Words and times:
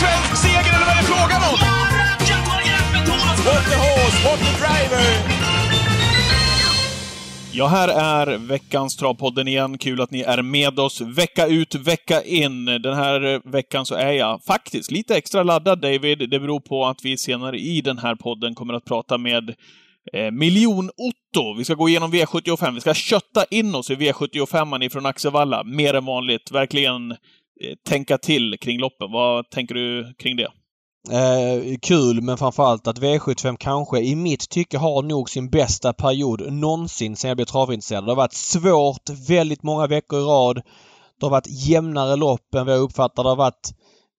svensk 0.00 0.36
seger 0.42 0.72
eller 0.76 0.86
vad 0.88 0.94
är 0.96 1.00
det 1.02 1.08
frågan 1.14 1.42
om? 1.50 1.58
What 3.46 3.64
the 3.70 3.76
horse, 3.76 4.18
what 4.24 4.38
the 4.38 4.52
driver! 4.60 5.06
Ja, 7.58 7.66
här 7.66 7.88
är 7.88 8.38
veckans 8.38 8.96
Travpodden 8.96 9.48
igen. 9.48 9.78
Kul 9.78 10.00
att 10.00 10.10
ni 10.10 10.20
är 10.20 10.42
med 10.42 10.78
oss 10.78 11.00
vecka 11.00 11.46
ut, 11.46 11.74
vecka 11.74 12.22
in. 12.22 12.64
Den 12.64 12.94
här 12.94 13.50
veckan 13.50 13.86
så 13.86 13.94
är 13.94 14.12
jag 14.12 14.44
faktiskt 14.44 14.90
lite 14.90 15.16
extra 15.16 15.42
laddad, 15.42 15.80
David. 15.80 16.30
Det 16.30 16.40
beror 16.40 16.60
på 16.60 16.86
att 16.86 17.04
vi 17.04 17.16
senare 17.16 17.58
i 17.58 17.80
den 17.80 17.98
här 17.98 18.14
podden 18.14 18.54
kommer 18.54 18.74
att 18.74 18.84
prata 18.84 19.18
med 19.18 19.54
eh, 20.12 20.30
Miljon-Otto. 20.30 21.54
Vi 21.58 21.64
ska 21.64 21.74
gå 21.74 21.88
igenom 21.88 22.12
V75. 22.12 22.74
Vi 22.74 22.80
ska 22.80 22.94
kötta 22.94 23.44
in 23.50 23.74
oss 23.74 23.90
i 23.90 23.94
V75 23.94 24.84
ifrån 24.84 25.06
Axevalla, 25.06 25.64
mer 25.64 25.94
än 25.94 26.04
vanligt. 26.04 26.50
Verkligen 26.50 27.16
Eh, 27.60 27.74
tänka 27.88 28.18
till 28.18 28.56
kring 28.60 28.80
loppen. 28.80 29.12
Vad 29.12 29.50
tänker 29.50 29.74
du 29.74 30.14
kring 30.18 30.36
det? 30.36 30.48
Eh, 31.10 31.78
kul 31.82 32.22
men 32.22 32.38
framförallt 32.38 32.86
att 32.86 32.98
V75 32.98 33.56
kanske 33.60 34.00
i 34.00 34.16
mitt 34.16 34.48
tycke 34.48 34.78
har 34.78 35.02
nog 35.02 35.30
sin 35.30 35.50
bästa 35.50 35.92
period 35.92 36.52
någonsin 36.52 37.16
sen 37.16 37.28
jag 37.28 37.36
blev 37.36 37.46
travintresserad. 37.46 38.04
Det 38.04 38.10
har 38.10 38.16
varit 38.16 38.32
svårt 38.32 39.10
väldigt 39.28 39.62
många 39.62 39.86
veckor 39.86 40.18
i 40.18 40.22
rad. 40.22 40.62
Det 41.20 41.26
har 41.26 41.30
varit 41.30 41.66
jämnare 41.68 42.16
lopp 42.16 42.54
än 42.54 42.66
vad 42.66 42.74
jag 42.74 42.82
uppfattar. 42.82 43.22
Det 43.22 43.28
har 43.28 43.36
varit 43.36 43.72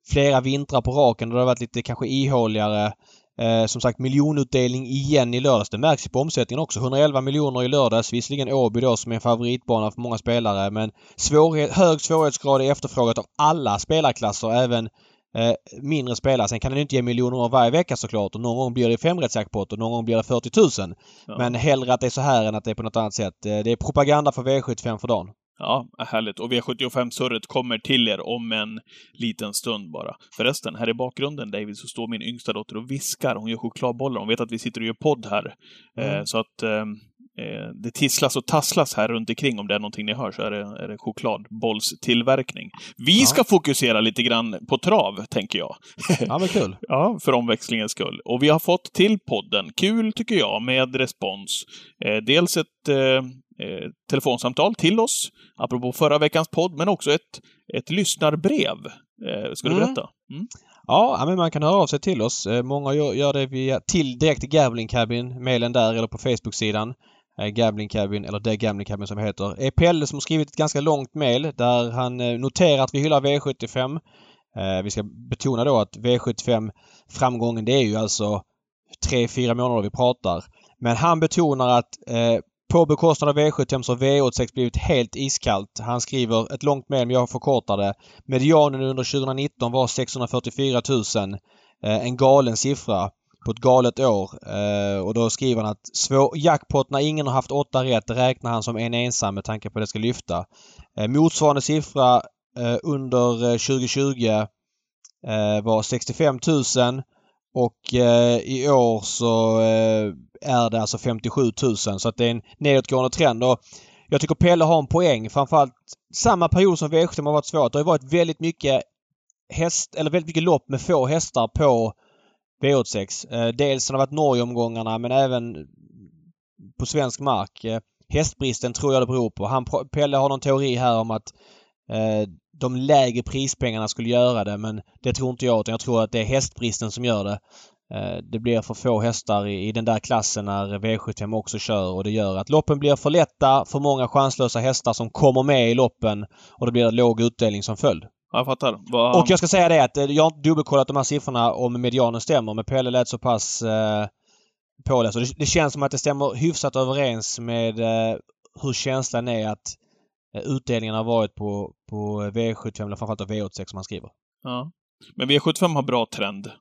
flera 0.10 0.42
vintrar 0.42 0.82
på 0.82 0.92
raken. 0.92 1.30
och 1.30 1.36
Det 1.36 1.42
har 1.42 1.46
varit 1.46 1.62
lite 1.62 1.82
kanske 1.82 2.08
ihåligare. 2.08 2.94
Eh, 3.38 3.66
som 3.66 3.82
sagt 3.82 4.00
miljonutdelning 4.00 4.86
igen 4.88 5.34
i 5.34 5.40
lördags. 5.40 5.70
Det 5.70 5.78
märks 5.78 6.06
ju 6.06 6.10
på 6.10 6.20
omsättningen 6.20 6.64
också. 6.64 6.80
111 6.80 7.22
miljoner 7.22 7.64
i 7.64 7.68
lördags. 7.68 8.14
Visserligen 8.14 8.54
Åby 8.54 8.82
då 8.82 8.98
som 8.98 9.12
är 9.12 9.16
en 9.16 9.22
favoritbana 9.22 9.92
för 9.92 10.02
många 10.02 10.18
spelare 10.18 10.72
men 10.72 10.92
svårighet, 11.16 11.72
hög 11.72 12.02
svårighetsgrad 12.02 12.62
är 12.62 12.72
efterfrågat 12.72 13.18
av 13.18 13.26
alla 13.38 13.80
spelarklasser. 13.80 14.54
Även 14.54 14.90
eh, 15.38 15.54
mindre 15.82 16.16
spelare. 16.16 16.48
Sen 16.48 16.60
kan 16.60 16.72
den 16.72 16.82
inte 16.82 16.96
ge 16.96 17.02
miljoner 17.02 17.50
varje 17.50 17.72
vecka 17.72 17.98
såklart 17.98 18.36
och 18.36 18.42
någon 18.42 18.58
gång 18.58 18.74
blir 18.74 18.90
det 18.90 18.98
femrättsjackpot 18.98 19.74
och 19.74 19.80
någon 19.80 19.92
gång 19.92 20.06
blir 20.06 20.18
det 20.18 20.24
40 20.24 20.82
000. 20.82 20.96
Ja. 21.28 21.38
Men 21.38 21.56
hellre 21.56 21.94
att 21.94 22.02
det 22.02 22.06
är 22.06 22.10
så 22.10 22.22
här 22.22 22.46
än 22.46 22.56
att 22.56 22.64
det 22.64 22.72
är 22.72 22.76
på 22.76 22.84
något 22.84 22.96
annat 22.96 23.14
sätt. 23.14 23.46
Eh, 23.46 23.60
det 23.64 23.72
är 23.72 23.76
propaganda 23.76 24.32
för 24.32 24.44
V75 24.44 24.98
för 24.98 25.08
dagen. 25.08 25.28
Ja, 25.58 25.88
härligt. 25.98 26.40
Och 26.40 26.52
V75-surret 26.52 27.48
kommer 27.48 27.78
till 27.78 28.08
er 28.08 28.28
om 28.28 28.52
en 28.52 28.80
liten 29.14 29.54
stund 29.54 29.92
bara. 29.92 30.16
Förresten, 30.38 30.76
här 30.76 30.90
i 30.90 30.94
bakgrunden, 30.94 31.52
David, 31.52 31.78
så 31.78 31.88
står 31.88 32.08
min 32.08 32.22
yngsta 32.22 32.54
dotter 32.54 32.78
och 32.78 32.92
viskar. 32.92 33.36
Hon 33.36 33.50
gör 33.50 33.58
chokladbollar. 33.58 34.20
Hon 34.20 34.28
vet 34.28 34.40
att 34.40 34.52
vi 34.52 34.60
sitter 34.60 34.82
och 34.82 34.88
gör 34.88 34.94
podd 34.94 35.26
här. 35.26 35.54
Mm. 35.98 36.16
Eh, 36.16 36.22
så 36.26 36.38
att 36.40 36.64
eh, 36.64 36.86
Eh, 37.40 37.70
det 37.74 37.92
tisslas 37.92 38.36
och 38.36 38.46
tasslas 38.46 38.94
här 38.94 39.08
runt 39.08 39.30
omkring 39.30 39.60
om 39.60 39.68
det 39.68 39.76
är 39.76 39.80
någonting 39.80 40.06
ni 40.06 40.14
hör 40.14 40.32
så 40.32 40.42
är 40.42 40.52
det, 40.52 40.84
är 40.84 40.88
det 40.88 40.98
chokladbollstillverkning. 40.98 42.70
Vi 42.98 43.20
ja. 43.20 43.26
ska 43.26 43.44
fokusera 43.44 44.02
lite 44.02 44.24
grann 44.24 44.56
på 44.70 44.78
trav, 44.78 45.26
tänker 45.30 45.60
jag. 45.60 45.76
Ja, 46.20 46.38
men 46.40 46.48
kul. 46.48 46.76
ja, 46.82 47.20
för 47.24 47.34
omväxlingens 47.34 47.92
skull. 47.92 48.22
Och 48.26 48.44
vi 48.44 48.50
har 48.50 48.60
fått 48.60 48.94
till 48.94 49.20
podden, 49.20 49.72
kul 49.76 50.14
tycker 50.14 50.36
jag, 50.36 50.62
med 50.62 50.96
respons. 50.96 51.64
Eh, 52.06 52.16
dels 52.16 52.58
ett 52.58 52.90
eh, 53.60 53.68
eh, 53.68 53.90
telefonsamtal 54.10 54.76
till 54.76 55.00
oss, 55.00 55.30
apropå 55.56 55.92
förra 55.92 56.18
veckans 56.18 56.48
podd, 56.48 56.78
men 56.78 56.90
också 56.90 57.12
ett, 57.12 57.40
ett 57.78 57.90
lyssnarbrev. 57.90 58.78
Eh, 59.28 59.54
ska 59.54 59.70
du 59.70 59.76
mm. 59.76 59.86
berätta? 59.86 60.10
Mm. 60.34 60.48
Ja, 60.88 61.24
men 61.28 61.36
man 61.36 61.52
kan 61.52 61.64
höra 61.64 61.76
av 61.76 61.88
sig 61.88 62.00
till 62.00 62.22
oss. 62.22 62.48
Många 62.64 62.94
gör 62.94 63.34
det 63.34 63.46
via 63.46 63.80
till 63.80 64.20
direkt 64.20 64.44
Gambling 64.44 64.88
Cabin, 64.88 65.44
mejlen 65.44 65.74
där 65.74 65.94
eller 65.94 66.08
på 66.08 66.18
Facebook-sidan. 66.18 66.94
Eh, 67.42 67.48
Gambling 67.48 67.90
Cabin, 67.90 68.26
eller 68.26 68.40
The 68.40 68.58
Gambling 68.58 68.86
Cabin 68.86 69.08
som 69.08 69.18
heter. 69.18 69.62
är 69.62 69.72
Pelle 69.72 70.08
som 70.08 70.22
skrivit 70.22 70.50
ett 70.50 70.56
ganska 70.56 70.82
långt 70.82 71.14
mail 71.14 71.42
där 71.58 71.92
han 71.92 72.22
eh, 72.22 72.40
noterar 72.40 72.84
att 72.84 72.94
vi 72.94 73.00
hyllar 73.00 73.22
V75. 73.22 74.00
Eh, 74.58 74.84
vi 74.84 74.92
ska 74.92 75.04
betona 75.04 75.64
då 75.64 75.78
att 75.78 75.98
V75 75.98 76.70
framgången 77.10 77.66
det 77.66 77.72
är 77.72 77.84
ju 77.84 77.96
alltså 77.96 78.42
3-4 79.10 79.54
månader 79.54 79.82
vi 79.82 79.90
pratar. 79.90 80.44
Men 80.80 80.98
han 80.98 81.20
betonar 81.20 81.68
att 81.68 81.90
på 82.70 82.86
bekostnad 82.86 83.30
av 83.30 83.38
V75 83.38 83.82
så 83.82 83.92
har 83.92 84.00
V86 84.00 84.54
blivit 84.54 84.78
helt 84.78 85.16
iskallt. 85.16 85.80
Han 85.80 86.02
skriver 86.02 86.54
ett 86.54 86.64
långt 86.64 86.90
mejl 86.90 87.08
men 87.08 87.14
jag 87.14 87.30
förkortar 87.30 87.78
det. 87.78 87.94
Medianen 88.26 88.82
under 88.82 89.04
2019 89.04 89.72
var 89.72 89.88
644 89.88 90.82
000. 91.16 91.34
Eh, 91.84 92.06
en 92.06 92.18
galen 92.18 92.58
siffra 92.58 93.10
på 93.46 93.52
ett 93.52 93.58
galet 93.58 94.00
år. 94.00 94.32
Eh, 94.48 95.00
och 95.00 95.14
då 95.14 95.30
skriver 95.30 95.62
han 95.62 95.72
att 95.72 95.96
svår, 95.96 96.38
jackpot 96.38 96.90
när 96.90 97.00
ingen 97.00 97.28
har 97.28 97.34
haft 97.34 97.52
åtta 97.52 97.84
rätt 97.84 98.10
räknar 98.10 98.52
han 98.52 98.64
som 98.64 98.78
en 98.78 98.94
ensam 98.94 99.36
med 99.36 99.44
tanke 99.44 99.70
på 99.70 99.80
att 99.80 99.84
det 99.84 99.88
ska 99.88 100.00
lyfta. 100.00 100.46
Eh, 101.00 101.08
motsvarande 101.08 101.62
siffra 101.62 102.22
under 102.84 103.58
2020 103.58 104.46
var 105.64 105.82
65 105.82 106.40
000 106.48 107.02
och 107.54 107.94
i 108.44 108.70
år 108.70 109.02
så 109.02 109.60
är 110.42 110.70
det 110.70 110.82
alltså 110.82 110.98
57 110.98 111.42
000 111.62 111.78
så 111.78 112.10
att 112.10 112.18
det 112.18 112.26
är 112.26 112.32
en 112.32 112.42
nedåtgående 112.58 113.10
trend. 113.10 113.44
Och 113.44 113.60
jag 114.10 114.22
tycker 114.22 114.36
Pelle 114.36 114.64
har 114.64 114.80
en 114.80 114.88
poäng. 114.88 115.30
Framförallt 115.30 115.74
samma 116.14 116.50
period 116.50 116.80
som 116.80 116.92
V75 116.92 117.26
har 117.26 117.34
varit 117.34 117.46
svårt. 117.46 117.72
Det 117.72 117.80
har 117.80 117.84
varit 117.84 118.14
väldigt 118.14 118.40
mycket 118.40 118.84
häst, 119.54 119.96
eller 119.96 120.12
väldigt 120.12 120.28
mycket 120.28 120.44
lopp 120.44 120.70
med 120.70 120.82
få 120.82 121.06
hästar 121.06 121.48
på 121.48 121.94
V86. 122.64 123.34
Eh, 123.34 123.54
dels 123.54 123.90
har 123.90 123.94
det 123.94 123.98
varit 123.98 124.12
Norgeomgångarna 124.12 124.98
men 124.98 125.12
även 125.12 125.68
på 126.80 126.86
svensk 126.86 127.20
mark. 127.20 127.64
Eh, 127.64 127.80
hästbristen 128.10 128.74
tror 128.74 128.94
jag 128.94 129.02
det 129.02 129.08
beror 129.08 129.30
på. 129.30 129.48
Han, 129.48 129.66
Pelle 129.92 130.18
har 130.18 130.30
någon 130.30 130.40
teori 130.40 130.76
här 130.76 131.00
om 131.00 131.12
att 131.12 131.34
eh, 131.90 132.30
de 132.60 132.76
lägre 132.76 133.24
prispengarna 133.24 133.88
skulle 133.88 134.10
göra 134.10 134.44
det 134.44 134.58
men 134.58 134.82
det 135.02 135.14
tror 135.14 135.30
inte 135.30 135.46
jag 135.46 135.60
utan 135.60 135.72
jag 135.74 135.80
tror 135.80 136.04
att 136.04 136.12
det 136.12 136.20
är 136.20 136.26
hästbristen 136.26 136.92
som 136.92 137.06
gör 137.06 137.24
det. 137.24 137.40
Det 138.32 138.40
blir 138.40 138.62
för 138.62 138.74
få 138.74 139.00
hästar 139.00 139.48
i, 139.48 139.72
den 139.72 139.86
där 139.86 140.00
klassen 140.00 140.46
när 140.46 140.80
V75 140.80 141.36
också 141.36 141.60
kör 141.60 141.92
och 141.92 142.04
det 142.04 142.12
gör 142.12 142.38
att 142.38 142.50
loppen 142.50 142.80
blir 142.80 142.96
för 142.96 143.10
lätta, 143.10 143.66
för 143.66 143.80
många 143.80 144.08
chanslösa 144.08 144.60
hästar 144.60 144.94
som 144.94 145.10
kommer 145.10 145.44
med 145.44 145.72
i 145.72 145.74
loppen 145.74 146.26
och 146.52 146.66
det 146.66 146.72
blir 146.72 146.92
låg 146.92 147.22
utdelning 147.22 147.64
som 147.64 147.78
följd. 147.78 148.04
Jag 148.32 148.46
fattar. 148.46 148.80
Vad... 148.92 149.22
Och 149.22 149.30
jag 149.30 149.40
ska 149.40 149.48
säga 149.48 149.70
det 149.70 149.84
att 149.84 149.98
eh, 149.98 150.04
jag 150.04 150.24
har 150.24 150.32
inte 150.32 150.50
dubbelkollat 150.50 150.88
de 150.88 150.96
här 150.96 151.04
siffrorna 151.04 151.54
om 151.54 151.82
medianen 151.82 152.22
stämmer 152.22 152.54
men 152.54 152.66
Pelle 152.66 152.90
lät 152.92 153.08
så 153.08 153.20
pass 153.20 153.62
eh, 153.62 154.08
påläst. 154.86 155.18
Det, 155.18 155.34
det 155.38 155.46
känns 155.46 155.74
som 155.74 155.84
att 155.84 155.92
det 155.92 155.98
stämmer 155.98 156.36
hyfsat 156.36 156.76
överens 156.76 157.40
med 157.40 157.80
eh, 157.80 158.18
hur 158.62 158.74
känslan 158.74 159.28
är 159.28 159.50
att 159.50 159.76
eh, 160.36 160.42
utdelningen 160.42 160.96
har 160.96 161.04
varit 161.04 161.36
på, 161.36 161.74
på 161.90 162.22
V75 162.22 162.86
eller 162.86 162.96
framförallt 162.96 163.32
V86 163.32 163.66
som 163.68 163.78
han 163.78 163.84
skriver. 163.84 164.10
Ja. 164.44 164.72
Men 165.16 165.30
V75 165.30 165.74
har 165.74 165.84
bra 165.84 166.08
trend. 166.16 166.52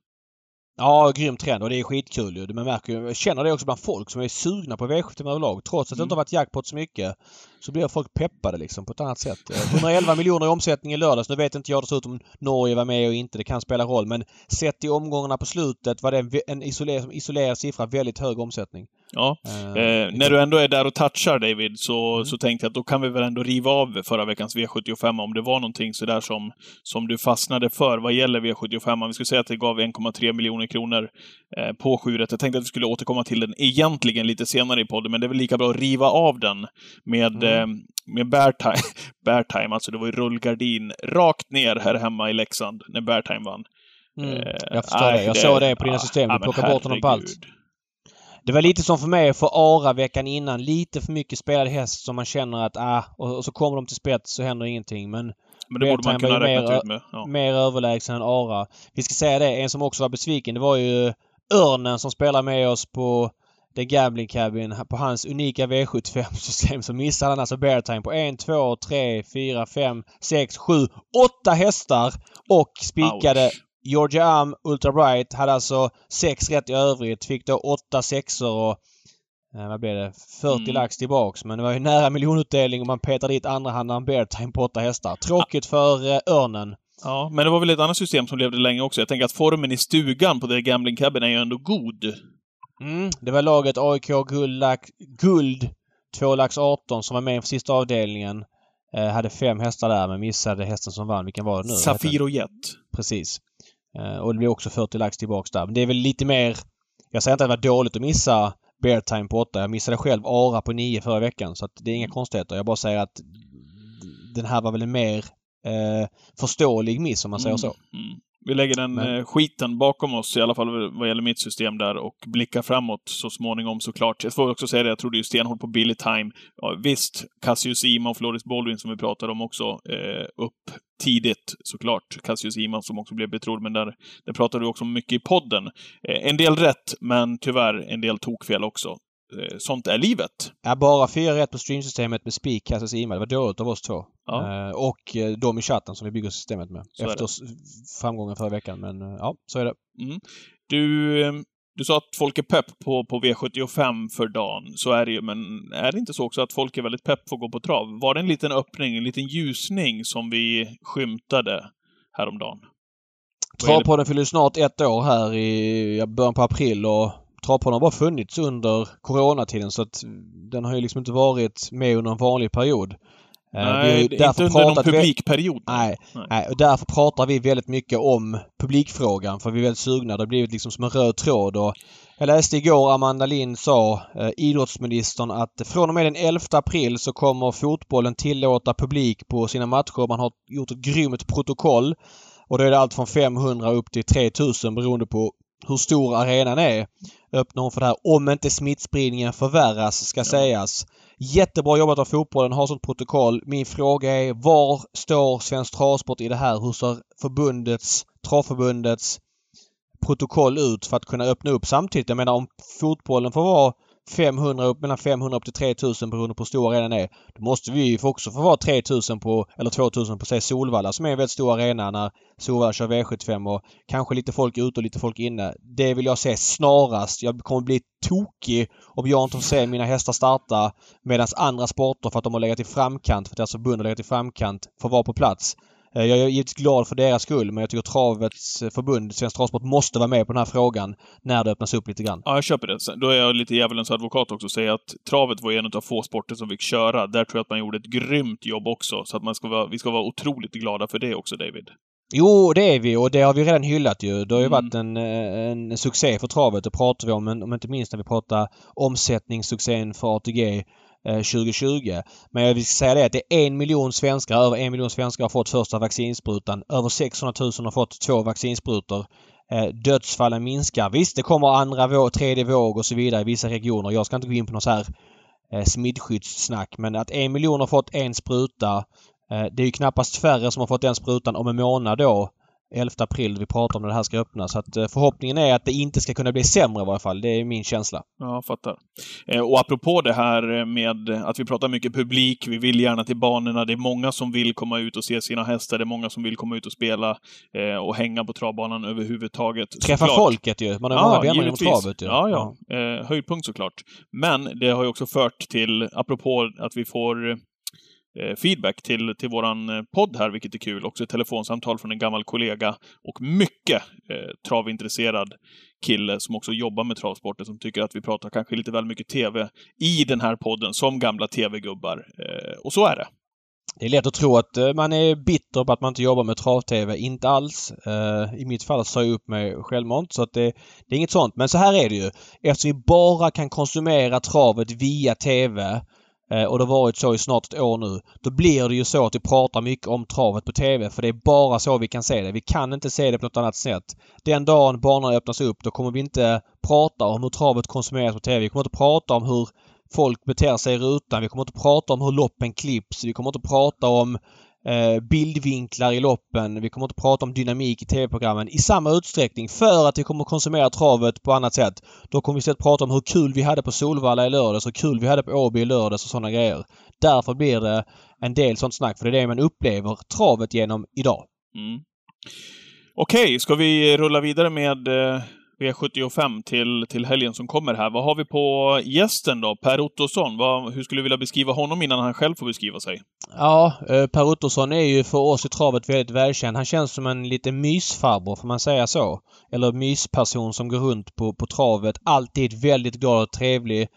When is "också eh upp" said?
129.42-130.70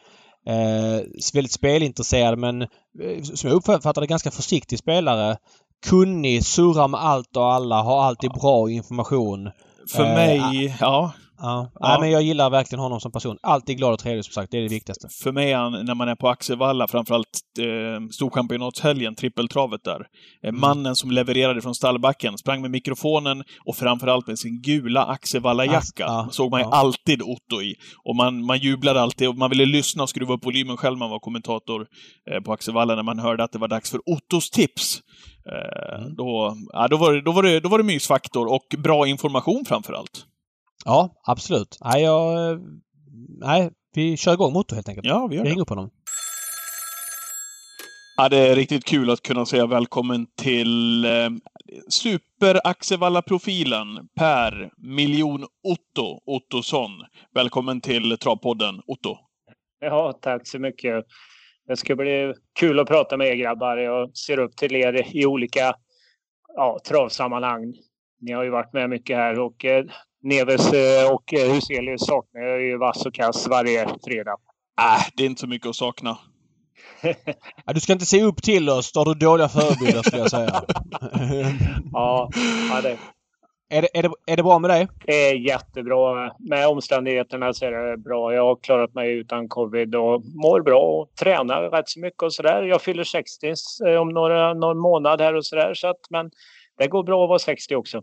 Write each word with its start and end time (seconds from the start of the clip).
Eh, 0.47 1.01
väldigt 1.33 1.51
spelintresserad 1.51 2.37
men 2.39 2.61
eh, 2.61 3.21
som 3.33 3.49
jag 3.49 3.55
uppfattar 3.55 4.01
det 4.01 4.07
ganska 4.07 4.31
försiktig 4.31 4.79
spelare. 4.79 5.37
Kunnig, 5.85 6.45
surrar 6.45 6.87
med 6.87 6.99
allt 6.99 7.37
och 7.37 7.53
alla, 7.53 7.81
har 7.81 8.03
alltid 8.03 8.31
bra 8.31 8.69
information. 8.69 9.49
För 9.95 10.05
Eh, 10.05 10.13
mig, 10.13 10.77
ja. 10.79 11.11
Ja. 11.41 11.71
Ja. 11.73 11.87
Nej, 11.89 11.99
men 11.99 12.11
jag 12.11 12.21
gillar 12.21 12.49
verkligen 12.49 12.79
honom 12.79 12.99
som 12.99 13.11
person. 13.11 13.37
Alltid 13.43 13.77
glad 13.77 13.93
och 13.93 13.99
trevlig 13.99 14.25
som 14.25 14.31
sagt. 14.33 14.51
Det 14.51 14.57
är 14.57 14.61
det 14.61 14.67
viktigaste. 14.67 15.07
För 15.23 15.31
mig 15.31 15.53
han, 15.53 15.85
när 15.85 15.95
man 15.95 16.09
är 16.09 16.15
på 16.15 16.29
Axevalla, 16.29 16.87
framförallt 16.87 17.25
eh, 17.59 18.07
Storchampionatshelgen, 18.11 19.15
trippeltravet 19.15 19.83
där. 19.83 19.99
Eh, 19.99 20.49
Mm. 20.49 20.61
Mannen 20.61 20.95
som 20.95 21.11
levererade 21.11 21.61
från 21.61 21.75
stallbacken, 21.75 22.37
sprang 22.37 22.61
med 22.61 22.71
mikrofonen 22.71 23.43
och 23.65 23.75
framförallt 23.75 24.27
med 24.27 24.39
sin 24.39 24.61
gula 24.61 25.05
Axevalla-jacka. 25.05 26.03
Ja, 26.03 26.27
såg 26.31 26.51
man 26.51 26.59
ju 26.59 26.65
ja. 26.65 26.71
alltid 26.75 27.21
Otto 27.21 27.61
i. 27.61 27.75
Och 28.05 28.15
man, 28.15 28.45
man 28.45 28.57
jublade 28.59 29.01
alltid 29.01 29.27
och 29.29 29.37
man 29.37 29.49
ville 29.49 29.65
lyssna 29.65 30.03
och 30.03 30.09
skruva 30.09 30.33
upp 30.33 30.45
volymen 30.45 30.77
själv 30.77 30.93
när 30.93 30.99
man 30.99 31.09
var 31.09 31.19
kommentator 31.19 31.87
eh, 32.31 32.41
på 32.43 32.53
Axevalla 32.53 32.95
när 32.95 33.03
man 33.03 33.19
hörde 33.19 33.43
att 33.43 33.51
det 33.51 33.59
var 33.59 33.67
dags 33.67 33.91
för 33.91 33.99
Ottos 34.05 34.49
tips. 34.49 34.99
Eh, 35.51 35.79
Mm. 35.99 36.15
då, 36.15 36.55
ja, 36.73 36.87
då, 36.87 36.97
var 36.97 37.13
det, 37.13 37.21
då, 37.21 37.31
var 37.31 37.43
det, 37.43 37.59
då 37.59 37.69
var 37.69 37.77
det 37.77 37.83
mysfaktor 37.83 38.53
och 38.53 38.65
bra 38.83 39.07
information 39.07 39.65
framförallt. 39.67 40.25
Ja, 40.85 41.21
absolut. 41.23 41.77
Nej, 41.85 42.03
jag... 42.03 42.59
Nej, 43.39 43.69
vi 43.95 44.17
kör 44.17 44.33
igång 44.33 44.53
motor 44.53 44.75
helt 44.75 44.89
enkelt. 44.89 45.07
Ja, 45.07 45.27
vi 45.27 45.35
gör 45.35 45.43
Vi 45.43 45.47
det. 45.47 45.51
ringer 45.53 45.61
upp 45.61 45.69
honom. 45.69 45.89
Ja, 48.17 48.29
det 48.29 48.37
är 48.37 48.55
riktigt 48.55 48.85
kul 48.85 49.09
att 49.09 49.21
kunna 49.21 49.45
säga 49.45 49.65
välkommen 49.67 50.27
till 50.37 51.05
eh, 51.05 51.29
Super-Axevalla-profilen 51.89 54.07
Per 54.15 54.71
Miljon 54.77 55.43
Otto 55.63 56.19
Ottosson. 56.25 56.91
Välkommen 57.33 57.81
till 57.81 58.17
Travpodden, 58.17 58.81
Otto. 58.87 59.17
Ja, 59.79 60.19
tack 60.21 60.47
så 60.47 60.59
mycket. 60.59 61.05
Det 61.67 61.77
ska 61.77 61.95
bli 61.95 62.33
kul 62.59 62.79
att 62.79 62.87
prata 62.87 63.17
med 63.17 63.27
er 63.27 63.35
grabbar. 63.35 63.77
Jag 63.77 64.17
ser 64.17 64.39
upp 64.39 64.57
till 64.57 64.75
er 64.75 65.15
i 65.17 65.25
olika 65.25 65.73
ja, 66.55 66.79
travsammanhang. 66.87 67.73
Ni 68.21 68.31
har 68.31 68.43
ju 68.43 68.49
varit 68.49 68.73
med 68.73 68.89
mycket 68.89 69.17
här 69.17 69.39
och 69.39 69.65
eh, 69.65 69.85
Neves 70.21 70.73
eh, 70.73 71.13
och 71.13 71.33
eh, 71.33 71.53
Huselius 71.53 72.05
saknar 72.05 72.41
jag 72.41 72.61
ju 72.61 72.77
vass 72.77 73.05
och 73.05 73.13
kass 73.13 73.47
varje 73.47 73.87
fredag. 74.05 74.37
Äh, 74.81 75.05
det 75.15 75.23
är 75.23 75.27
inte 75.27 75.41
så 75.41 75.47
mycket 75.47 75.67
att 75.67 75.75
sakna. 75.75 76.17
Ja, 77.65 77.73
du 77.73 77.79
ska 77.79 77.93
inte 77.93 78.05
se 78.05 78.23
upp 78.23 78.43
till 78.43 78.69
oss. 78.69 78.91
Då 78.91 78.99
har 78.99 79.05
du 79.05 79.13
dåliga 79.13 79.49
förebilder 79.49 80.01
skulle 80.01 80.21
jag 80.21 80.31
säga. 80.31 80.61
Ja, 81.91 82.29
ja 82.71 82.81
det 82.81 82.97
är, 83.69 83.81
det, 83.81 83.97
är, 83.97 84.03
det, 84.03 84.09
är 84.25 84.37
det 84.37 84.43
bra 84.43 84.59
med 84.59 84.69
dig? 84.69 84.87
är 85.07 85.33
jättebra. 85.33 86.31
Med 86.39 86.67
omständigheterna 86.67 87.53
så 87.53 87.65
är 87.65 87.71
det 87.71 87.97
bra. 87.97 88.33
Jag 88.33 88.45
har 88.45 88.55
klarat 88.55 88.93
mig 88.93 89.13
utan 89.13 89.47
covid 89.47 89.95
och 89.95 90.23
mår 90.25 90.61
bra 90.61 90.81
och 90.81 91.15
tränar 91.15 91.61
rätt 91.61 91.89
så 91.89 91.99
mycket 91.99 92.23
och 92.23 92.33
sådär. 92.33 92.63
Jag 92.63 92.81
fyller 92.81 93.03
60 93.03 93.53
eh, 93.87 94.01
om 94.01 94.09
några, 94.09 94.53
någon 94.53 94.77
månad 94.77 95.21
här 95.21 95.35
och 95.35 95.45
sådär. 95.45 95.73
Så 95.73 95.87
att, 95.87 95.99
men 96.09 96.31
det 96.77 96.87
går 96.87 97.03
bra 97.03 97.23
att 97.23 97.29
vara 97.29 97.39
60 97.39 97.75
också. 97.75 98.01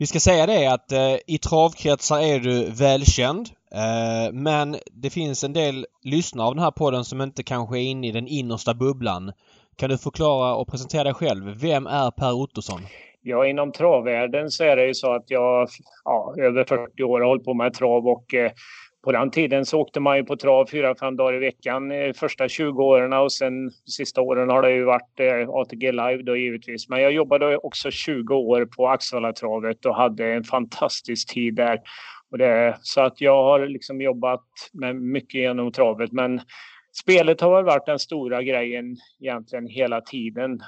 Vi 0.00 0.06
ska 0.06 0.20
säga 0.20 0.46
det 0.46 0.66
att 0.66 0.92
eh, 0.92 1.16
i 1.26 1.38
travkretsar 1.38 2.20
är 2.20 2.38
du 2.38 2.70
välkänd. 2.70 3.48
Eh, 3.72 4.32
men 4.32 4.76
det 4.92 5.10
finns 5.10 5.44
en 5.44 5.52
del 5.52 5.86
lyssnare 6.02 6.46
av 6.46 6.54
den 6.54 6.64
här 6.64 6.70
podden 6.70 7.04
som 7.04 7.20
inte 7.20 7.42
kanske 7.42 7.78
är 7.78 7.82
inne 7.82 8.08
i 8.08 8.12
den 8.12 8.26
innersta 8.26 8.74
bubblan. 8.74 9.32
Kan 9.76 9.90
du 9.90 9.98
förklara 9.98 10.54
och 10.54 10.68
presentera 10.68 11.04
dig 11.04 11.14
själv? 11.14 11.60
Vem 11.60 11.86
är 11.86 12.10
Per 12.10 12.32
Ottosson? 12.32 12.80
Ja, 13.22 13.46
inom 13.46 13.72
travvärlden 13.72 14.50
så 14.50 14.64
är 14.64 14.76
det 14.76 14.86
ju 14.86 14.94
så 14.94 15.14
att 15.14 15.24
jag 15.26 15.68
ja, 16.04 16.34
över 16.38 16.64
40 16.64 17.02
år 17.02 17.20
har 17.20 17.28
hållit 17.28 17.44
på 17.44 17.54
med 17.54 17.74
trav 17.74 18.06
och 18.06 18.34
eh, 18.34 18.50
på 19.04 19.12
den 19.12 19.30
tiden 19.30 19.66
så 19.66 19.80
åkte 19.80 20.00
man 20.00 20.16
ju 20.16 20.24
på 20.24 20.36
trav 20.36 20.66
fyra, 20.66 20.94
fem 21.00 21.16
dagar 21.16 21.34
i 21.34 21.38
veckan 21.38 21.92
eh, 21.92 22.12
första 22.12 22.48
20 22.48 22.82
åren 22.82 23.12
och 23.12 23.32
sen 23.32 23.70
sista 23.70 24.20
åren 24.20 24.48
har 24.48 24.62
det 24.62 24.70
ju 24.70 24.84
varit 24.84 25.20
eh, 25.20 25.48
ATG 25.48 25.92
Live 25.92 26.22
då 26.22 26.36
givetvis. 26.36 26.88
Men 26.88 27.02
jag 27.02 27.12
jobbade 27.12 27.56
också 27.56 27.90
20 27.90 28.34
år 28.34 28.66
på 28.76 28.88
Axevallatravet 28.88 29.86
och 29.86 29.94
hade 29.94 30.32
en 30.32 30.44
fantastisk 30.44 31.32
tid 31.32 31.54
där. 31.54 31.80
Och 32.30 32.38
det, 32.38 32.78
så 32.82 33.00
att 33.00 33.20
jag 33.20 33.42
har 33.42 33.66
liksom 33.66 34.00
jobbat 34.00 34.44
med 34.72 34.96
mycket 34.96 35.40
genom 35.40 35.72
travet 35.72 36.12
men 36.12 36.40
spelet 37.02 37.40
har 37.40 37.56
väl 37.56 37.64
varit 37.64 37.86
den 37.86 37.98
stora 37.98 38.42
grejen 38.42 38.96
egentligen 39.20 39.66
hela 39.66 40.00
tiden 40.00 40.60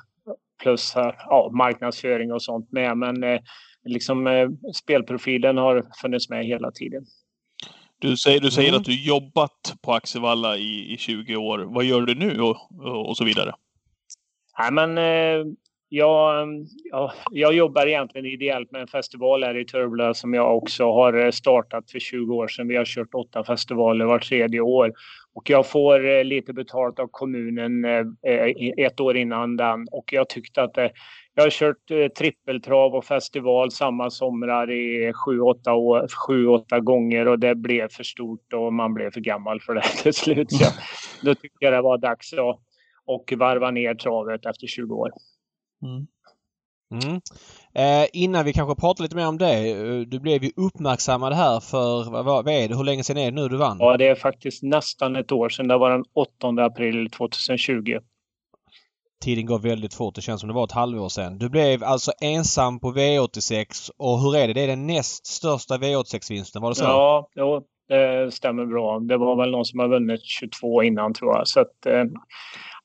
plus 0.63 0.97
eh, 0.97 1.15
ja, 1.19 1.51
marknadsföring 1.53 2.33
och 2.33 2.43
sånt 2.43 2.73
med. 2.73 2.97
Men 2.97 3.41
liksom 3.85 4.49
spelprofilen 4.75 5.57
har 5.57 5.85
funnits 6.03 6.29
med 6.29 6.47
hela 6.47 6.71
tiden. 6.71 7.05
Du 8.01 8.17
säger, 8.17 8.41
du 8.41 8.51
säger 8.51 8.69
Mm. 8.69 8.81
att 8.81 8.87
du 8.87 9.05
jobbat 9.05 9.75
på 9.83 9.93
Axevalla 9.93 10.57
i, 10.57 10.93
i 10.93 10.97
20 10.97 11.37
år. 11.37 11.59
Vad 11.59 11.85
gör 11.85 12.01
du 12.01 12.15
nu 12.15 12.41
och, 12.41 12.57
och, 13.09 13.17
så 13.17 13.25
vidare? 13.25 13.53
Nej, 14.59 14.73
men 14.73 14.99
eh, 14.99 15.47
jag, 15.89 16.47
ja, 16.91 17.13
jag 17.31 17.55
jobbar 17.55 17.87
egentligen 17.87 18.27
ideellt 18.27 18.71
med 18.71 18.81
en 18.81 18.87
festival 18.87 19.45
här 19.45 19.57
i 19.59 19.65
Turbla 19.65 20.15
som 20.15 20.35
jag 20.35 20.57
också 20.57 20.85
har 20.85 21.25
eh, 21.25 21.31
startat 21.31 21.91
för 21.91 21.99
20 21.99 22.35
år 22.35 22.49
sedan. 22.49 22.69
Vi 22.69 22.77
har 22.77 22.85
kört 22.85 23.15
åtta 23.15 23.45
festivaler 23.45 24.05
var 24.05 24.19
tredje 24.19 24.61
år. 24.61 24.93
Och 25.35 25.51
jag 25.51 25.71
får 25.71 26.09
eh, 26.09 26.25
lite 26.25 26.53
betalt 26.53 26.99
av 26.99 27.09
kommunen 27.11 27.85
eh, 27.85 28.07
ett 28.77 29.01
år 29.01 29.17
innan 29.17 29.57
den. 29.57 29.87
Och 29.91 30.13
jag 30.13 30.29
tyckte 30.29 30.63
att 30.63 30.79
jag 31.41 31.47
har 31.47 31.51
kört 31.51 31.91
eh, 31.91 32.09
trippeltrav 32.09 32.95
och 32.95 33.05
festival 33.05 33.71
samma 33.71 34.11
somrar 34.11 34.71
i 34.71 35.13
sju, 35.13 35.41
åtta 35.41 35.75
år, 35.75 36.09
sju, 36.27 36.47
åtta 36.47 36.81
gånger 36.81 37.29
och 37.29 37.39
det 37.39 37.55
blev 37.55 37.89
för 37.89 38.05
stort 38.05 38.53
och 38.53 38.73
man 38.73 38.95
blev 38.95 39.11
för 39.11 39.21
gammal 39.21 39.61
för 39.61 39.75
det 39.75 39.83
till 40.03 40.15
slut. 40.15 40.53
Så 40.53 40.65
då 41.27 41.35
tyckte 41.35 41.65
jag 41.65 41.73
det 41.73 41.83
var 41.83 41.99
dags 41.99 42.33
att 42.33 42.61
och 43.05 43.33
varva 43.37 43.71
ner 43.71 43.95
travet 43.95 44.47
efter 44.47 44.67
20 44.67 44.95
år. 44.95 45.11
Mm. 45.83 46.07
Eh, 47.75 48.09
innan 48.13 48.45
vi 48.45 48.53
kanske 48.53 48.81
pratar 48.81 49.03
lite 49.03 49.17
mer 49.17 49.29
om 49.29 49.39
det. 49.39 49.71
eh, 49.71 50.01
Du 50.01 50.21
blev 50.21 50.45
ju 50.45 50.51
uppmärksammad 50.57 51.33
här 51.33 51.61
för, 51.61 52.11
vad, 52.11 52.25
vad 52.25 52.49
är 52.49 52.69
det? 52.69 52.77
Hur 52.77 52.85
länge 52.85 53.05
sedan 53.05 53.17
är 53.17 53.25
det 53.25 53.43
nu 53.43 53.49
du 53.49 53.57
vann? 53.57 53.77
Ja, 53.81 53.97
det 53.97 54.09
är 54.09 54.15
faktiskt 54.15 54.63
nästan 54.63 55.17
ett 55.17 55.33
år 55.33 55.49
sedan. 55.49 55.69
Det 55.69 55.79
var 55.79 55.91
den 55.91 56.05
8 56.13 56.65
april 56.65 57.11
2020. 57.11 57.99
Tiden 59.21 59.47
går 59.47 59.59
väldigt 59.59 59.95
fort. 59.95 60.15
Det 60.15 60.21
känns 60.21 60.41
som 60.41 60.49
det 60.49 60.55
var 60.55 60.65
ett 60.65 60.73
halvår 60.73 61.09
sedan. 61.09 61.39
Du 61.39 61.49
blev 61.49 61.85
alltså 61.85 62.13
ensam 62.21 62.81
på 62.81 62.93
V86 62.93 63.91
och 63.97 64.21
hur 64.21 64.37
är 64.37 64.47
det? 64.49 64.55
Det 64.55 64.61
är 64.61 64.67
den 64.67 64.87
näst 64.87 65.27
största 65.27 65.77
V86-vinsten, 65.77 66.63
var 66.63 66.69
det 66.69 66.75
så? 66.75 66.85
Ja, 66.85 67.29
jo, 67.35 67.63
det 67.89 68.35
stämmer 68.35 68.67
bra. 68.67 68.99
Det 68.99 69.17
var 69.17 69.37
väl 69.37 69.51
någon 69.51 69.65
som 69.65 69.79
har 69.79 69.89
vunnit 69.89 70.23
22 70.23 70.83
innan 70.83 71.15
tror 71.15 71.37
jag. 71.37 71.49
Så 71.49 71.61
att, 71.61 71.87
eh, 71.87 72.05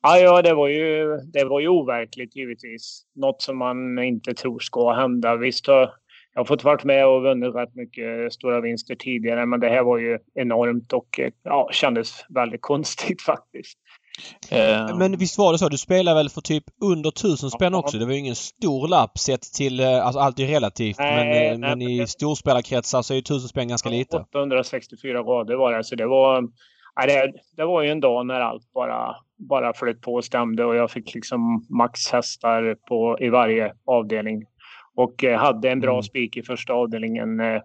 ja, 0.02 0.42
det 0.42 0.54
var 0.54 0.68
ju, 0.68 1.18
det 1.34 1.46
var 1.46 1.60
ju 1.60 1.68
overkligt 1.68 2.36
givetvis. 2.36 3.02
Något 3.16 3.42
som 3.42 3.58
man 3.58 4.00
inte 4.00 4.34
tror 4.34 4.60
ska 4.60 4.94
hända. 4.94 5.36
Visst 5.36 5.68
har 5.68 5.90
jag 6.36 6.40
har 6.40 6.46
fått 6.46 6.64
varit 6.64 6.84
med 6.84 7.08
och 7.08 7.22
vunnit 7.22 7.56
rätt 7.56 7.76
mycket 7.76 8.34
stora 8.34 8.62
vinster 8.62 8.96
tidigare, 8.96 9.46
men 9.46 9.60
det 9.60 9.70
här 9.70 9.84
var 9.84 9.98
ju 9.98 10.20
enormt 10.34 10.94
och 10.94 11.20
eh, 11.20 11.32
ja, 11.44 11.70
kändes 11.72 12.26
väldigt 12.30 12.62
konstigt 12.62 13.22
faktiskt. 13.26 13.80
Eh, 14.52 14.98
Men 14.98 15.18
visst 15.18 15.38
var 15.38 15.52
det 15.52 15.58
så? 15.58 15.70
Du 15.70 15.78
spelade 15.78 16.16
väl 16.18 16.30
för 16.30 16.42
typ 16.42 16.64
under 16.84 17.12
tusen 17.12 17.50
spänn 17.52 17.74
Ja. 17.74 17.80
också? 17.80 17.98
Det 17.98 18.06
var 18.06 18.14
ju 18.14 18.20
ingen 18.20 18.36
stor 18.36 18.88
lapp 18.88 19.18
sett 19.18 19.42
till... 19.42 19.80
eh, 19.80 20.06
Alltså 20.06 20.20
allt 20.20 20.40
är 20.40 20.48
relativt 20.48 20.98
Nej, 21.00 21.16
men, 21.16 21.54
eh, 21.54 21.60
nej, 21.60 21.70
men 21.70 21.82
i 21.82 22.00
det- 22.00 22.08
storspelarkretsar 22.08 23.02
så 23.02 23.14
är 23.14 23.16
ju 23.16 23.22
tusen 23.22 23.50
spänn 23.50 23.68
ganska 23.68 23.90
lite. 23.90 24.18
864 24.18 25.20
rader 25.24 25.56
var 25.56 25.74
det, 25.78 25.84
så 25.84 25.96
det 25.96 26.08
var, 26.08 26.44
ja, 26.96 27.06
det, 27.06 27.34
det 27.58 27.66
var 27.66 27.82
ju 27.82 27.90
en 27.90 28.00
dag 28.00 28.26
när 28.26 28.40
allt 28.40 28.74
bara, 28.74 29.16
bara 29.50 29.74
flöt 29.74 30.02
på 30.02 30.14
och 30.14 30.26
stämde 30.26 30.66
och 30.66 30.76
jag 30.76 30.92
fick 30.92 31.14
liksom 31.16 31.66
maxhästar 31.70 32.76
på, 32.88 33.18
i 33.20 33.30
varje 33.30 33.74
avdelning. 33.86 34.44
Och 34.96 35.24
eh, 35.24 35.40
hade 35.40 35.70
en 35.72 35.80
bra 35.80 35.94
Mm. 35.94 36.04
spik 36.04 36.38
i 36.38 36.44
första 36.44 36.74
avdelningen. 36.74 37.40
Eh, 37.40 37.62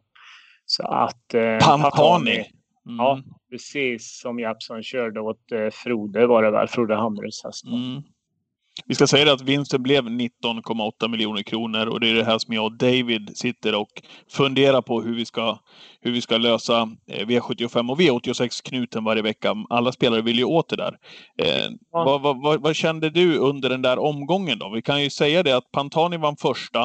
så 0.66 0.82
att... 0.86 1.34
Eh, 1.34 1.58
Pantani. 1.58 2.44
Mm. 2.86 2.96
Ja, 2.98 3.22
precis 3.50 4.20
som 4.20 4.38
Jeppsson 4.38 4.82
körde 4.82 5.20
åt 5.20 5.52
eh, 5.52 5.70
Frode 5.72 6.26
var 6.26 6.42
det 6.42 6.50
väl, 6.50 6.68
Frode 6.68 6.94
Hamres 6.96 7.44
häst. 7.44 7.64
Mm. 7.64 8.02
Vi 8.86 8.94
ska 8.94 9.06
säga 9.06 9.24
det 9.24 9.32
att 9.32 9.40
vinsten 9.40 9.82
blev 9.82 10.04
19,8 10.04 11.08
miljoner 11.08 11.42
kronor 11.42 11.86
och 11.86 12.00
det 12.00 12.10
är 12.10 12.14
det 12.14 12.24
här 12.24 12.38
som 12.38 12.54
jag 12.54 12.64
och 12.64 12.72
David 12.72 13.36
sitter 13.36 13.74
och 13.74 13.88
funderar 14.30 14.82
på 14.82 15.02
hur 15.02 15.14
vi 15.14 15.24
ska, 15.24 15.58
hur 16.00 16.12
vi 16.12 16.20
ska 16.20 16.38
lösa 16.38 16.80
eh, 17.06 17.26
V75 17.26 17.90
och 17.90 18.00
V86-knuten 18.00 19.04
varje 19.04 19.22
vecka. 19.22 19.54
Alla 19.70 19.92
spelare 19.92 20.22
vill 20.22 20.38
ju 20.38 20.44
åt 20.44 20.68
det 20.68 20.76
där. 20.76 20.96
Eh, 21.42 21.70
Ja. 21.92 22.04
vad, 22.04 22.20
vad, 22.22 22.42
vad, 22.42 22.62
vad 22.62 22.76
kände 22.76 23.10
du 23.10 23.36
under 23.38 23.68
den 23.68 23.82
där 23.82 23.98
omgången 23.98 24.58
då? 24.58 24.70
Vi 24.74 24.82
kan 24.82 25.02
ju 25.02 25.10
säga 25.10 25.42
det 25.42 25.56
att 25.56 25.70
Pantani 25.72 26.16
vann 26.16 26.36
första. 26.36 26.84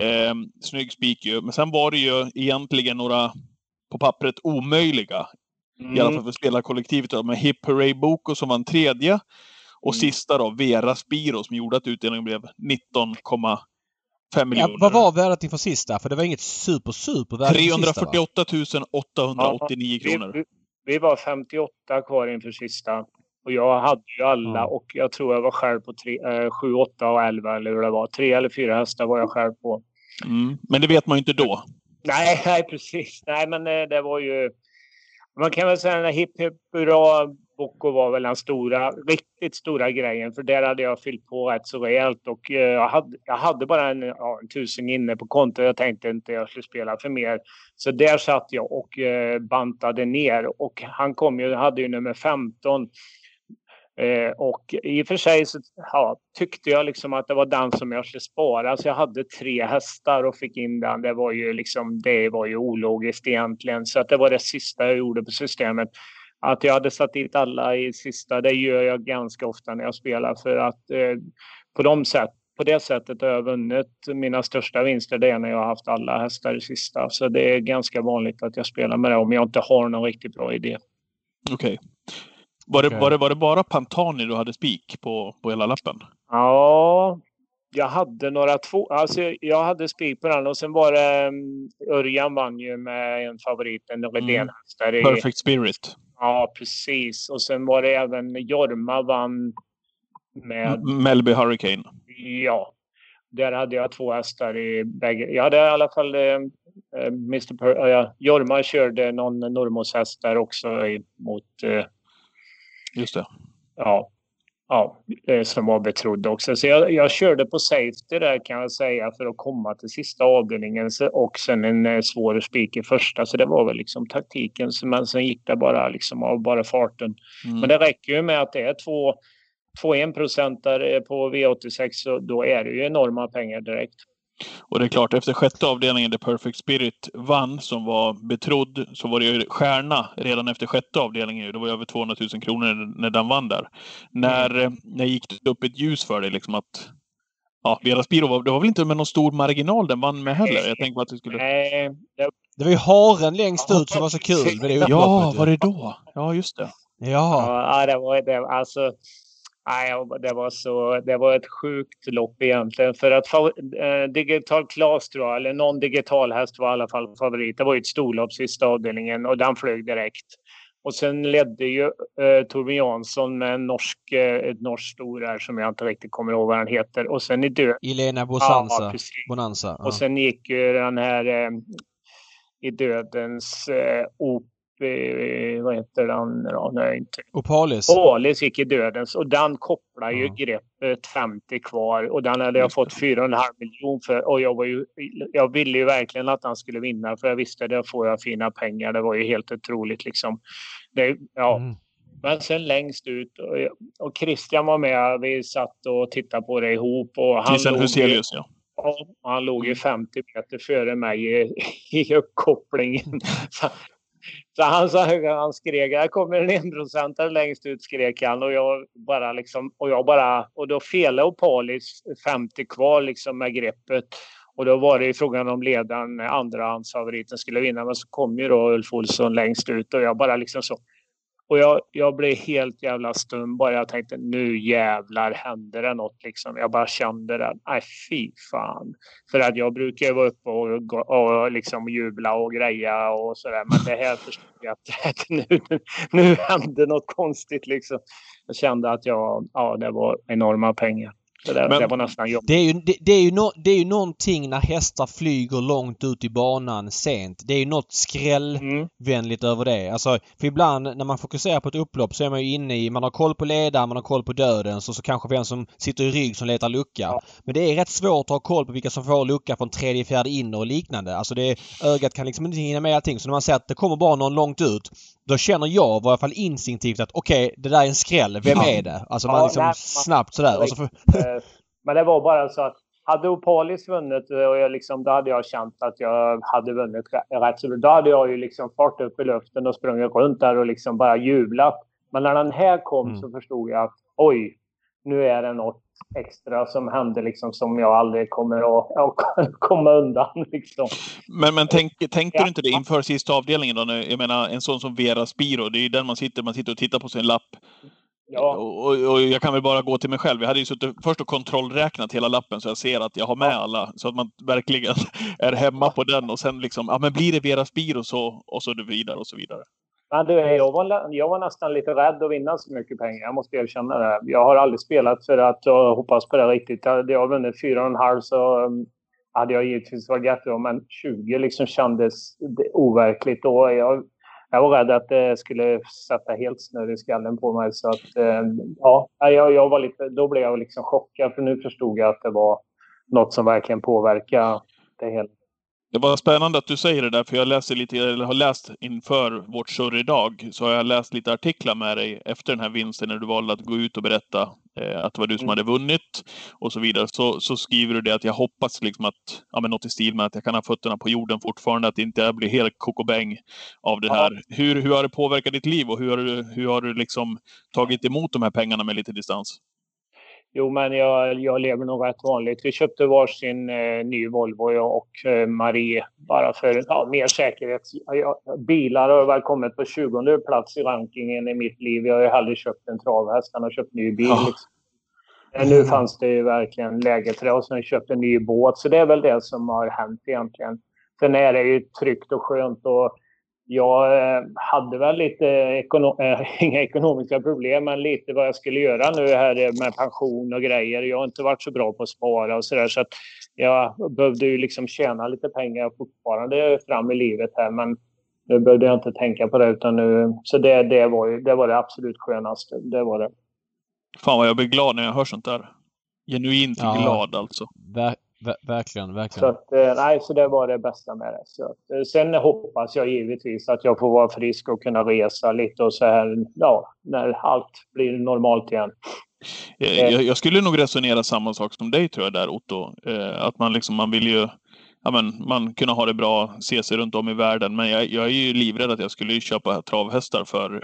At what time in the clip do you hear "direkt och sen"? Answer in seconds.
169.86-171.22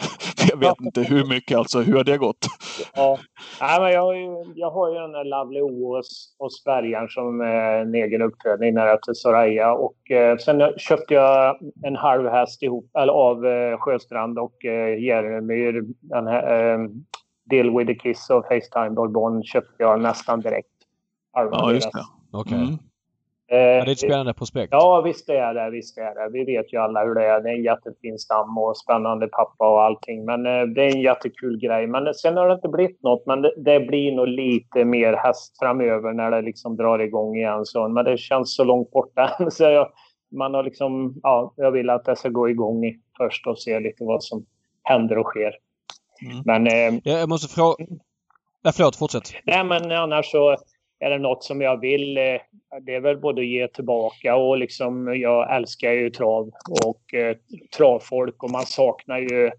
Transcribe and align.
jag 0.50 0.56
vet 0.56 0.74
ja. 0.78 0.84
inte 0.84 1.02
hur 1.02 1.24
mycket. 1.24 1.58
Alltså, 1.58 1.80
hur 1.80 1.96
har 1.96 2.04
det 2.04 2.18
gått? 2.18 2.46
Ja, 2.94 3.18
ja 3.60 3.78
men 3.80 3.92
jag, 3.92 4.02
har 4.02 4.14
ju, 4.14 4.52
jag 4.54 4.70
har 4.70 4.88
ju 4.88 4.94
den 4.94 5.12
där 5.12 5.24
Lovely 5.24 5.60
OS 5.60 6.36
och 6.38 6.52
Spergaren 6.52 7.08
som 7.08 7.40
är 7.40 7.80
en 7.80 7.94
egen 7.94 8.22
uppfödning 8.22 8.74
nära 8.74 8.96
till 8.96 9.14
Soraya. 9.14 9.72
Och 9.72 10.10
eh, 10.10 10.36
sen 10.36 10.78
köpte 10.78 11.14
jag 11.14 11.56
en 11.82 11.96
halv 11.96 12.28
häst 12.28 12.62
ihop, 12.62 12.90
eller 12.98 13.12
av 13.12 13.46
eh, 13.46 13.78
Sjöstrand 13.78 14.38
och 14.38 14.64
eh, 14.64 15.02
Järemyr. 15.02 15.84
Den 16.00 16.26
här, 16.26 16.72
eh, 16.72 16.88
Deal 17.50 17.78
with 17.78 17.86
the 17.86 17.94
Kiss 17.94 18.30
och 18.30 18.44
Facetime 18.48 18.90
Bourbon 18.90 19.42
köpte 19.42 19.82
jag 19.82 20.00
nästan 20.00 20.40
direkt. 20.40 20.68
Ja, 21.32 21.72
just 21.72 21.92
det. 21.92 22.04
Okej. 22.32 22.54
Okay. 22.54 22.66
Mm. 22.66 22.78
Ja, 23.52 23.56
det 23.56 23.62
är 23.62 23.88
ett 23.88 23.98
spännande 23.98 24.34
prospekt. 24.34 24.72
Ja, 24.72 25.00
visst 25.00 25.28
är 25.28 25.54
det. 25.54 25.70
Visst 25.70 25.98
är 25.98 26.14
det. 26.14 26.30
Vi 26.32 26.44
vet 26.44 26.72
ju 26.72 26.78
alla 26.78 27.04
hur 27.04 27.14
det 27.14 27.26
är. 27.26 27.40
Det 27.40 27.48
är 27.48 27.54
en 27.54 27.62
jättefin 27.62 28.18
stam 28.18 28.58
och 28.58 28.76
spännande 28.76 29.28
pappa 29.28 29.68
och 29.68 29.82
allting. 29.82 30.24
Men 30.24 30.46
eh, 30.46 30.62
det 30.62 30.84
är 30.84 30.94
en 30.94 31.00
jättekul 31.00 31.60
grej. 31.60 31.86
Men 31.86 32.14
sen 32.14 32.36
har 32.36 32.48
det 32.48 32.54
inte 32.54 32.68
blivit 32.68 33.02
något. 33.02 33.26
Men 33.26 33.42
det, 33.42 33.52
det 33.56 33.80
blir 33.80 34.12
nog 34.12 34.28
lite 34.28 34.84
mer 34.84 35.12
häst 35.12 35.58
framöver 35.58 36.12
när 36.12 36.30
det 36.30 36.42
liksom 36.42 36.76
drar 36.76 36.98
igång 36.98 37.36
igen. 37.36 37.66
Så, 37.66 37.88
men 37.88 38.04
det 38.04 38.18
känns 38.18 38.56
så 38.56 38.64
långt 38.64 38.90
borta. 38.90 39.36
så 39.50 39.64
jag, 39.64 39.88
man 40.32 40.54
har 40.54 40.62
liksom, 40.62 41.20
ja, 41.22 41.54
jag 41.56 41.70
vill 41.70 41.90
att 41.90 42.04
det 42.04 42.16
ska 42.16 42.28
gå 42.28 42.48
igång 42.48 42.82
först 43.18 43.46
och 43.46 43.58
se 43.58 43.80
lite 43.80 44.04
vad 44.04 44.22
som 44.22 44.46
händer 44.82 45.18
och 45.18 45.26
sker. 45.26 45.52
Mm. 46.22 46.42
Men... 46.44 46.66
Eh, 46.66 47.00
jag 47.04 47.28
måste 47.28 47.54
fråga... 47.54 47.86
Nej, 48.64 48.72
förlåt. 48.76 48.96
Fortsätt. 48.96 49.32
Nej, 49.44 49.64
men 49.64 49.92
annars 49.92 50.30
så 50.30 50.56
är 51.00 51.10
det 51.10 51.18
något 51.18 51.44
som 51.44 51.60
jag 51.60 51.80
vill, 51.80 52.16
eh, 52.16 52.40
det 52.80 52.94
är 52.94 53.00
väl 53.00 53.18
både 53.18 53.44
ge 53.44 53.68
tillbaka 53.68 54.36
och 54.36 54.58
liksom, 54.58 55.20
jag 55.20 55.56
älskar 55.56 55.92
ju 55.92 56.10
trav 56.10 56.50
och 56.84 57.14
eh, 57.14 57.36
travfolk 57.76 58.42
och 58.42 58.50
man 58.50 58.66
saknar 58.66 59.18
ju 59.18 59.50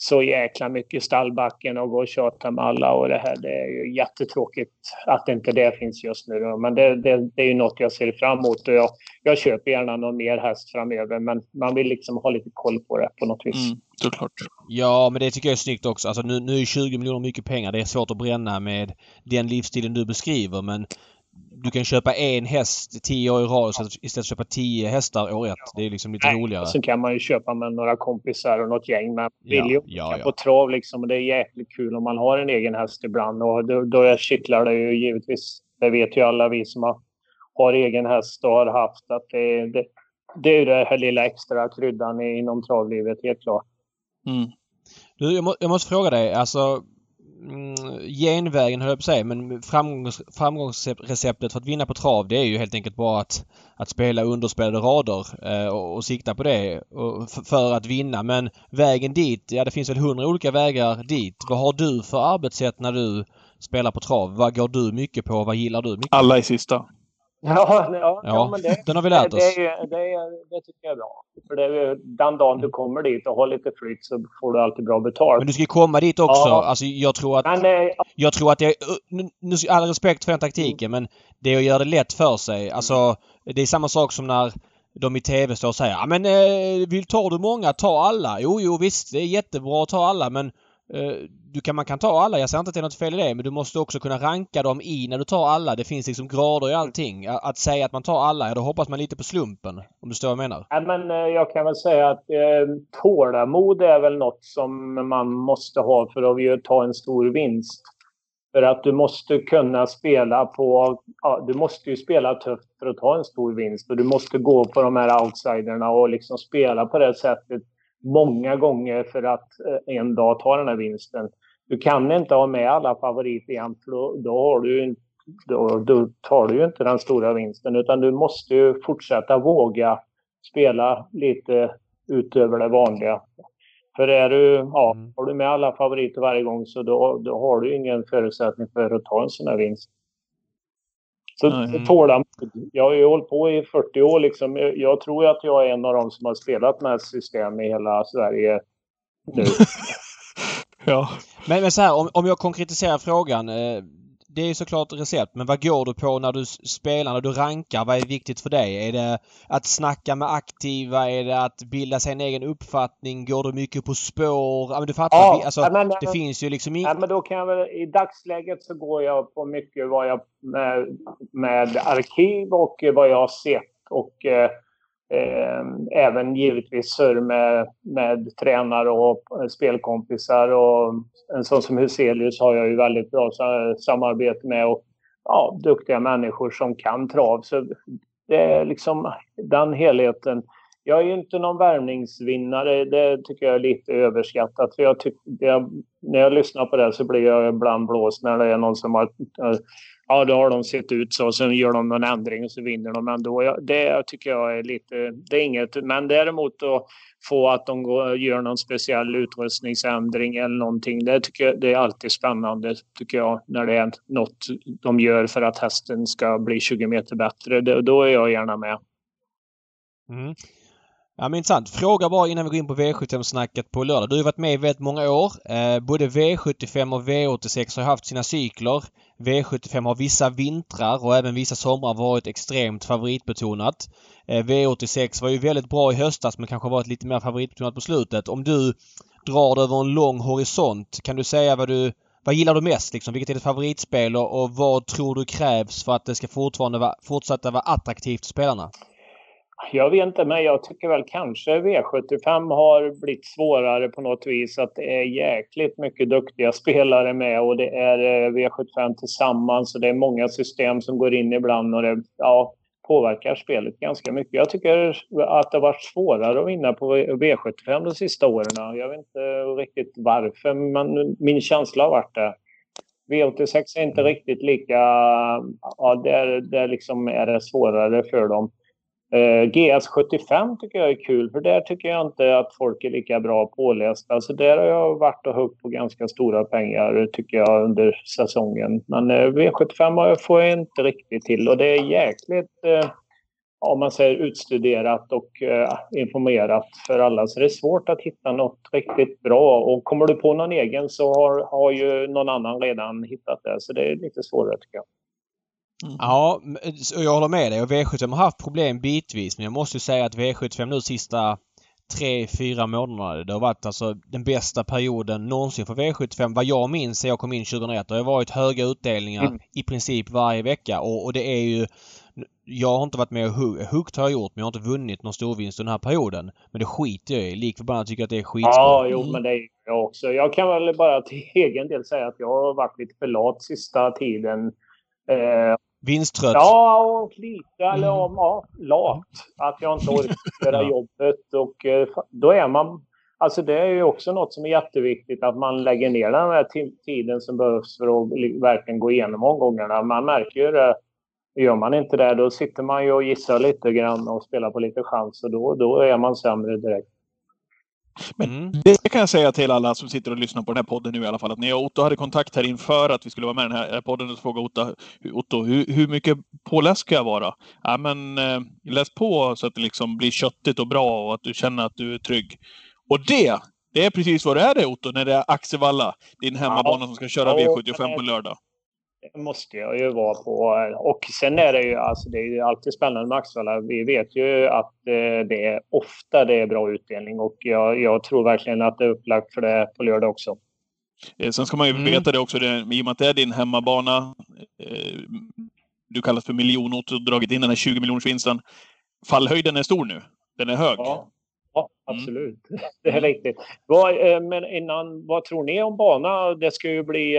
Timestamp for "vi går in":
222.44-222.66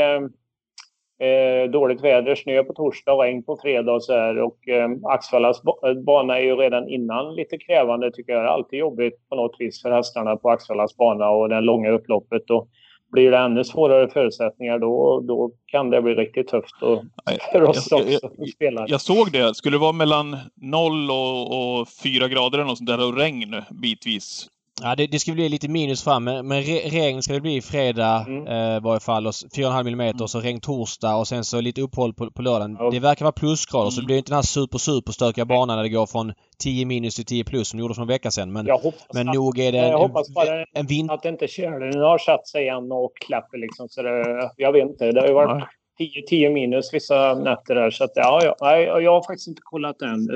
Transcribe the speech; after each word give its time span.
eh, 1.19 1.71
dåligt 1.71 2.03
väder, 2.03 2.35
snö 2.35 2.63
på 2.63 2.73
torsdag 2.73 3.13
och 3.13 3.23
regn 3.23 3.43
på 3.43 3.57
fredag 3.57 3.93
och 3.93 4.03
så 4.03 4.13
här. 4.13 4.41
Och 4.41 4.69
eh, 4.69 4.89
Axvallas 5.03 5.61
bana 6.05 6.37
är 6.37 6.43
ju 6.43 6.55
redan 6.55 6.89
innan 6.89 7.35
lite 7.35 7.57
krävande 7.57 8.11
tycker 8.11 8.33
jag. 8.33 8.43
Det 8.43 8.47
är 8.47 8.51
alltid 8.51 8.79
jobbigt 8.79 9.29
på 9.29 9.35
något 9.35 9.55
vis 9.59 9.81
för 9.81 9.91
hästarna 9.91 10.35
på 10.35 10.49
Axvallas 10.49 10.97
bana 10.97 11.29
och 11.29 11.49
det 11.49 11.61
långa 11.61 11.91
upploppet. 11.91 12.49
Och 12.49 12.67
blir 13.11 13.31
det 13.31 13.37
ännu 13.37 13.63
svårare 13.63 14.07
förutsättningar 14.07 14.79
då, 14.79 15.19
då 15.27 15.51
kan 15.65 15.89
det 15.89 16.01
bli 16.01 16.15
riktigt 16.15 16.47
tufft 16.47 16.81
och, 16.81 17.03
för 17.51 17.63
oss 17.63 17.87
jag, 17.91 18.01
jag, 18.09 18.21
jag, 18.59 18.89
jag, 18.89 19.01
såg 19.01 19.31
det. 19.31 19.55
Skulle 19.55 19.75
det 19.75 19.81
vara 19.81 19.91
mellan 19.91 20.37
0 20.55 21.11
och, 21.11 21.79
och 21.79 21.87
4 22.03 22.27
grader 22.27 22.57
eller 22.57 22.67
något 22.67 22.77
sånt 22.77 22.89
där 22.89 23.07
och 23.07 23.17
regn 23.17 23.55
bitvis 23.81 24.47
Ja, 24.81 24.95
det, 24.95 25.07
det 25.07 25.19
ska 25.19 25.31
bli 25.31 25.49
lite 25.49 25.67
minus 25.67 26.03
fram 26.03 26.23
men, 26.23 26.47
men 26.47 26.63
regn 26.63 27.21
ska 27.21 27.33
det 27.33 27.41
bli 27.41 27.61
fredag 27.61 28.25
mm. 28.27 28.47
eh, 28.47 28.81
varje 28.81 28.99
fall. 28.99 29.27
4,5 29.27 29.87
mm 29.87 30.15
och 30.21 30.29
så 30.29 30.39
regn 30.39 30.59
torsdag 30.59 31.15
och 31.15 31.27
sen 31.27 31.43
så 31.43 31.61
lite 31.61 31.81
uppehåll 31.81 32.13
på, 32.13 32.31
på 32.31 32.41
lördagen. 32.41 32.77
Ja. 32.79 32.89
Det 32.89 32.99
verkar 32.99 33.25
vara 33.25 33.31
plusgrader 33.31 33.85
mm. 33.85 33.91
så 33.91 34.01
det 34.01 34.05
blir 34.05 34.17
inte 34.17 34.31
den 34.31 34.35
här 34.35 34.41
super 34.41 34.77
super 34.77 35.11
stökiga 35.11 35.45
banan 35.45 35.77
där 35.77 35.83
det 35.83 35.89
går 35.89 36.05
från 36.05 36.33
10 36.63 36.85
minus 36.85 37.15
till 37.15 37.25
10 37.25 37.43
plus 37.43 37.67
som 37.67 37.77
det 37.77 37.81
gjorde 37.81 37.93
för 37.93 38.01
en 38.01 38.07
vecka 38.07 38.31
sedan. 38.31 38.51
Men, 38.51 38.65
men 39.13 39.29
att, 39.29 39.35
nog 39.35 39.59
är 39.59 39.71
det 39.71 39.79
en, 39.79 39.89
jag 39.89 39.97
hoppas 39.97 40.33
bara 40.33 40.65
en 40.73 40.85
vind... 40.85 41.11
att 41.11 41.23
det 41.23 41.29
inte 41.29 41.47
kölen 41.47 42.01
har 42.01 42.17
satt 42.17 42.47
sig 42.47 42.61
igen 42.61 42.91
och 42.91 43.11
klappar 43.27 43.57
liksom. 43.57 43.89
Så 43.89 44.01
det, 44.01 44.51
jag 44.55 44.71
vet 44.71 44.89
inte. 44.89 45.11
Det 45.11 45.21
har 45.21 45.27
ju 45.27 45.33
varit 45.33 45.61
ja. 45.61 45.67
10, 45.97 46.21
10 46.27 46.49
minus 46.49 46.93
vissa 46.93 47.35
nätter 47.35 47.75
där. 47.75 47.91
Så 47.91 48.03
att, 48.03 48.11
ja, 48.15 48.39
ja, 48.43 48.55
nej, 48.61 48.83
jag 48.83 49.11
har 49.11 49.23
faktiskt 49.23 49.47
inte 49.47 49.61
kollat 49.63 50.01
än. 50.01 50.27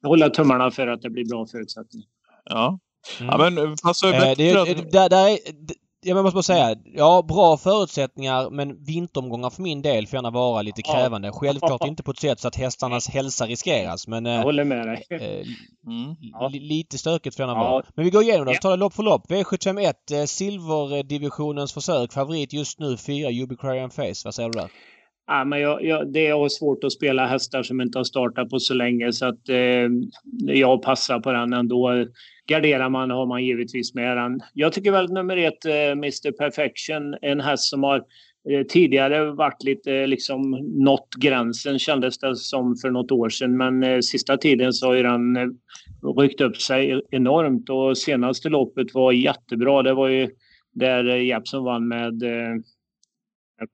Jag 0.00 0.08
håller 0.08 0.28
tummarna 0.28 0.70
för 0.70 0.86
att 0.86 1.02
det 1.02 1.10
blir 1.10 1.28
bra 1.28 1.46
förutsättningar. 1.46 2.06
Ja, 2.44 2.78
Mm. 3.20 3.40
Ja, 3.40 3.50
men 3.50 3.76
fast 3.76 4.00
så 4.00 4.06
är 4.06 4.12
det, 4.12 4.34
det, 4.34 4.74
det, 4.74 4.90
där, 4.90 5.08
där 5.08 5.28
är, 5.28 5.38
jag 6.02 6.22
måste 6.22 6.34
bara 6.34 6.42
säga, 6.42 6.76
ja 6.84 7.24
bra 7.28 7.56
förutsättningar 7.56 8.50
men 8.50 8.84
vinteromgångar 8.84 9.50
för 9.50 9.62
min 9.62 9.82
del 9.82 10.06
får 10.06 10.16
gärna 10.16 10.30
vara 10.30 10.62
lite 10.62 10.82
krävande. 10.82 11.32
Självklart 11.32 11.84
inte 11.86 12.02
på 12.02 12.10
ett 12.10 12.18
sätt 12.18 12.40
så 12.40 12.48
att 12.48 12.56
hästarnas 12.56 13.08
hälsa 13.08 13.46
riskeras 13.46 14.08
men... 14.08 14.24
Jag 14.24 14.42
håller 14.42 14.64
med 14.64 14.86
dig. 14.86 15.04
Eh, 15.10 15.46
mm. 15.86 16.52
Lite 16.52 16.98
stökigt 16.98 17.36
får 17.36 17.42
gärna 17.42 17.60
ja. 17.60 17.70
vara. 17.70 17.84
Men 17.94 18.04
vi 18.04 18.10
går 18.10 18.22
igenom 18.22 18.46
det 18.46 18.54
så 18.54 18.60
tar 18.60 18.70
det 18.70 18.76
lopp 18.76 18.94
för 18.94 19.02
lopp. 19.02 19.30
V751, 19.30 19.92
eh, 20.12 20.24
silverdivisionens 20.24 21.72
försök. 21.72 22.12
Favorit 22.12 22.52
just 22.52 22.80
nu 22.80 22.96
4, 22.96 23.42
Ubiquarian 23.42 23.90
Face. 23.90 24.22
Vad 24.24 24.34
säger 24.34 24.48
du 24.48 24.58
där? 24.58 24.70
Ja, 25.26 25.44
men 25.44 25.60
jag, 25.60 25.84
jag, 25.84 26.12
det 26.12 26.26
är 26.26 26.48
svårt 26.48 26.84
att 26.84 26.92
spela 26.92 27.26
hästar 27.26 27.62
som 27.62 27.80
inte 27.80 27.98
har 27.98 28.04
startat 28.04 28.50
på 28.50 28.58
så 28.58 28.74
länge 28.74 29.12
så 29.12 29.26
att 29.26 29.48
eh, 29.48 29.88
jag 30.46 30.82
passar 30.82 31.20
på 31.20 31.32
den 31.32 31.52
ändå 31.52 32.06
garderar 32.48 32.88
man 32.88 33.10
har 33.10 33.26
man 33.26 33.44
givetvis 33.44 33.94
med 33.94 34.16
den. 34.16 34.40
Jag 34.54 34.72
tycker 34.72 34.92
väl 34.92 35.12
nummer 35.12 35.36
ett, 35.36 35.64
eh, 35.64 35.72
Mr 35.72 36.32
Perfection, 36.32 37.16
en 37.22 37.40
häst 37.40 37.64
som 37.64 37.82
har 37.82 37.96
eh, 38.50 38.66
tidigare 38.68 39.30
varit 39.30 39.64
lite 39.64 40.06
liksom 40.06 40.50
nått 40.84 41.08
gränsen 41.18 41.78
kändes 41.78 42.18
det 42.18 42.36
som 42.36 42.76
för 42.76 42.90
något 42.90 43.10
år 43.10 43.28
sedan. 43.28 43.56
Men 43.56 43.82
eh, 43.82 44.00
sista 44.00 44.36
tiden 44.36 44.72
så 44.72 44.86
har 44.86 44.94
ju 44.94 45.02
den 45.02 45.36
eh, 45.36 45.48
ryckt 46.18 46.40
upp 46.40 46.56
sig 46.56 47.02
enormt 47.10 47.70
och 47.70 47.98
senaste 47.98 48.48
loppet 48.48 48.94
var 48.94 49.12
jättebra. 49.12 49.82
Det 49.82 49.94
var 49.94 50.08
ju 50.08 50.28
där 50.74 51.04
Jeppson 51.04 51.64
vann 51.64 51.88
med 51.88 52.22
eh, 52.22 52.54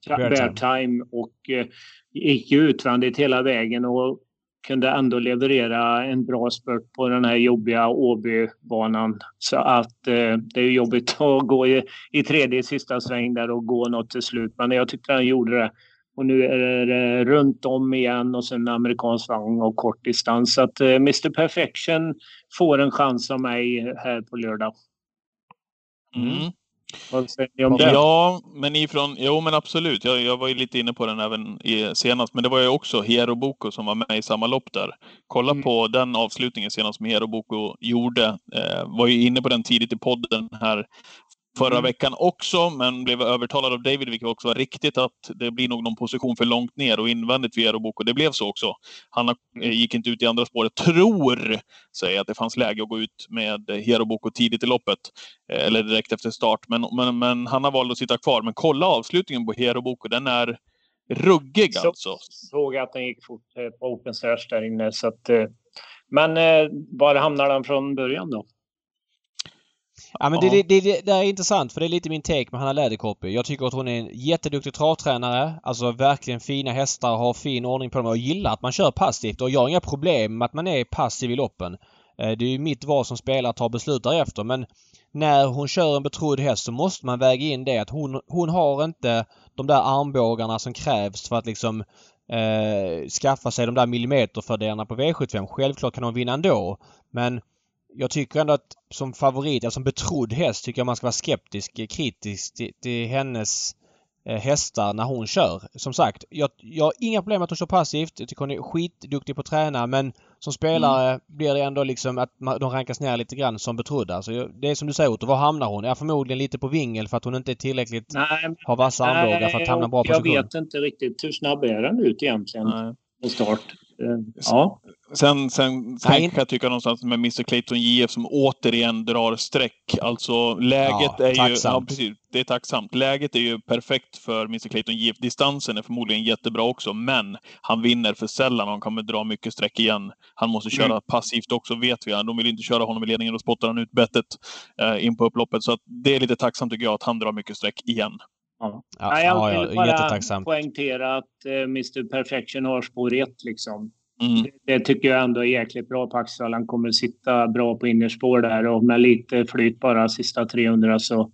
Bear 0.06 0.52
Time 0.54 1.04
och 1.12 1.50
eh, 1.50 1.66
gick 2.12 2.52
utvändigt 2.52 3.18
hela 3.18 3.42
vägen 3.42 3.84
och 3.84 4.20
kunde 4.66 4.88
ändå 4.88 5.18
leverera 5.18 6.04
en 6.04 6.24
bra 6.24 6.50
spurt 6.50 6.92
på 6.92 7.08
den 7.08 7.24
här 7.24 7.36
jobbiga 7.36 7.88
Åbybanan. 7.88 9.18
Så 9.38 9.56
att 9.56 10.06
eh, 10.06 10.36
det 10.36 10.60
är 10.60 10.70
jobbigt 10.70 11.10
att 11.20 11.46
gå 11.46 11.66
i, 11.66 11.82
i 12.10 12.22
tredje 12.22 12.62
sista 12.62 13.00
sväng 13.00 13.34
där 13.34 13.50
och 13.50 13.66
gå 13.66 13.88
något 13.88 14.10
till 14.10 14.22
slut. 14.22 14.54
Men 14.58 14.70
jag 14.70 14.88
tyckte 14.88 15.12
han 15.12 15.26
gjorde 15.26 15.58
det. 15.58 15.72
Och 16.16 16.26
nu 16.26 16.44
är 16.44 16.86
det 16.86 17.18
eh, 17.18 17.24
runt 17.24 17.64
om 17.64 17.94
igen 17.94 18.34
och 18.34 18.44
sen 18.44 18.68
amerikansk 18.68 19.28
vagn 19.28 19.62
och 19.62 19.76
kort 19.76 20.04
distans. 20.04 20.54
Så 20.54 20.62
att 20.62 20.80
eh, 20.80 20.88
Mr 20.88 21.30
Perfection 21.30 22.14
får 22.58 22.78
en 22.78 22.90
chans 22.90 23.30
av 23.30 23.40
mig 23.40 23.94
här 23.96 24.22
på 24.22 24.36
lördag. 24.36 24.74
Mm. 26.16 26.52
Vad 27.12 27.30
säger 27.30 27.50
ni 27.58 27.64
om 27.64 27.76
det? 27.76 27.92
Ja, 27.92 28.40
men 28.54 28.76
ifrån, 28.76 29.16
jo 29.18 29.40
men 29.40 29.54
absolut. 29.54 30.04
Jag, 30.04 30.20
jag 30.20 30.36
var 30.36 30.48
ju 30.48 30.54
lite 30.54 30.78
inne 30.78 30.92
på 30.92 31.06
den 31.06 31.20
även 31.20 31.66
i, 31.66 31.94
senast, 31.94 32.34
men 32.34 32.42
det 32.42 32.48
var 32.48 32.58
ju 32.58 32.68
också 32.68 33.02
Hero 33.02 33.34
Boko 33.34 33.70
som 33.70 33.86
var 33.86 33.94
med 33.94 34.18
i 34.18 34.22
samma 34.22 34.46
lopp 34.46 34.72
där. 34.72 34.90
Kolla 35.26 35.50
mm. 35.50 35.62
på 35.62 35.88
den 35.88 36.16
avslutningen 36.16 36.70
senast 36.70 36.96
som 36.96 37.06
Hero 37.06 37.26
Boko 37.26 37.76
gjorde. 37.80 38.24
Eh, 38.54 38.84
var 38.86 39.06
ju 39.06 39.22
inne 39.22 39.42
på 39.42 39.48
den 39.48 39.62
tidigt 39.62 39.92
i 39.92 39.98
podden 39.98 40.48
här 40.60 40.86
förra 41.58 41.78
mm. 41.78 41.82
veckan 41.82 42.14
också, 42.16 42.70
men 42.70 43.04
blev 43.04 43.22
övertalad 43.22 43.72
av 43.72 43.82
David, 43.82 44.08
vilket 44.08 44.28
också 44.28 44.48
var 44.48 44.54
riktigt, 44.54 44.98
att 44.98 45.30
det 45.34 45.50
blir 45.50 45.68
nog 45.68 45.84
någon 45.84 45.96
position 45.96 46.36
för 46.36 46.44
långt 46.44 46.76
ner 46.76 47.00
och 47.00 47.08
invändigt 47.08 47.58
vid 47.58 47.66
Aerobok. 47.66 48.00
Och 48.00 48.04
det 48.04 48.14
blev 48.14 48.30
så 48.30 48.48
också. 48.48 48.74
Han 49.10 49.28
eh, 49.28 49.70
gick 49.70 49.94
inte 49.94 50.10
ut 50.10 50.22
i 50.22 50.26
andra 50.26 50.46
spåret. 50.46 50.74
Tror, 50.74 51.60
säger 51.96 52.20
att 52.20 52.26
det 52.26 52.34
fanns 52.34 52.56
läge 52.56 52.82
att 52.82 52.88
gå 52.88 52.98
ut 52.98 53.26
med 53.28 53.70
Heroboko 53.86 54.30
tidigt 54.30 54.62
i 54.62 54.66
loppet. 54.66 54.98
Eh, 55.52 55.66
eller 55.66 55.82
direkt 55.82 56.12
efter 56.12 56.30
start. 56.30 56.60
Men, 56.68 56.86
men, 56.96 57.18
men 57.18 57.46
han 57.46 57.64
har 57.64 57.70
valt 57.70 57.92
att 57.92 57.98
sitta 57.98 58.18
kvar. 58.18 58.42
Men 58.42 58.54
kolla 58.54 58.86
avslutningen 58.86 59.46
på 59.46 59.52
Heroboko. 59.52 60.08
Den 60.08 60.26
är 60.26 60.58
ruggig 61.10 61.74
så, 61.74 61.88
alltså. 61.88 62.16
Såg 62.20 62.76
att 62.76 62.92
den 62.92 63.06
gick 63.06 63.24
fort 63.26 63.56
eh, 63.56 63.78
på 63.78 63.86
Open 63.86 64.14
Search 64.14 64.46
där 64.50 64.64
inne. 64.64 64.92
Så 64.92 65.08
att, 65.08 65.30
men 66.10 66.34
var 66.98 67.14
hamnar 67.14 67.48
den 67.48 67.64
från 67.64 67.94
början 67.94 68.30
då? 68.30 68.46
Ja 70.18 70.28
men 70.28 70.40
det, 70.40 70.48
det, 70.48 70.80
det, 70.80 71.00
det, 71.06 71.12
är 71.12 71.22
intressant 71.22 71.72
för 71.72 71.80
det 71.80 71.86
är 71.86 71.88
lite 71.88 72.08
min 72.08 72.22
take 72.22 72.46
med 72.50 72.60
Hanna 72.60 72.72
Läderkoppi. 72.72 73.34
Jag 73.34 73.44
tycker 73.44 73.66
att 73.66 73.72
hon 73.72 73.88
är 73.88 74.00
en 74.00 74.08
jätteduktig 74.12 74.74
travtränare. 74.74 75.54
Alltså 75.62 75.92
verkligen 75.92 76.40
fina 76.40 76.72
hästar, 76.72 77.16
har 77.16 77.34
fin 77.34 77.64
ordning 77.64 77.90
på 77.90 77.98
dem 77.98 78.06
och 78.06 78.16
gillar 78.16 78.52
att 78.52 78.62
man 78.62 78.72
kör 78.72 78.90
passivt. 78.90 79.40
Och 79.40 79.50
jag 79.50 79.60
har 79.60 79.68
inga 79.68 79.80
problem 79.80 80.38
med 80.38 80.46
att 80.46 80.52
man 80.52 80.66
är 80.66 80.84
passiv 80.84 81.30
i 81.30 81.36
loppen. 81.36 81.76
Eh, 82.18 82.30
det 82.30 82.44
är 82.44 82.48
ju 82.48 82.58
mitt 82.58 82.84
val 82.84 83.04
som 83.04 83.16
spelare 83.16 83.50
att 83.50 83.56
ta 83.56 83.68
beslut 83.68 84.02
därefter 84.02 84.44
men 84.44 84.66
när 85.12 85.46
hon 85.46 85.68
kör 85.68 85.96
en 85.96 86.02
betrodd 86.02 86.40
häst 86.40 86.64
så 86.64 86.72
måste 86.72 87.06
man 87.06 87.18
väga 87.18 87.44
in 87.44 87.64
det 87.64 87.78
att 87.78 87.90
hon, 87.90 88.20
hon 88.28 88.48
har 88.48 88.84
inte 88.84 89.24
de 89.54 89.66
där 89.66 90.00
armbågarna 90.00 90.58
som 90.58 90.72
krävs 90.72 91.28
för 91.28 91.36
att 91.36 91.46
liksom 91.46 91.80
eh, 92.28 93.08
skaffa 93.08 93.50
sig 93.50 93.66
de 93.66 93.74
där 93.74 93.86
millimeterfördelarna 93.86 94.86
på 94.86 94.96
V75. 94.96 95.46
Självklart 95.46 95.94
kan 95.94 96.04
hon 96.04 96.14
vinna 96.14 96.32
ändå 96.32 96.78
men 97.10 97.40
jag 97.96 98.10
tycker 98.10 98.40
ändå 98.40 98.52
att 98.52 98.76
som 98.90 99.12
favorit, 99.12 99.64
alltså 99.64 99.76
som 99.76 99.84
betrodd 99.84 100.32
häst, 100.32 100.64
tycker 100.64 100.80
jag 100.80 100.86
man 100.86 100.96
ska 100.96 101.06
vara 101.06 101.12
skeptisk, 101.12 101.90
kritisk 101.90 102.54
till, 102.54 102.72
till 102.82 103.08
hennes 103.08 103.76
eh, 104.28 104.38
hästar 104.38 104.92
när 104.92 105.04
hon 105.04 105.26
kör. 105.26 105.62
Som 105.74 105.92
sagt, 105.92 106.24
jag, 106.30 106.50
jag 106.56 106.84
har 106.84 106.92
inga 107.00 107.22
problem 107.22 107.40
med 107.40 107.44
att 107.44 107.50
hon 107.50 107.56
kör 107.56 107.66
passivt. 107.66 108.20
Jag 108.20 108.28
tycker 108.28 108.40
hon 108.40 108.50
är 108.50 108.62
skitduktig 108.62 109.34
på 109.34 109.40
att 109.40 109.46
träna 109.46 109.86
men 109.86 110.12
som 110.38 110.52
spelare 110.52 111.08
mm. 111.08 111.20
blir 111.26 111.54
det 111.54 111.62
ändå 111.62 111.84
liksom 111.84 112.18
att 112.18 112.30
de 112.38 112.70
rankas 112.70 113.00
ner 113.00 113.16
lite 113.16 113.36
grann 113.36 113.58
som 113.58 113.76
betrodda. 113.76 114.14
Alltså, 114.14 114.46
det 114.46 114.70
är 114.70 114.74
som 114.74 114.88
du 114.88 114.94
säger 114.94 115.10
Otto, 115.10 115.26
var 115.26 115.36
hamnar 115.36 115.66
hon? 115.66 115.84
Ja, 115.84 115.94
förmodligen 115.94 116.38
lite 116.38 116.58
på 116.58 116.68
vingel 116.68 117.08
för 117.08 117.16
att 117.16 117.24
hon 117.24 117.34
inte 117.34 117.52
är 117.52 117.56
tillräckligt 117.56 118.14
nej, 118.14 118.56
har 118.64 118.76
vassa 118.76 119.04
armbågar 119.04 119.48
för 119.48 119.60
att 119.60 119.68
hamna 119.68 119.88
bra 119.88 120.04
position. 120.04 120.32
Jag 120.32 120.42
vet 120.42 120.54
inte 120.54 120.78
riktigt 120.78 121.24
hur 121.24 121.32
snabb 121.32 121.64
är 121.64 121.82
den 121.82 121.98
ut 121.98 122.22
egentligen 122.22 122.66
nej. 122.66 122.94
på 123.22 123.28
start. 123.28 123.60
Eh, 124.02 124.18
ja. 124.34 124.80
Sen, 125.14 125.50
sen, 125.50 125.98
sen 125.98 126.30
kan 126.30 126.38
jag 126.38 126.48
tycka 126.48 126.68
någonstans 126.68 127.02
med 127.02 127.18
Mr 127.18 127.42
Clayton 127.42 127.80
JF 127.80 128.10
som 128.10 128.26
återigen 128.26 129.04
drar 129.04 129.36
streck. 129.36 129.96
Alltså 130.02 130.54
läget 130.54 131.12
ja, 131.18 131.26
är 131.26 131.48
ju... 131.48 131.56
Ja, 131.64 131.84
precis. 131.88 132.16
Det 132.32 132.40
är 132.40 132.44
tacksamt. 132.44 132.94
Läget 132.94 133.34
är 133.34 133.40
ju 133.40 133.60
perfekt 133.60 134.16
för 134.16 134.44
Mr 134.44 134.68
Clayton 134.68 134.96
JF. 134.96 135.16
Distansen 135.18 135.78
är 135.78 135.82
förmodligen 135.82 136.24
jättebra 136.24 136.62
också, 136.62 136.92
men 136.92 137.36
han 137.60 137.82
vinner 137.82 138.14
för 138.14 138.26
sällan 138.26 138.68
och 138.68 138.72
han 138.72 138.80
kommer 138.80 139.02
dra 139.02 139.24
mycket 139.24 139.52
streck 139.52 139.80
igen. 139.80 140.12
Han 140.34 140.50
måste 140.50 140.70
köra 140.70 140.86
mm. 140.86 141.02
passivt 141.06 141.52
också, 141.52 141.74
vet 141.74 142.06
vi. 142.06 142.12
De 142.12 142.36
vill 142.36 142.46
inte 142.46 142.62
köra 142.62 142.84
honom 142.84 143.04
i 143.04 143.06
ledningen. 143.06 143.34
Då 143.34 143.38
spottar 143.38 143.68
han 143.68 143.78
ut 143.78 143.90
bettet 143.90 144.26
eh, 144.80 145.06
in 145.06 145.16
på 145.16 145.24
upploppet. 145.24 145.62
Så 145.62 145.72
att 145.72 145.80
det 145.84 146.16
är 146.16 146.20
lite 146.20 146.36
tacksamt 146.36 146.72
tycker 146.72 146.84
jag 146.84 146.94
att 146.94 147.02
han 147.02 147.18
drar 147.18 147.32
mycket 147.32 147.56
streck 147.56 147.80
igen. 147.84 148.12
Ja. 148.58 148.82
Ja, 148.98 149.20
jag 149.20 149.66
vill 149.66 149.76
bara 149.76 150.42
poängtera 150.44 151.16
att 151.16 151.44
eh, 151.46 151.52
Mr 151.52 152.08
Perfection 152.08 152.64
har 152.64 152.82
spår 152.82 153.14
1 153.14 153.28
liksom. 153.44 153.92
Mm. 154.22 154.46
Det 154.66 154.80
tycker 154.80 155.08
jag 155.08 155.24
ändå 155.24 155.40
är 155.40 155.44
jäkligt 155.44 155.88
bra 155.88 156.06
på 156.06 156.16
Axel. 156.16 156.52
Han 156.52 156.66
kommer 156.66 156.90
sitta 156.90 157.48
bra 157.48 157.78
på 157.78 157.86
innerspår 157.86 158.40
där 158.40 158.66
och 158.66 158.84
med 158.84 159.00
lite 159.00 159.44
flyt 159.44 159.80
bara 159.80 160.08
sista 160.08 160.46
300 160.46 160.98
så 160.98 161.30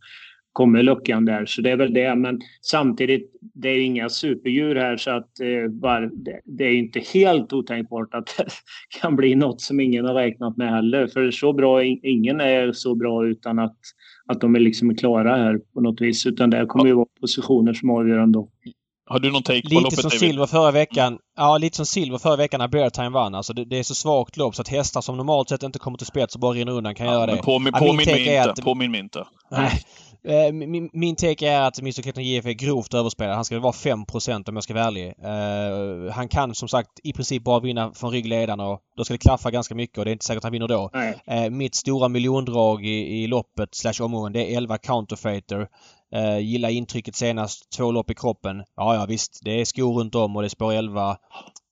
kommer 0.53 0.83
luckan 0.83 1.25
där. 1.25 1.47
Så 1.47 1.63
det 1.63 1.71
är 1.71 1.77
väl 1.77 1.95
det. 1.95 2.15
Men 2.15 2.41
samtidigt, 2.63 3.31
det 3.41 3.69
är 3.69 3.81
inga 3.81 4.09
superdjur 4.09 4.77
här 4.77 4.97
så 4.97 5.11
att 5.11 5.41
eh, 5.41 5.71
var, 5.81 6.11
det, 6.13 6.41
det, 6.45 6.65
är 6.65 6.75
inte 6.75 7.01
helt 7.15 7.53
otänkbart 7.53 8.15
att 8.15 8.35
det 8.39 8.47
kan 9.01 9.17
bli 9.17 9.35
något 9.35 9.61
som 9.61 9.81
ingen 9.81 10.05
har 10.05 10.15
räknat 10.15 10.57
med 10.57 10.71
heller. 10.71 11.07
För 11.07 11.31
så 11.31 11.53
bra, 11.53 11.85
ingen 11.85 12.41
är 12.41 12.73
så 12.73 12.95
bra 12.95 13.27
utan 13.27 13.59
att, 13.59 13.79
att 14.27 14.41
de 14.41 14.55
är 14.55 14.61
liksom 14.61 14.97
klara 14.97 15.37
här 15.37 15.61
på 15.75 15.81
något 15.81 16.01
vis. 16.01 16.27
Utan 16.27 16.51
det 16.51 16.67
kommer 16.67 16.87
ju 16.87 16.95
vara 16.95 17.07
positioner 17.21 17.73
som 17.73 17.91
avgör 17.91 18.19
ändå. 18.19 18.51
Har 19.11 19.19
du 19.19 19.31
någon 19.33 19.43
take 19.43 19.63
på 19.63 19.69
lite 19.69 19.81
loppet 19.83 20.01
som 20.01 20.09
David? 20.09 20.21
Silver 20.21 20.47
förra 20.47 20.71
veckan. 20.71 21.19
Ja, 21.37 21.59
lite 21.59 21.77
som 21.77 21.87
Silver 21.87 22.19
förra 22.19 22.37
veckan 22.37 22.59
när 22.61 22.69
Beartime 22.69 23.09
vann. 23.09 23.35
Alltså 23.35 23.53
det, 23.53 23.65
det, 23.65 23.79
är 23.79 23.83
så 23.83 23.95
svagt 23.95 24.37
lopp 24.37 24.55
så 24.55 24.63
att 24.63 24.69
hästar 24.69 25.01
som 25.01 25.17
normalt 25.17 25.49
sett 25.49 25.63
inte 25.63 25.79
kommer 25.79 25.99
till 25.99 26.07
spets 26.07 26.35
och 26.35 26.41
bara 26.41 26.53
rinner 26.53 26.73
undan 26.73 26.95
kan 26.95 27.07
Ja, 27.07 27.13
göra 27.13 27.27
men 27.27 27.37
det. 27.37 27.43
Påminn, 27.43 27.73
Ja, 27.75 27.81
min 27.81 27.89
påminn 27.91 28.07
mig 28.07 28.37
inte. 28.37 28.51
att- 28.51 28.65
Påminn 28.65 28.91
mig 28.91 29.01
inte. 29.01 29.27
Nej. 29.51 29.83
Eh, 30.29 30.53
Min, 30.53 30.91
min 30.93 31.17
take 31.17 31.49
är 31.49 31.61
att 31.61 31.79
Mr 31.79 32.03
Clayton 32.03 32.25
JF 32.25 32.47
är 32.47 32.53
grovt 32.53 32.95
överspelad. 32.95 33.35
Han 33.35 33.45
ska 33.45 33.55
väl 33.55 33.63
vara 33.63 33.73
5 33.73 34.05
om 34.49 34.55
jag 34.55 34.63
ska 34.65 34.75
vara 34.75 34.85
ärlig. 34.85 35.07
Eh, 35.07 36.13
han 36.15 36.29
kan 36.29 36.55
som 36.55 36.69
sagt 36.69 36.89
i 37.05 37.13
princip 37.13 37.45
bara 37.45 37.61
vinna 37.61 37.93
från 37.95 38.11
ryggledaren 38.13 38.61
och 38.61 38.81
då 38.97 39.05
ska 39.05 39.15
det 39.15 39.19
klaffa 39.19 39.51
ganska 39.51 39.75
mycket 39.75 39.99
och 39.99 40.05
det 40.05 40.11
är 40.11 40.13
inte 40.13 40.25
säkert 40.25 40.39
att 40.39 40.45
han 40.45 40.53
vinner 40.53 40.69
då. 40.69 40.91
Eh, 41.27 41.51
mitt 41.51 41.75
stora 41.75 42.09
miljondrag 42.09 42.85
i, 42.87 43.23
i 43.23 43.27
loppet 43.27 43.75
slash 43.75 44.05
omgången 44.05 44.33
det 44.33 44.53
är 44.53 44.57
11 44.57 44.79
Counterfeiter. 44.79 45.69
Eh, 46.15 46.39
gillar 46.39 46.69
intrycket 46.69 47.17
senast. 47.17 47.71
Två 47.77 47.93
lopp 47.93 48.11
i 48.11 48.15
kroppen. 48.15 48.65
Ja, 48.77 48.95
ja 48.95 49.07
visst. 49.07 49.41
Det 49.43 49.61
är 49.61 49.65
skor 49.65 50.01
runt 50.01 50.15
om 50.15 50.37
och 50.37 50.43
det 50.43 50.47
är 50.47 50.49
spår 50.49 50.73
11 50.73 51.17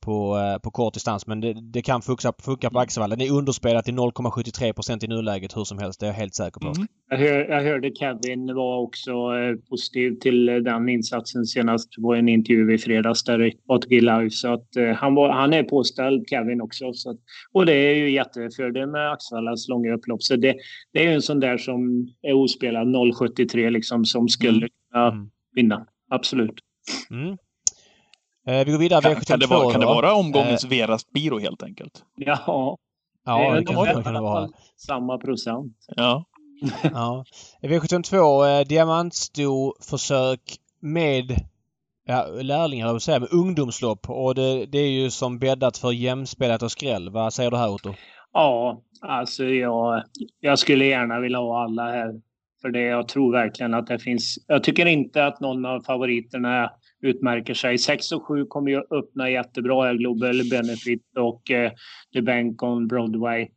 på, 0.08 0.38
eh, 0.38 0.58
på 0.64 0.70
kort 0.70 0.94
distans. 0.94 1.26
Men 1.26 1.40
det, 1.40 1.52
det 1.72 1.82
kan 1.82 2.02
funka, 2.02 2.32
funka 2.44 2.70
på 2.70 2.78
Axevalla. 2.78 3.16
Det 3.16 3.26
är 3.26 3.32
underspelat 3.32 3.84
till 3.84 3.94
0,73% 3.94 5.04
i 5.04 5.08
nuläget 5.08 5.56
hur 5.56 5.64
som 5.64 5.78
helst. 5.78 6.00
Det 6.00 6.06
är 6.06 6.10
jag 6.10 6.14
helt 6.14 6.34
säker 6.34 6.60
på. 6.60 6.66
Mm. 6.66 6.88
Jag, 7.10 7.18
hör, 7.18 7.38
jag 7.54 7.62
hörde 7.62 7.90
Kevin 7.94 8.54
var 8.54 8.78
också 8.78 9.10
eh, 9.10 9.56
positiv 9.70 10.18
till 10.20 10.48
eh, 10.48 10.54
den 10.54 10.88
insatsen 10.88 11.44
senast 11.44 11.88
på 12.02 12.14
en 12.14 12.28
intervju 12.28 12.74
i 12.74 12.78
fredags 12.78 13.24
där 13.24 13.42
i 13.46 13.52
ATG 13.68 14.00
Live. 14.00 14.30
Så 14.30 14.52
att 14.52 14.68
han, 14.96 15.14
var, 15.14 15.28
han 15.30 15.52
är 15.52 15.62
påställd 15.62 16.28
Kevin 16.30 16.60
också. 16.60 16.92
Så 16.92 17.10
att, 17.10 17.16
och 17.52 17.66
det 17.66 17.72
är 17.72 17.94
ju 17.94 18.10
jättefördel 18.10 18.86
med 18.90 19.12
Axvallas 19.12 19.68
långa 19.68 19.94
upplopp. 19.94 20.22
Så 20.22 20.36
det, 20.36 20.54
det 20.92 20.98
är 20.98 21.04
ju 21.08 21.14
en 21.14 21.22
sån 21.22 21.40
där 21.40 21.56
som 21.58 22.08
är 22.22 22.32
ospelad 22.32 22.86
0,73 22.86 23.70
liksom 23.70 24.04
som 24.04 24.28
skulle 24.28 24.68
kunna 24.92 25.08
Mm. 25.08 25.30
vinna. 25.54 25.86
Absolut. 26.10 26.58
Mm. 27.10 27.36
Eh, 28.48 28.64
vi 28.66 28.72
går 28.72 28.78
vidare. 28.78 29.02
Kan, 29.02 29.12
V72 29.14 29.24
kan, 29.26 29.38
det 29.38 29.46
vara, 29.46 29.72
kan 29.72 29.80
det 29.80 29.86
vara 29.86 30.14
omgångens 30.14 30.64
Verast 30.64 31.12
Biro 31.12 31.38
helt 31.38 31.62
enkelt? 31.62 32.04
Ja, 32.16 32.78
Ja, 33.28 33.38
det 33.38 33.58
är 33.58 33.64
kan, 33.64 33.84
det 33.84 34.02
kan 34.02 34.14
det 34.14 34.20
vara. 34.20 34.48
samma 34.76 35.18
procent. 35.18 35.76
Ja. 35.96 36.24
Ja. 36.82 37.24
V72, 37.62 38.46
eh, 38.60 38.66
diamantstorförsök 38.66 40.40
med 40.80 41.36
ja, 42.06 42.26
lärlingar, 42.42 42.86
jag 42.86 43.02
säga, 43.02 43.20
med 43.20 43.32
ungdomslopp. 43.32 44.10
Och 44.10 44.34
det, 44.34 44.66
det 44.66 44.78
är 44.78 44.90
ju 44.90 45.10
som 45.10 45.38
bäddat 45.38 45.78
för 45.78 45.92
jämspelat 45.92 46.62
och 46.62 46.72
skräll. 46.72 47.10
Vad 47.10 47.32
säger 47.34 47.50
du 47.50 47.56
här 47.56 47.70
Otto? 47.70 47.94
Ja, 48.32 48.82
alltså 49.00 49.44
jag, 49.44 50.02
jag 50.40 50.58
skulle 50.58 50.84
gärna 50.84 51.20
vilja 51.20 51.38
ha 51.38 51.62
alla 51.62 51.82
här. 51.82 52.20
För 52.62 52.68
det, 52.68 52.82
jag 52.82 53.08
tror 53.08 53.32
verkligen 53.32 53.74
att 53.74 53.86
det 53.86 53.98
finns... 53.98 54.38
Jag 54.46 54.64
tycker 54.64 54.86
inte 54.86 55.26
att 55.26 55.40
någon 55.40 55.66
av 55.66 55.80
favoriterna 55.80 56.70
utmärker 57.02 57.54
sig. 57.54 57.78
6 57.78 58.12
och 58.12 58.26
7 58.26 58.44
kommer 58.44 58.70
ju 58.70 58.82
öppna 58.90 59.30
jättebra 59.30 59.94
Global 59.94 60.42
Benefit 60.50 61.02
och 61.16 61.50
eh, 61.50 61.72
The 62.14 62.22
Bank 62.22 62.62
on 62.62 62.88
Broadway. 62.88 63.48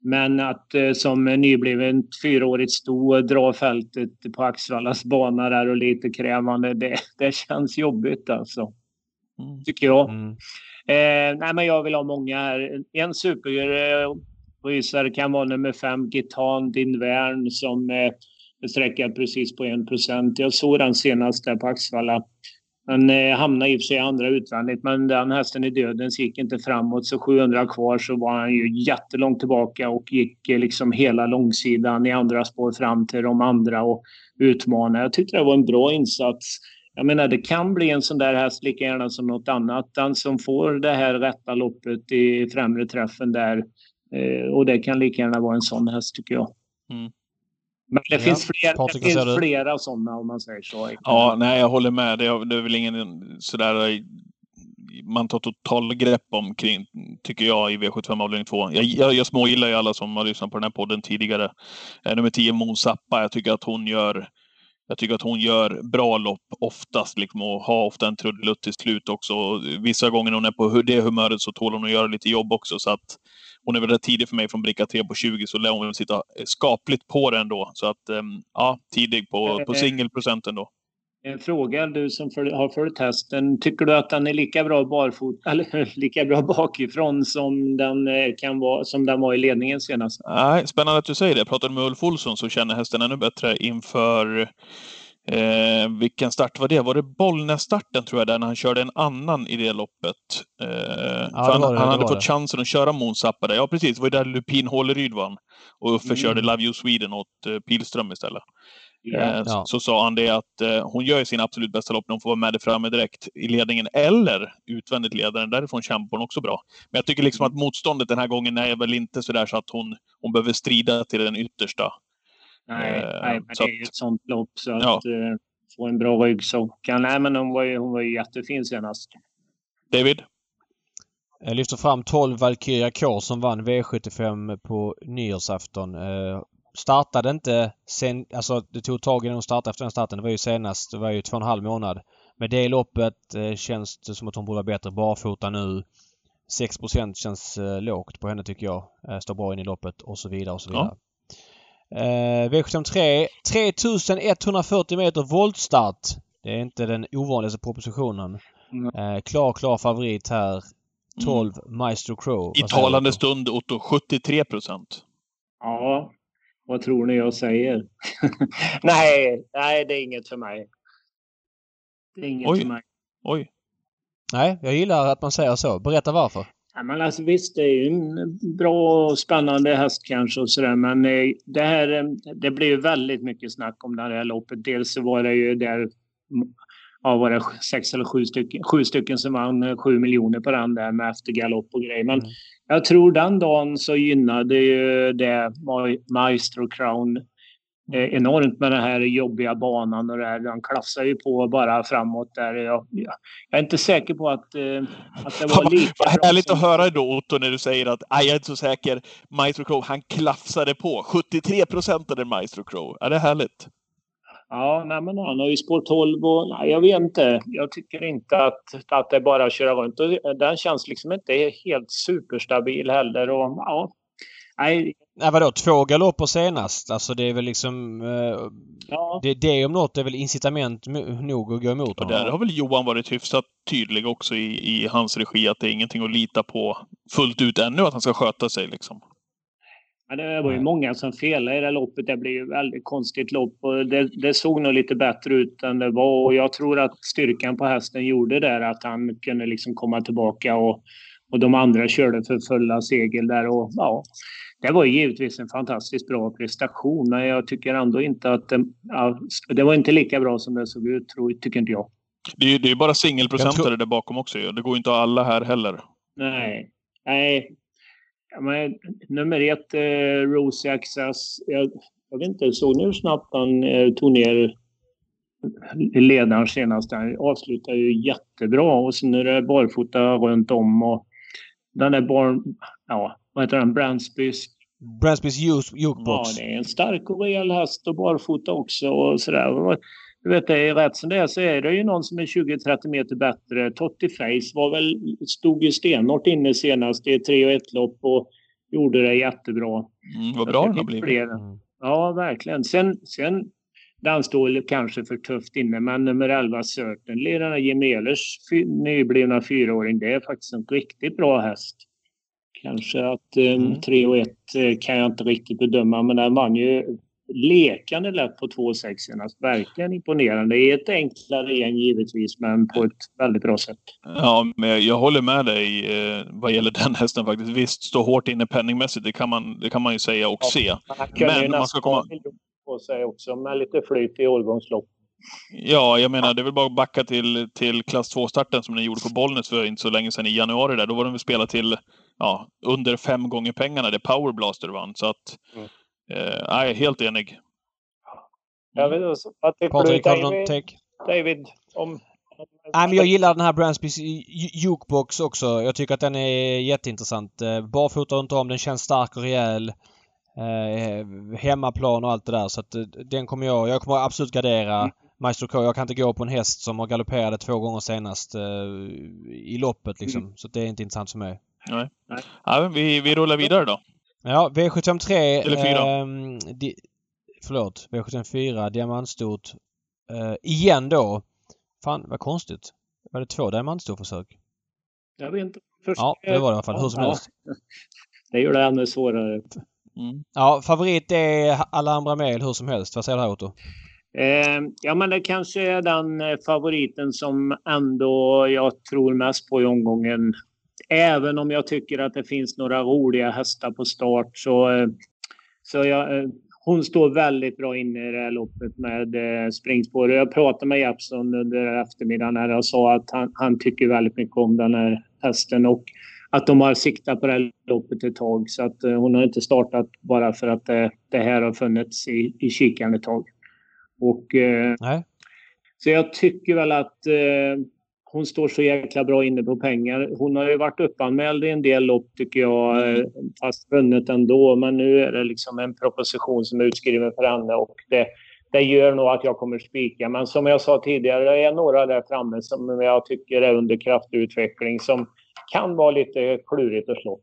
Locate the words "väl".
52.60-52.74, 73.80-73.90, 118.76-118.94, 227.34-227.44, 230.04-230.14, 232.38-232.58, 294.70-295.16, 336.44-336.52, 341.12-341.20, 426.54-426.72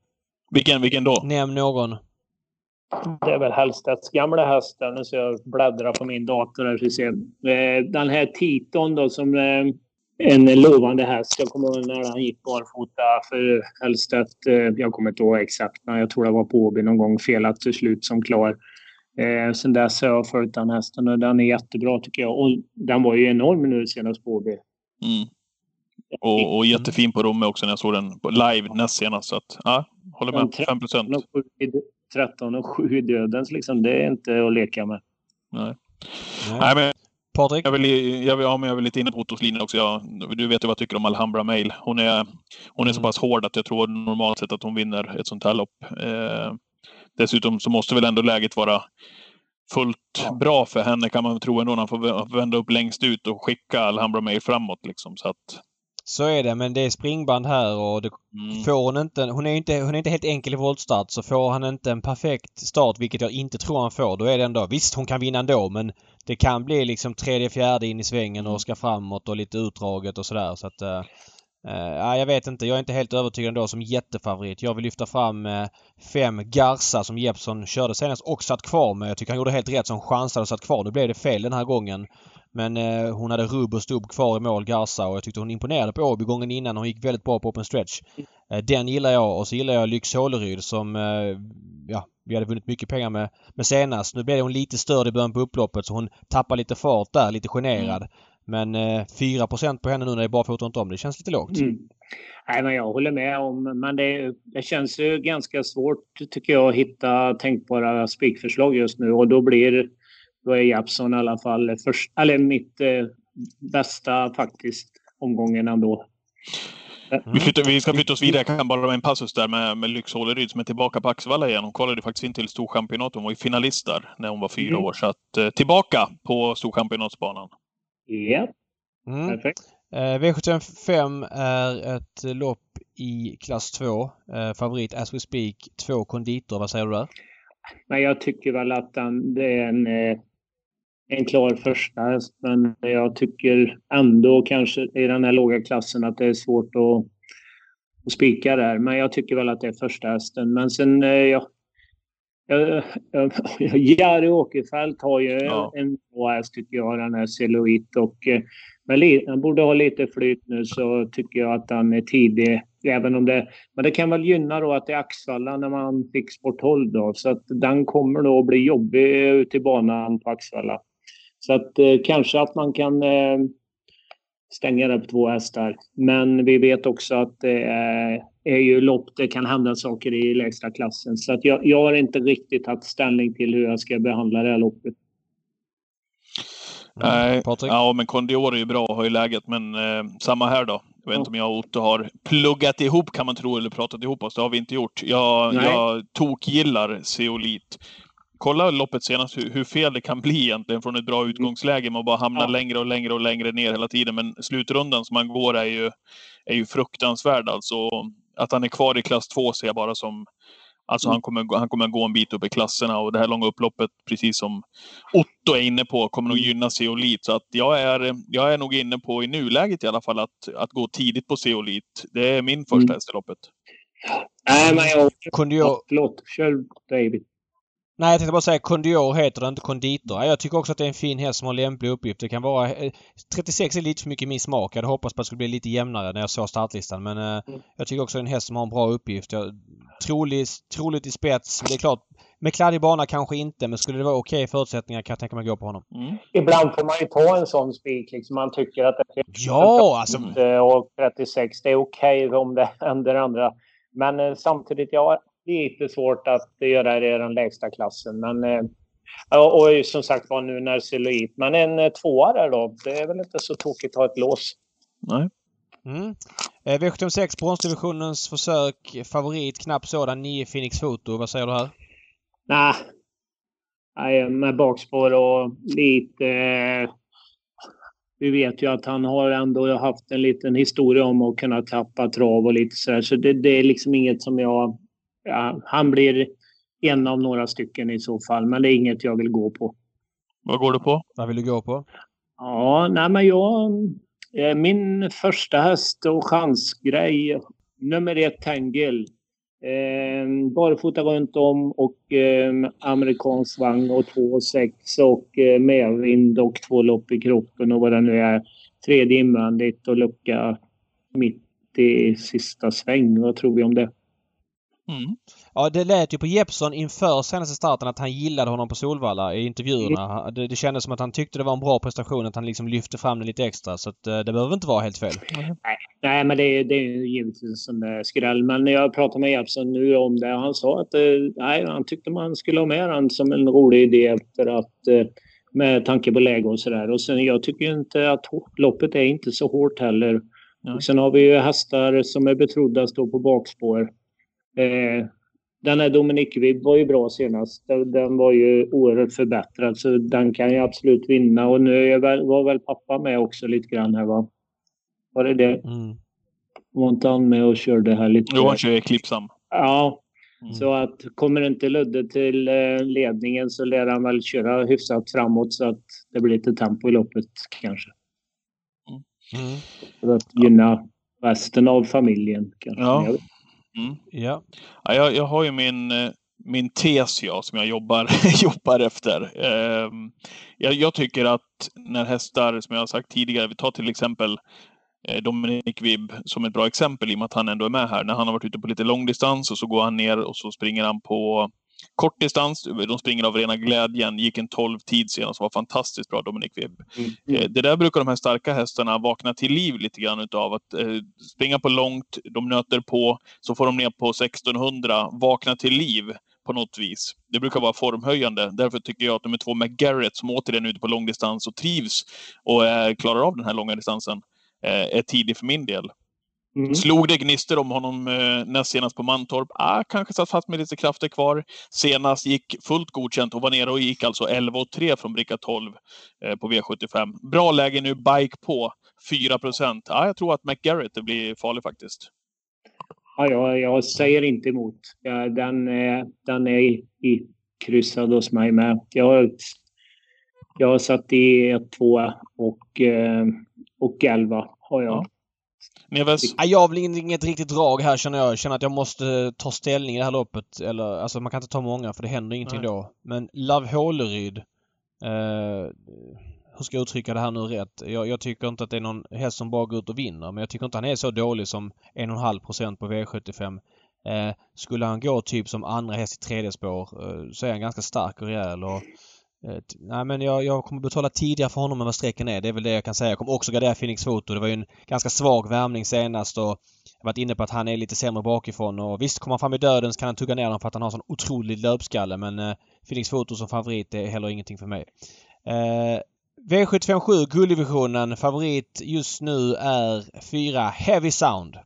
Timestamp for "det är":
3.25-3.39, 33.83-34.07, 56.73-56.89, 100.17-100.27, 139.33-139.67, 146.17-146.33, 149.61-149.73, 164.87-164.97, 177.39-178.23, 222.13-222.41, 230.77-230.87, 238.23-238.29, 241.67-241.77, 248.97-249.25, 251.61-251.75, 262.83-263.07, 283.33-283.63, 288.61-288.75, 326.63-326.81, 458.69-458.81, 472.41-472.53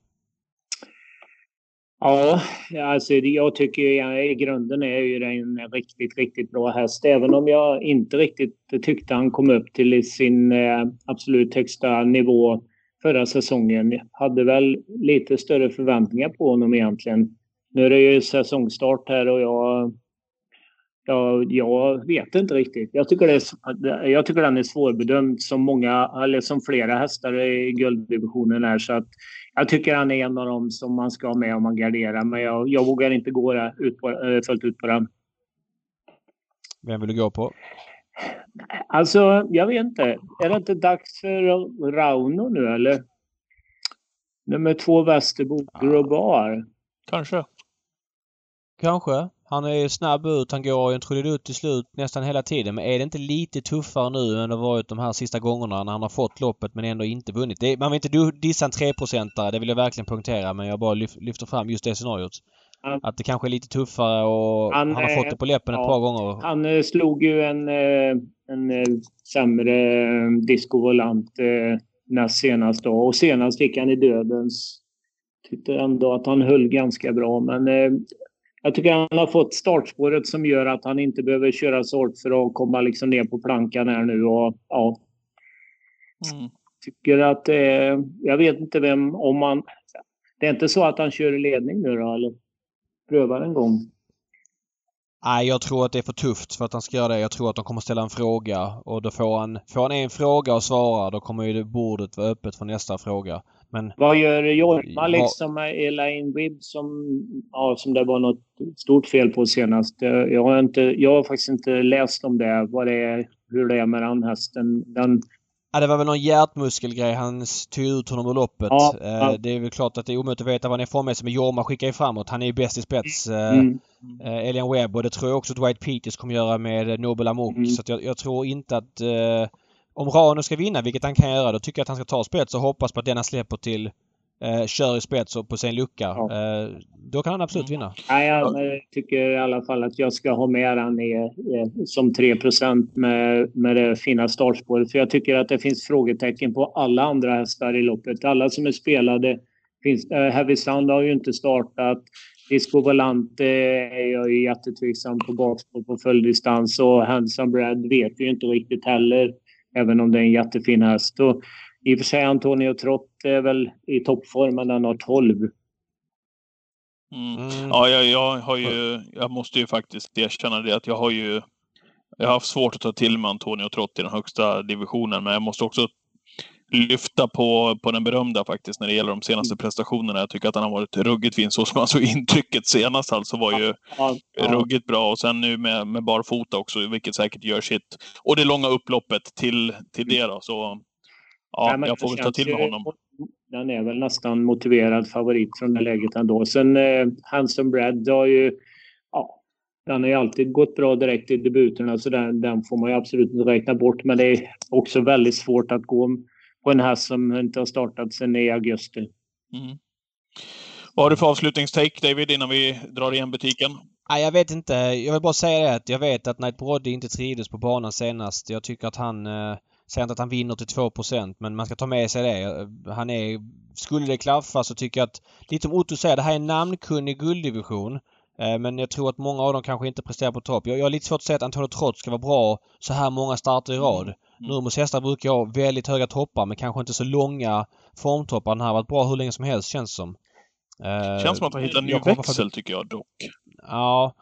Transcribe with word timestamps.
Ja, 2.07 2.41
alltså 2.83 3.13
jag 3.13 3.55
tycker 3.55 3.81
ju, 3.81 4.31
i 4.31 4.35
grunden 4.35 4.83
är 4.83 4.99
ju 4.99 5.19
det 5.19 5.25
en 5.25 5.71
riktigt, 5.71 6.17
riktigt 6.17 6.51
bra 6.51 6.71
häst. 6.71 7.05
Även 7.05 7.33
om 7.33 7.47
jag 7.47 7.83
inte 7.83 8.17
riktigt 8.17 8.55
tyckte 8.81 9.13
han 9.13 9.31
kom 9.31 9.49
upp 9.49 9.73
till 9.73 10.11
sin 10.11 10.51
eh, 10.51 10.85
absolut 11.05 11.55
högsta 11.55 12.03
nivå 12.03 12.61
förra 13.01 13.25
säsongen. 13.25 13.91
Jag 13.91 14.07
hade 14.11 14.43
väl 14.43 14.77
lite 14.87 15.37
större 15.37 15.69
förväntningar 15.69 16.29
på 16.29 16.49
honom 16.49 16.73
egentligen. 16.73 17.29
Nu 17.73 17.85
är 17.85 17.89
det 17.89 17.99
ju 17.99 18.21
säsongstart 18.21 19.09
här 19.09 19.27
och 19.27 19.41
jag, 19.41 19.93
jag, 21.05 21.51
jag 21.51 22.07
vet 22.07 22.35
inte 22.35 22.53
riktigt. 22.53 22.89
Jag 22.93 23.09
tycker, 23.09 23.27
det 23.27 23.33
är, 23.89 24.07
jag 24.07 24.25
tycker 24.25 24.41
den 24.41 24.57
är 24.57 24.63
svårbedömd 24.63 25.41
som 25.41 25.61
många, 25.61 26.11
eller 26.23 26.41
som 26.41 26.61
flera 26.61 26.97
hästar 26.97 27.39
i 27.39 27.71
gulddivisionen 27.71 28.63
är. 28.63 28.79
Så 28.79 28.93
att 28.93 29.07
jag 29.53 29.69
tycker 29.69 29.95
han 29.95 30.11
är 30.11 30.25
en 30.25 30.37
av 30.37 30.45
dem 30.45 30.71
som 30.71 30.95
man 30.95 31.11
ska 31.11 31.27
ha 31.27 31.35
med 31.35 31.55
om 31.55 31.63
man 31.63 31.75
garderar, 31.75 32.23
men 32.23 32.41
jag, 32.41 32.67
jag 32.69 32.85
vågar 32.85 33.11
inte 33.11 33.31
gå 33.31 33.71
ut 33.77 33.97
på, 33.97 34.09
äh, 34.09 34.41
fullt 34.45 34.63
ut 34.63 34.77
på 34.77 34.87
den. 34.87 35.07
Vem 36.81 37.01
vill 37.01 37.09
du 37.09 37.15
gå 37.15 37.31
på? 37.31 37.51
Alltså, 38.87 39.47
jag 39.49 39.67
vet 39.67 39.85
inte. 39.85 40.03
Är 40.43 40.49
det 40.49 40.55
inte 40.55 40.73
dags 40.73 41.21
för 41.21 41.91
Rauno 41.91 42.49
nu 42.49 42.67
eller? 42.67 43.03
Nummer 44.45 44.73
två 44.73 45.03
Västerbo, 45.03 45.59
ja. 45.73 45.79
Grobar. 45.79 46.65
Kanske. 47.05 47.43
Kanske. 48.81 49.29
Han 49.49 49.65
är 49.65 49.87
snabb 49.87 50.25
ut. 50.25 50.51
Han 50.51 50.63
går 50.63 50.93
en 50.93 50.99
trudelutt 50.99 51.43
till 51.43 51.55
slut 51.55 51.85
nästan 51.97 52.23
hela 52.23 52.43
tiden. 52.43 52.75
Men 52.75 52.85
är 52.85 52.97
det 52.97 53.03
inte 53.03 53.17
lite 53.17 53.61
tuffare 53.61 54.09
nu 54.09 54.43
än 54.43 54.49
det 54.49 54.55
varit 54.55 54.87
de 54.87 54.99
här 54.99 55.11
sista 55.11 55.39
gångerna 55.39 55.83
när 55.83 55.91
han 55.91 56.01
har 56.01 56.09
fått 56.09 56.41
loppet 56.41 56.75
men 56.75 56.85
ändå 56.85 57.05
inte 57.05 57.31
vunnit? 57.31 57.59
Det, 57.59 57.79
man 57.79 57.91
vill 57.91 58.01
inte 58.05 58.31
dissa 58.41 58.65
en 58.65 58.71
3-procentare, 58.71 59.51
det 59.51 59.59
vill 59.59 59.69
jag 59.69 59.75
verkligen 59.75 60.05
poängtera. 60.05 60.53
Men 60.53 60.67
jag 60.67 60.79
bara 60.79 60.93
lyfter 60.93 61.45
fram 61.45 61.69
just 61.69 61.83
det 61.83 61.95
scenariot. 61.95 62.31
Han, 62.81 62.99
att 63.03 63.17
det 63.17 63.23
kanske 63.23 63.47
är 63.47 63.49
lite 63.49 63.67
tuffare 63.67 64.23
och 64.23 64.73
han, 64.73 64.95
han 64.95 65.03
har 65.03 65.15
fått 65.15 65.29
det 65.29 65.37
på 65.37 65.45
läppen 65.45 65.73
ja, 65.73 65.81
ett 65.81 65.87
par 65.87 65.99
gånger. 65.99 66.41
Han 66.41 66.65
eh, 66.65 66.81
slog 66.81 67.23
ju 67.23 67.41
en, 67.41 67.69
eh, 67.69 68.17
en 68.47 68.71
eh, 68.71 68.85
sämre 69.33 69.75
discovolant 70.47 71.31
näst 72.07 72.37
senast 72.37 72.83
då. 72.83 72.99
Och 72.99 73.15
senast 73.15 73.61
gick 73.61 73.77
han 73.77 73.89
i 73.89 73.95
dödens. 73.95 74.81
Tyckte 75.49 75.75
ändå 75.75 76.13
att 76.13 76.25
han 76.25 76.41
höll 76.41 76.67
ganska 76.67 77.13
bra 77.13 77.39
men 77.39 77.67
jag 78.65 78.75
tycker 78.75 78.91
han 78.91 79.19
har 79.19 79.27
fått 79.27 79.53
startspåret 79.53 80.27
som 80.27 80.45
gör 80.45 80.65
att 80.65 80.83
han 80.83 80.99
inte 80.99 81.23
behöver 81.23 81.51
köra 81.51 81.83
så 81.83 81.97
hårt 81.97 82.17
för 82.17 82.47
att 82.47 82.53
komma 82.53 82.81
liksom 82.81 83.09
ner 83.09 83.23
på 83.23 83.39
plankan 83.39 83.87
här 83.87 84.03
nu. 84.03 84.23
Och, 84.23 84.57
ja. 84.69 84.97
Mm. 86.33 86.49
Tycker 86.85 87.19
att 87.19 87.49
är, 87.49 88.03
Jag 88.21 88.37
vet 88.37 88.59
inte 88.59 88.79
vem, 88.79 89.15
om 89.15 89.37
man... 89.37 89.63
Det 90.39 90.45
är 90.45 90.53
inte 90.53 90.69
så 90.69 90.83
att 90.83 90.97
han 90.97 91.11
kör 91.11 91.33
i 91.33 91.39
ledning 91.39 91.81
nu 91.81 91.95
då, 91.95 92.13
eller? 92.13 92.33
Prövar 93.09 93.41
en 93.41 93.53
gång. 93.53 93.91
Nej, 95.25 95.47
jag 95.47 95.61
tror 95.61 95.85
att 95.85 95.91
det 95.91 95.99
är 95.99 96.03
för 96.03 96.13
tufft 96.13 96.55
för 96.55 96.65
att 96.65 96.73
han 96.73 96.81
ska 96.81 96.97
göra 96.97 97.07
det. 97.07 97.19
Jag 97.19 97.31
tror 97.31 97.49
att 97.49 97.55
de 97.55 97.65
kommer 97.65 97.81
ställa 97.81 98.01
en 98.01 98.09
fråga 98.09 98.67
och 98.85 99.01
då 99.01 99.11
får 99.11 99.37
han, 99.37 99.59
får 99.67 99.81
han 99.81 99.91
en 99.91 100.09
fråga 100.09 100.53
och 100.53 100.63
svara 100.63 101.09
då 101.09 101.19
kommer 101.19 101.43
ju 101.43 101.63
bordet 101.63 102.17
vara 102.17 102.27
öppet 102.27 102.55
för 102.55 102.65
nästa 102.65 102.97
fråga. 102.97 103.41
Men... 103.75 103.93
Vad 103.97 104.17
gör 104.17 104.43
Jorma 104.43 105.07
liksom 105.07 105.53
med 105.53 105.87
Elaine 105.87 106.33
Wibb 106.33 106.57
som, 106.59 107.05
ja, 107.51 107.75
som 107.77 107.93
det 107.93 108.03
var 108.03 108.19
något 108.19 108.39
stort 108.77 109.07
fel 109.07 109.29
på 109.29 109.45
senast? 109.45 109.95
Jag 110.01 110.43
har, 110.43 110.59
inte, 110.59 110.81
jag 110.81 111.15
har 111.15 111.23
faktiskt 111.23 111.49
inte 111.49 111.71
läst 111.71 112.23
om 112.23 112.37
det, 112.37 112.67
vad 112.69 112.87
det 112.87 113.03
är, 113.03 113.27
hur 113.49 113.67
det 113.67 113.79
är 113.79 113.85
med 113.85 114.01
den 114.01 114.23
hästen. 114.23 114.83
Den... 114.93 115.21
Ja, 115.73 115.79
det 115.79 115.87
var 115.87 115.97
väl 115.97 116.07
någon 116.07 116.19
hjärtmuskelgrej. 116.19 117.13
Han 117.13 117.45
tog 117.69 117.85
ut 117.85 118.09
honom 118.09 118.27
ur 118.27 118.33
loppet. 118.33 118.67
Ja, 118.69 118.95
eh, 119.01 119.07
ja. 119.07 119.35
Det 119.39 119.49
är 119.49 119.59
väl 119.59 119.69
klart 119.69 119.97
att 119.97 120.05
det 120.05 120.13
är 120.13 120.17
omöjligt 120.17 120.41
att 120.41 120.47
veta 120.47 120.67
vad 120.67 120.79
han 120.79 120.81
är 120.81 120.91
formmässigt 120.91 121.23
men 121.23 121.33
Jorma 121.33 121.63
skickar 121.63 121.87
ju 121.87 121.93
framåt. 121.93 122.29
Han 122.29 122.41
är 122.41 122.45
ju 122.45 122.53
bäst 122.53 122.77
i 122.77 122.81
spets. 122.81 123.27
Eh, 123.27 123.53
mm. 123.53 123.79
Eh, 124.23 124.49
Elian 124.49 124.71
Webb 124.71 124.95
och 124.95 125.03
det 125.03 125.09
tror 125.09 125.29
jag 125.29 125.37
också 125.37 125.53
Dwight 125.53 125.79
Peters 125.79 126.17
kommer 126.17 126.33
göra 126.33 126.57
med 126.57 126.99
Nobel 126.99 127.27
Amok. 127.27 127.55
Mm. 127.55 127.65
Så 127.65 127.83
jag, 127.85 128.03
jag, 128.03 128.17
tror 128.17 128.45
inte 128.45 128.77
att 128.77 129.01
eh, 129.01 129.47
om 129.95 130.09
Rano 130.09 130.43
ska 130.43 130.55
vinna, 130.55 130.81
vilket 130.81 131.03
han 131.03 131.15
kan 131.15 131.31
göra, 131.31 131.51
då 131.51 131.59
tycker 131.59 131.79
jag 131.79 131.83
att 131.83 131.87
han 131.87 131.97
ska 131.97 132.05
ta 132.05 132.23
spets 132.23 132.55
och 132.55 132.61
hoppas 132.61 132.91
på 132.91 132.99
att 132.99 133.05
den 133.05 133.17
han 133.17 133.23
släpper 133.23 133.57
till 133.57 133.89
eh, 134.41 134.65
kör 134.65 134.97
i 134.97 135.01
spets 135.01 135.35
och 135.35 135.49
på 135.49 135.57
sin 135.57 135.75
lucka. 135.75 136.03
Ja. 136.03 136.63
Eh, 136.63 136.69
då 137.11 137.23
kan 137.23 137.31
han 137.31 137.41
absolut 137.41 137.69
vinna. 137.69 137.93
Ja, 138.09 138.23
jag 138.23 138.55
tycker 138.91 139.31
i 139.31 139.37
alla 139.37 139.61
fall 139.61 139.83
att 139.83 139.99
jag 139.99 140.13
ska 140.13 140.31
ha 140.31 140.47
med 140.47 140.77
han 140.77 140.99
i, 140.99 141.31
som 141.85 142.13
3 142.13 142.35
med, 142.93 143.55
med 143.55 143.75
det 143.75 143.95
fina 143.95 144.27
startspåret. 144.27 144.91
För 144.91 144.99
jag 144.99 145.09
tycker 145.09 145.35
att 145.35 145.49
det 145.49 145.59
finns 145.59 145.87
frågetecken 145.87 146.53
på 146.53 146.65
alla 146.65 147.03
andra 147.03 147.33
hästar 147.35 147.75
i 147.75 147.81
loppet. 147.81 148.25
Alla 148.25 148.49
som 148.49 148.67
är 148.67 148.71
spelade. 148.71 149.39
Finns, 149.83 150.11
äh, 150.11 150.31
Heavy 150.31 150.55
Sound 150.55 150.91
har 150.91 151.01
ju 151.01 151.11
inte 151.11 151.33
startat. 151.33 152.03
Disco 152.49 152.81
Volante 152.81 153.45
är 153.45 154.11
jag 154.11 154.31
ju 154.31 154.43
jättetveksam 154.43 155.19
på 155.19 155.33
bakspår 155.33 155.83
på 155.83 155.97
följdistans 155.97 156.79
och 156.79 157.05
Handsome 157.05 157.51
Brad 157.51 157.89
vet 157.89 158.13
vi 158.17 158.23
ju 158.23 158.29
inte 158.29 158.45
riktigt 158.45 158.85
heller. 158.85 159.33
Även 159.75 159.99
om 159.99 160.11
det 160.11 160.19
är 160.19 160.23
en 160.23 160.31
jättefin 160.31 160.81
häst. 160.81 161.19
Och 161.19 161.41
I 161.85 161.95
och 161.95 161.99
för 161.99 162.05
sig 162.05 162.23
Antonio 162.23 162.73
Trott 162.73 163.09
är 163.23 163.41
väl 163.41 163.69
i 163.87 163.99
toppform, 163.99 164.55
men 164.55 164.69
han 164.69 164.83
har 164.83 164.95
12. 164.95 165.35
Mm. 165.35 165.51
Mm. 167.37 167.69
Ja, 167.69 167.89
jag, 167.89 168.05
jag, 168.05 168.37
har 168.37 168.57
ju, 168.57 169.01
jag 169.13 169.31
måste 169.31 169.59
ju 169.59 169.67
faktiskt 169.67 170.17
erkänna 170.17 170.59
det 170.59 170.75
att 170.75 170.87
jag 170.87 170.95
har 170.95 171.11
ju 171.11 171.41
jag 172.17 172.27
har 172.27 172.33
haft 172.33 172.45
svårt 172.45 172.75
att 172.75 172.81
ta 172.81 172.93
till 172.93 173.17
mig 173.17 173.29
Antonio 173.29 173.69
Trott 173.69 173.99
i 173.99 174.01
den 174.01 174.11
högsta 174.11 174.63
divisionen, 174.63 175.23
men 175.23 175.33
jag 175.33 175.41
måste 175.41 175.63
också 175.63 175.87
lyfta 176.71 177.27
på, 177.27 177.77
på 177.83 177.91
den 177.91 178.03
berömda 178.03 178.45
faktiskt 178.45 178.79
när 178.79 178.87
det 178.87 178.93
gäller 178.93 179.09
de 179.09 179.21
senaste 179.21 179.53
mm. 179.53 179.57
prestationerna. 179.57 180.19
Jag 180.19 180.29
tycker 180.29 180.49
att 180.49 180.55
han 180.55 180.63
har 180.63 180.71
varit 180.71 180.97
ruggigt 180.97 181.35
fin. 181.35 181.51
Så 181.51 181.65
som 181.65 181.79
man 181.79 181.87
såg 181.87 182.01
intrycket 182.17 182.67
senast 182.67 183.13
alltså 183.13 183.37
var 183.37 183.59
ju 183.59 183.73
ja, 183.97 184.15
ja. 184.37 184.51
ruggigt 184.51 184.85
bra. 184.85 185.11
Och 185.11 185.19
sen 185.19 185.41
nu 185.41 185.57
med, 185.57 185.87
med 185.87 186.03
barfota 186.03 186.57
också, 186.57 186.87
vilket 186.87 187.15
säkert 187.15 187.43
gör 187.43 187.61
sitt. 187.61 187.97
Och 188.23 188.35
det 188.35 188.45
långa 188.45 188.67
upploppet 188.67 189.23
till, 189.39 189.73
till 189.93 190.07
det 190.07 190.21
då. 190.21 190.39
Så 190.41 190.81
ja, 191.51 191.77
Nej, 191.77 191.89
jag 191.89 191.99
får 191.99 192.15
väl 192.15 192.25
ta 192.25 192.31
till 192.31 192.53
mig 192.53 192.63
honom. 192.63 192.83
Den 193.51 193.69
är 193.69 193.83
väl 193.83 193.99
nästan 193.99 194.43
motiverad 194.43 195.09
favorit 195.09 195.49
från 195.59 195.73
det 195.73 195.81
läget 195.81 196.15
ändå. 196.15 196.45
Sen 196.45 196.77
eh, 196.77 197.07
Hanson 197.23 197.71
Brad 197.71 198.09
har 198.09 198.25
ju 198.25 198.51
ja, 199.11 199.41
den 199.85 200.03
har 200.03 200.09
ju 200.09 200.15
alltid 200.15 200.51
gått 200.51 200.75
bra 200.75 200.95
direkt 200.95 201.31
i 201.31 201.37
debuterna 201.37 201.97
så 201.97 202.09
den, 202.09 202.41
den 202.41 202.63
får 202.63 202.77
man 202.77 202.89
ju 202.89 202.95
absolut 202.95 203.31
inte 203.31 203.51
räkna 203.51 203.75
bort. 203.75 204.03
Men 204.03 204.17
det 204.17 204.31
är 204.31 204.39
också 204.69 205.01
väldigt 205.01 205.35
svårt 205.35 205.71
att 205.71 205.81
gå 205.81 206.17
på 206.65 206.71
en 206.71 206.79
häst 206.79 207.07
som 207.07 207.35
inte 207.35 207.59
har 207.59 207.65
startat 207.65 208.13
sedan 208.13 208.35
i 208.35 208.51
augusti. 208.51 208.99
Mm. 209.53 209.77
Vad 210.95 211.05
har 211.05 211.09
du 211.09 211.17
för 211.17 211.27
avslutningstake 211.27 212.07
David 212.07 212.31
innan 212.31 212.49
vi 212.49 212.79
drar 212.89 213.11
igen 213.11 213.31
butiken? 213.31 213.71
Nej, 214.09 214.23
jag 214.23 214.31
vet 214.31 214.51
inte. 214.51 214.73
Jag 214.73 215.13
vill 215.13 215.21
bara 215.21 215.33
säga 215.33 215.69
det 215.69 215.75
att 215.75 215.89
jag 215.89 215.99
vet 215.99 216.27
att 216.27 216.37
Knight 216.37 216.57
Brodde 216.57 216.89
inte 216.89 217.07
trivdes 217.07 217.49
på 217.49 217.57
banan 217.57 217.91
senast. 217.91 218.49
Jag 218.49 218.63
tycker 218.63 218.87
att 218.87 218.95
han... 218.95 219.27
Eh, 219.27 219.57
säger 219.87 220.03
inte 220.03 220.11
att 220.11 220.19
han 220.19 220.29
vinner 220.29 220.55
till 220.55 220.67
2 220.67 220.91
men 221.37 221.55
man 221.55 221.65
ska 221.65 221.75
ta 221.75 221.85
med 221.85 222.11
sig 222.11 222.23
det. 222.23 222.69
Han 222.91 223.09
är... 223.09 223.39
Skulle 223.75 224.05
det 224.05 224.17
klaffa 224.17 224.63
så 224.63 224.75
tycker 224.75 225.01
jag 225.01 225.07
att... 225.07 225.21
Lite 225.49 225.63
som 225.63 225.73
Otto 225.73 225.97
säger, 225.97 226.15
det 226.15 226.21
här 226.21 226.31
är 226.31 226.35
en 226.35 226.47
namnkunnig 226.47 227.19
gulddivision. 227.19 227.99
Eh, 228.39 228.59
men 228.59 228.77
jag 228.77 228.89
tror 228.89 229.09
att 229.09 229.17
många 229.17 229.43
av 229.43 229.53
dem 229.53 229.63
kanske 229.63 229.87
inte 229.87 230.01
presterar 230.01 230.31
på 230.31 230.41
topp. 230.41 230.67
Jag, 230.67 230.77
jag 230.77 230.85
har 230.85 230.89
lite 230.89 231.05
svårt 231.05 231.19
att 231.19 231.23
säga 231.23 231.35
att 231.35 231.43
Antonio 231.43 231.67
Trott 231.67 231.97
ska 231.97 232.11
vara 232.11 232.19
bra 232.19 232.57
så 232.79 232.93
här 232.93 233.09
många 233.09 233.37
starter 233.37 233.73
i 233.73 233.77
rad. 233.77 234.13
Mm. 234.39 234.51
Nurmos 234.51 234.77
hästar 234.77 235.01
brukar 235.01 235.29
ha 235.29 235.51
väldigt 235.55 235.87
höga 235.87 236.07
toppar 236.07 236.45
men 236.45 236.57
kanske 236.57 236.79
inte 236.79 236.93
så 236.93 237.03
långa 237.03 237.65
formtoppar. 237.97 238.51
Den 238.51 238.61
här 238.61 238.67
har 238.67 238.73
varit 238.73 238.87
bra 238.87 239.03
hur 239.03 239.15
länge 239.15 239.31
som 239.31 239.45
helst 239.45 239.69
känns 239.69 239.95
som. 239.95 240.09
Uh, 240.83 241.23
känns 241.23 241.37
som 241.37 241.47
att 241.47 241.53
han 241.53 241.63
hittar 241.63 241.79
en 241.79 241.85
ny 241.85 241.99
växel 242.05 242.51
tycker 242.51 242.73
jag 242.73 242.87
dock. 242.87 243.07
Ja. 243.67 244.13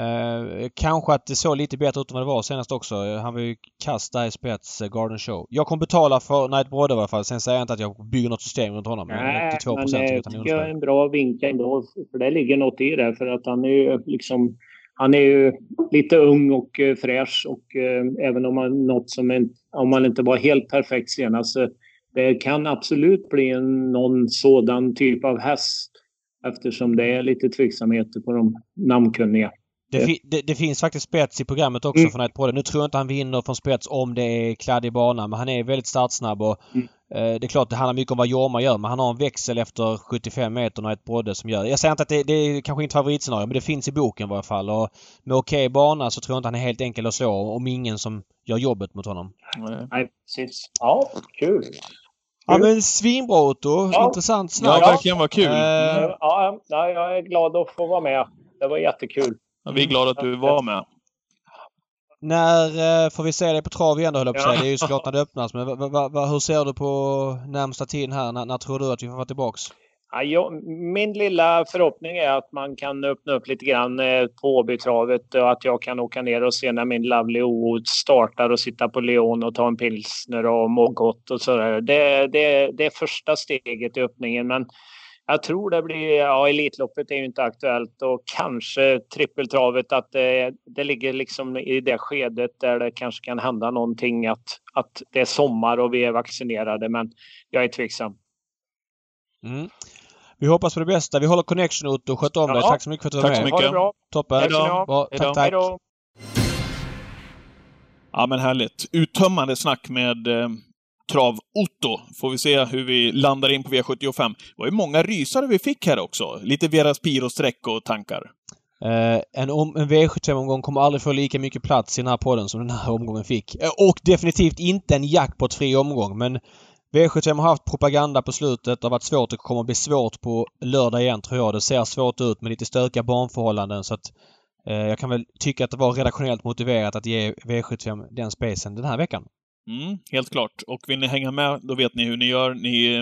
Uh, 0.00 0.68
kanske 0.74 1.12
att 1.12 1.26
det 1.26 1.36
såg 1.36 1.56
lite 1.56 1.76
bättre 1.76 2.00
ut 2.00 2.10
än 2.10 2.14
vad 2.14 2.22
det 2.22 2.26
var 2.26 2.42
senast 2.42 2.72
också. 2.72 2.94
Han 2.94 3.34
var 3.34 3.40
ju 3.40 3.56
kast 3.84 4.12
där 4.12 4.26
i 4.26 4.30
spets, 4.30 4.82
uh, 4.82 4.88
Garden 4.88 5.18
Show. 5.18 5.46
Jag 5.50 5.66
kommer 5.66 5.80
betala 5.80 6.20
för 6.20 6.48
Night 6.48 6.70
Brodde 6.70 6.94
i 6.94 6.96
alla 6.96 7.08
fall. 7.08 7.24
Sen 7.24 7.40
säger 7.40 7.58
jag 7.58 7.64
inte 7.64 7.72
att 7.72 7.80
jag 7.80 8.08
bygger 8.10 8.28
något 8.28 8.42
system 8.42 8.74
runt 8.74 8.86
honom. 8.86 9.08
Nej, 9.08 9.48
82 9.56 9.76
men 9.76 9.86
det 9.86 10.22
tycker 10.22 10.48
jag 10.48 10.66
är 10.66 10.70
en 10.70 10.80
bra 10.80 11.08
vinkel 11.08 11.50
ändå. 11.50 11.84
För 12.10 12.18
det 12.18 12.30
ligger 12.30 12.56
något 12.56 12.80
i 12.80 12.96
det. 12.96 13.16
För 13.16 13.26
att 13.26 13.46
han 13.46 13.64
är 13.64 13.68
ju 13.68 14.02
liksom 14.06 14.58
han 14.98 15.14
är 15.14 15.20
ju 15.20 15.52
lite 15.90 16.16
ung 16.16 16.50
och 16.50 16.80
eh, 16.80 16.96
fräsch 16.96 17.46
och 17.48 17.76
eh, 17.76 18.28
även 18.28 18.46
om 18.46 18.56
han 18.56 18.86
något 18.86 19.10
som 19.10 19.30
en, 19.30 19.50
om 19.70 19.92
han 19.92 20.06
inte 20.06 20.22
var 20.22 20.36
helt 20.36 20.68
perfekt 20.68 21.10
senast 21.10 21.52
så 21.52 21.68
det 22.14 22.34
kan 22.34 22.66
absolut 22.66 23.28
bli 23.28 23.50
en, 23.50 23.92
någon 23.92 24.28
sådan 24.28 24.94
typ 24.94 25.24
av 25.24 25.38
häst 25.38 25.90
eftersom 26.46 26.96
det 26.96 27.04
är 27.04 27.22
lite 27.22 27.48
tveksamheter 27.48 28.20
på 28.20 28.32
de 28.32 28.54
namnkunniga. 28.76 29.52
Det, 29.90 30.06
fi 30.06 30.20
det, 30.24 30.42
det, 30.46 30.54
finns 30.54 30.80
faktiskt 30.80 31.08
spets 31.08 31.40
i 31.40 31.44
programmet 31.44 31.84
också 31.84 32.00
mm. 32.00 32.10
från 32.10 32.20
ett 32.20 32.34
på 32.34 32.46
Nu 32.46 32.62
tror 32.62 32.82
jag 32.82 32.86
inte 32.86 32.98
han 32.98 33.06
vinner 33.06 33.42
från 33.42 33.56
spets 33.56 33.88
om 33.90 34.14
det 34.14 34.22
är 34.22 34.54
kladdig 34.54 34.92
bana 34.92 35.26
men 35.28 35.38
han 35.38 35.48
är 35.48 35.64
väldigt 35.64 35.86
startsnabb 35.86 36.42
och 36.42 36.60
mm. 36.74 36.88
eh, 37.14 37.40
det 37.40 37.46
är 37.46 37.48
klart 37.48 37.70
det 37.70 37.76
handlar 37.76 37.94
mycket 37.94 38.12
om 38.12 38.18
vad 38.18 38.26
Jorma 38.26 38.62
gör 38.62 38.78
men 38.78 38.88
han 38.88 38.98
har 38.98 39.10
en 39.10 39.16
växel 39.16 39.58
efter 39.58 39.96
75 39.96 40.54
meter 40.54 40.84
och 40.84 40.92
ett 40.92 41.04
brodde 41.04 41.34
som 41.34 41.50
gör 41.50 41.64
Jag 41.64 41.78
säger 41.78 41.92
inte 41.92 42.02
att 42.02 42.08
det, 42.08 42.22
det 42.22 42.32
är 42.32 42.60
kanske 42.60 42.82
inte 42.82 42.92
favoritscenario 42.92 43.46
men 43.46 43.54
det 43.54 43.60
finns 43.60 43.88
i 43.88 43.92
boken 43.92 44.26
i 44.26 44.30
varje 44.30 44.42
fall 44.42 44.70
och 44.70 44.88
med 45.24 45.36
okej 45.36 45.66
okay 45.66 45.68
bana 45.68 46.10
så 46.10 46.20
tror 46.20 46.34
jag 46.34 46.38
inte 46.38 46.46
han 46.46 46.54
är 46.54 46.58
helt 46.58 46.80
enkel 46.80 47.06
att 47.06 47.14
slå 47.14 47.32
om 47.32 47.66
ingen 47.66 47.98
som 47.98 48.22
gör 48.44 48.58
jobbet 48.58 48.94
mot 48.94 49.06
honom. 49.06 49.32
Nej, 49.90 50.08
precis. 50.26 50.70
Ja, 50.80 51.10
kul. 51.38 51.64
Ja 52.46 52.58
men 52.58 52.82
svinbra 52.82 53.42
Otto. 53.42 53.90
Ja. 53.92 54.06
Intressant 54.06 54.52
snack. 54.52 54.82
Ja, 54.82 54.90
verkligen 54.90 55.18
vad 55.18 55.30
kul. 55.30 55.44
Uh, 55.44 55.52
ja, 56.20 56.60
jag 56.68 57.18
är 57.18 57.22
glad 57.22 57.56
att 57.56 57.70
få 57.70 57.86
vara 57.86 58.00
med. 58.00 58.28
Det 58.60 58.68
var 58.68 58.78
jättekul. 58.78 59.38
Vi 59.74 59.82
är 59.82 59.86
glada 59.86 60.10
att 60.10 60.16
du 60.16 60.36
var 60.36 60.62
med. 60.62 60.84
När 62.20 62.66
eh, 63.04 63.10
får 63.10 63.22
vi 63.22 63.32
se 63.32 63.52
dig 63.52 63.62
på 63.62 63.70
trav 63.70 63.98
igen 63.98 64.12
då 64.12 64.18
höll 64.18 64.26
jag 64.26 64.34
på 64.34 64.40
att 64.40 64.48
säga. 64.48 64.62
Det 64.62 64.68
är 64.68 64.70
ju 64.70 64.78
såklart 64.78 65.04
när 65.04 65.12
det 65.12 65.20
öppnas. 65.20 65.54
Men 65.54 65.68
hur 66.28 66.38
ser 66.38 66.64
du 66.64 66.74
på 66.74 66.88
närmsta 67.48 67.86
tiden 67.86 68.12
här? 68.12 68.32
När, 68.32 68.44
när 68.44 68.58
tror 68.58 68.78
du 68.78 68.92
att 68.92 69.02
vi 69.02 69.06
får 69.06 69.14
vara 69.14 69.24
tillbaks? 69.24 69.62
Ja, 70.12 70.22
jag, 70.22 70.62
min 70.94 71.12
lilla 71.12 71.64
förhoppning 71.72 72.16
är 72.16 72.30
att 72.30 72.52
man 72.52 72.76
kan 72.76 73.04
öppna 73.04 73.32
upp 73.32 73.48
lite 73.48 73.64
grann 73.64 74.00
eh, 74.00 74.26
på 74.42 74.56
Åbytravet 74.56 75.34
och 75.34 75.50
att 75.50 75.64
jag 75.64 75.82
kan 75.82 76.00
åka 76.00 76.22
ner 76.22 76.42
och 76.42 76.54
se 76.54 76.72
när 76.72 76.84
min 76.84 77.02
Lovely 77.02 77.42
O 77.42 77.78
startar 77.84 78.50
och 78.50 78.60
sitta 78.60 78.88
på 78.88 79.00
Leon 79.00 79.44
och 79.44 79.54
ta 79.54 79.68
en 79.68 79.76
pilsner 79.76 80.46
och 80.46 80.70
må 80.70 80.88
gott 80.88 81.30
och 81.30 81.40
sådär. 81.40 81.80
Det, 81.80 82.26
det, 82.26 82.70
det 82.72 82.86
är 82.86 82.90
första 82.90 83.36
steget 83.36 83.96
i 83.96 84.00
öppningen 84.00 84.46
men 84.46 84.66
jag 85.26 85.42
tror 85.42 85.70
det 85.70 85.82
blir, 85.82 86.16
ja 86.18 86.48
Elitloppet 86.48 87.10
är 87.10 87.14
ju 87.14 87.24
inte 87.24 87.42
aktuellt 87.42 88.02
och 88.02 88.22
kanske 88.24 89.00
trippeltravet 89.14 89.92
att 89.92 90.12
det, 90.12 90.52
det 90.66 90.84
ligger 90.84 91.12
liksom 91.12 91.56
i 91.56 91.80
det 91.80 91.98
skedet 91.98 92.50
där 92.60 92.78
det 92.78 92.90
kanske 92.90 93.24
kan 93.24 93.38
hända 93.38 93.70
någonting 93.70 94.26
att, 94.26 94.60
att 94.74 95.02
det 95.10 95.20
är 95.20 95.24
sommar 95.24 95.78
och 95.78 95.94
vi 95.94 96.04
är 96.04 96.12
vaccinerade 96.12 96.88
men 96.88 97.12
jag 97.50 97.64
är 97.64 97.68
tveksam. 97.68 98.16
Mm. 99.44 99.68
Vi 100.38 100.46
hoppas 100.46 100.74
på 100.74 100.80
det 100.80 100.86
bästa. 100.86 101.18
Vi 101.18 101.26
håller 101.26 101.42
connection 101.42 101.94
ut 101.94 102.08
och 102.08 102.20
sköt 102.20 102.36
om 102.36 102.48
ja. 102.48 102.54
dig. 102.54 102.62
Tack 102.62 102.82
så 102.82 102.90
mycket 102.90 103.02
för 103.02 103.08
att 103.08 103.12
du 103.12 103.20
var 103.20 103.28
med. 103.28 103.36
Tack 103.36 103.48
så 103.48 103.56
mycket. 103.56 103.70
bra. 103.70 103.92
Toppen. 104.12 104.40
Hejdå. 104.40 104.84
Bra. 104.86 105.08
Tack, 105.10 105.20
tack. 105.20 105.36
Hejdå. 105.36 105.78
Ja 108.12 108.26
men 108.26 108.38
härligt. 108.38 108.86
Uttömmande 108.92 109.56
snack 109.56 109.88
med 109.88 110.26
eh, 110.26 110.48
Trav-Otto. 111.12 112.00
Får 112.20 112.30
vi 112.30 112.38
se 112.38 112.64
hur 112.64 112.84
vi 112.84 113.12
landar 113.12 113.52
in 113.52 113.62
på 113.62 113.70
V75. 113.70 114.28
Det 114.28 114.54
var 114.56 114.66
ju 114.66 114.72
många 114.72 115.02
rysare 115.02 115.46
vi 115.46 115.58
fick 115.58 115.86
här 115.86 115.98
också. 115.98 116.40
Lite 116.42 116.68
Veras 116.68 117.00
Piro-streck 117.00 117.66
och 117.66 117.84
tankar. 117.84 118.30
Uh, 118.84 119.20
en, 119.32 119.50
om, 119.50 119.76
en 119.76 119.88
V75-omgång 119.88 120.62
kommer 120.62 120.80
aldrig 120.80 121.02
få 121.02 121.12
lika 121.12 121.38
mycket 121.38 121.62
plats 121.62 121.98
i 121.98 122.02
den 122.02 122.08
här 122.08 122.16
podden 122.16 122.48
som 122.48 122.60
den 122.60 122.76
här 122.76 122.92
omgången 122.92 123.24
fick. 123.24 123.54
Uh, 123.62 123.88
och 123.88 124.00
definitivt 124.02 124.58
inte 124.58 124.96
en 124.96 125.04
jackpot-fri 125.04 125.76
omgång, 125.76 126.18
men 126.18 126.38
V75 126.92 127.34
har 127.34 127.48
haft 127.48 127.64
propaganda 127.64 128.22
på 128.22 128.32
slutet. 128.32 128.80
Det 128.80 128.84
har 128.86 128.90
varit 128.90 129.02
svårt. 129.02 129.30
Det 129.30 129.36
kommer 129.36 129.60
att 129.60 129.66
bli 129.66 129.74
svårt 129.74 130.20
på 130.20 130.46
lördag 130.60 131.02
igen 131.02 131.20
tror 131.20 131.38
jag. 131.38 131.54
Det 131.54 131.60
ser 131.60 131.84
svårt 131.84 132.20
ut 132.20 132.42
med 132.42 132.50
lite 132.50 132.66
stökiga 132.66 133.02
barnförhållanden 133.02 133.84
så 133.84 133.94
att 133.94 134.12
uh, 134.70 134.74
jag 134.74 134.98
kan 134.98 135.10
väl 135.10 135.24
tycka 135.40 135.64
att 135.64 135.70
det 135.70 135.76
var 135.76 135.92
redaktionellt 135.92 136.44
motiverat 136.44 136.96
att 136.96 137.06
ge 137.06 137.32
V75 137.32 138.06
den 138.10 138.30
spacen 138.30 138.74
den 138.74 138.84
här 138.84 138.96
veckan. 138.96 139.24
Mm, 139.68 139.98
helt 140.12 140.30
klart. 140.30 140.62
Och 140.66 140.80
vill 140.86 140.98
ni 140.98 141.06
hänga 141.06 141.30
med, 141.30 141.60
då 141.62 141.74
vet 141.74 141.94
ni 141.94 142.04
hur 142.04 142.16
ni 142.16 142.26
gör. 142.26 142.54
Ni 142.54 142.94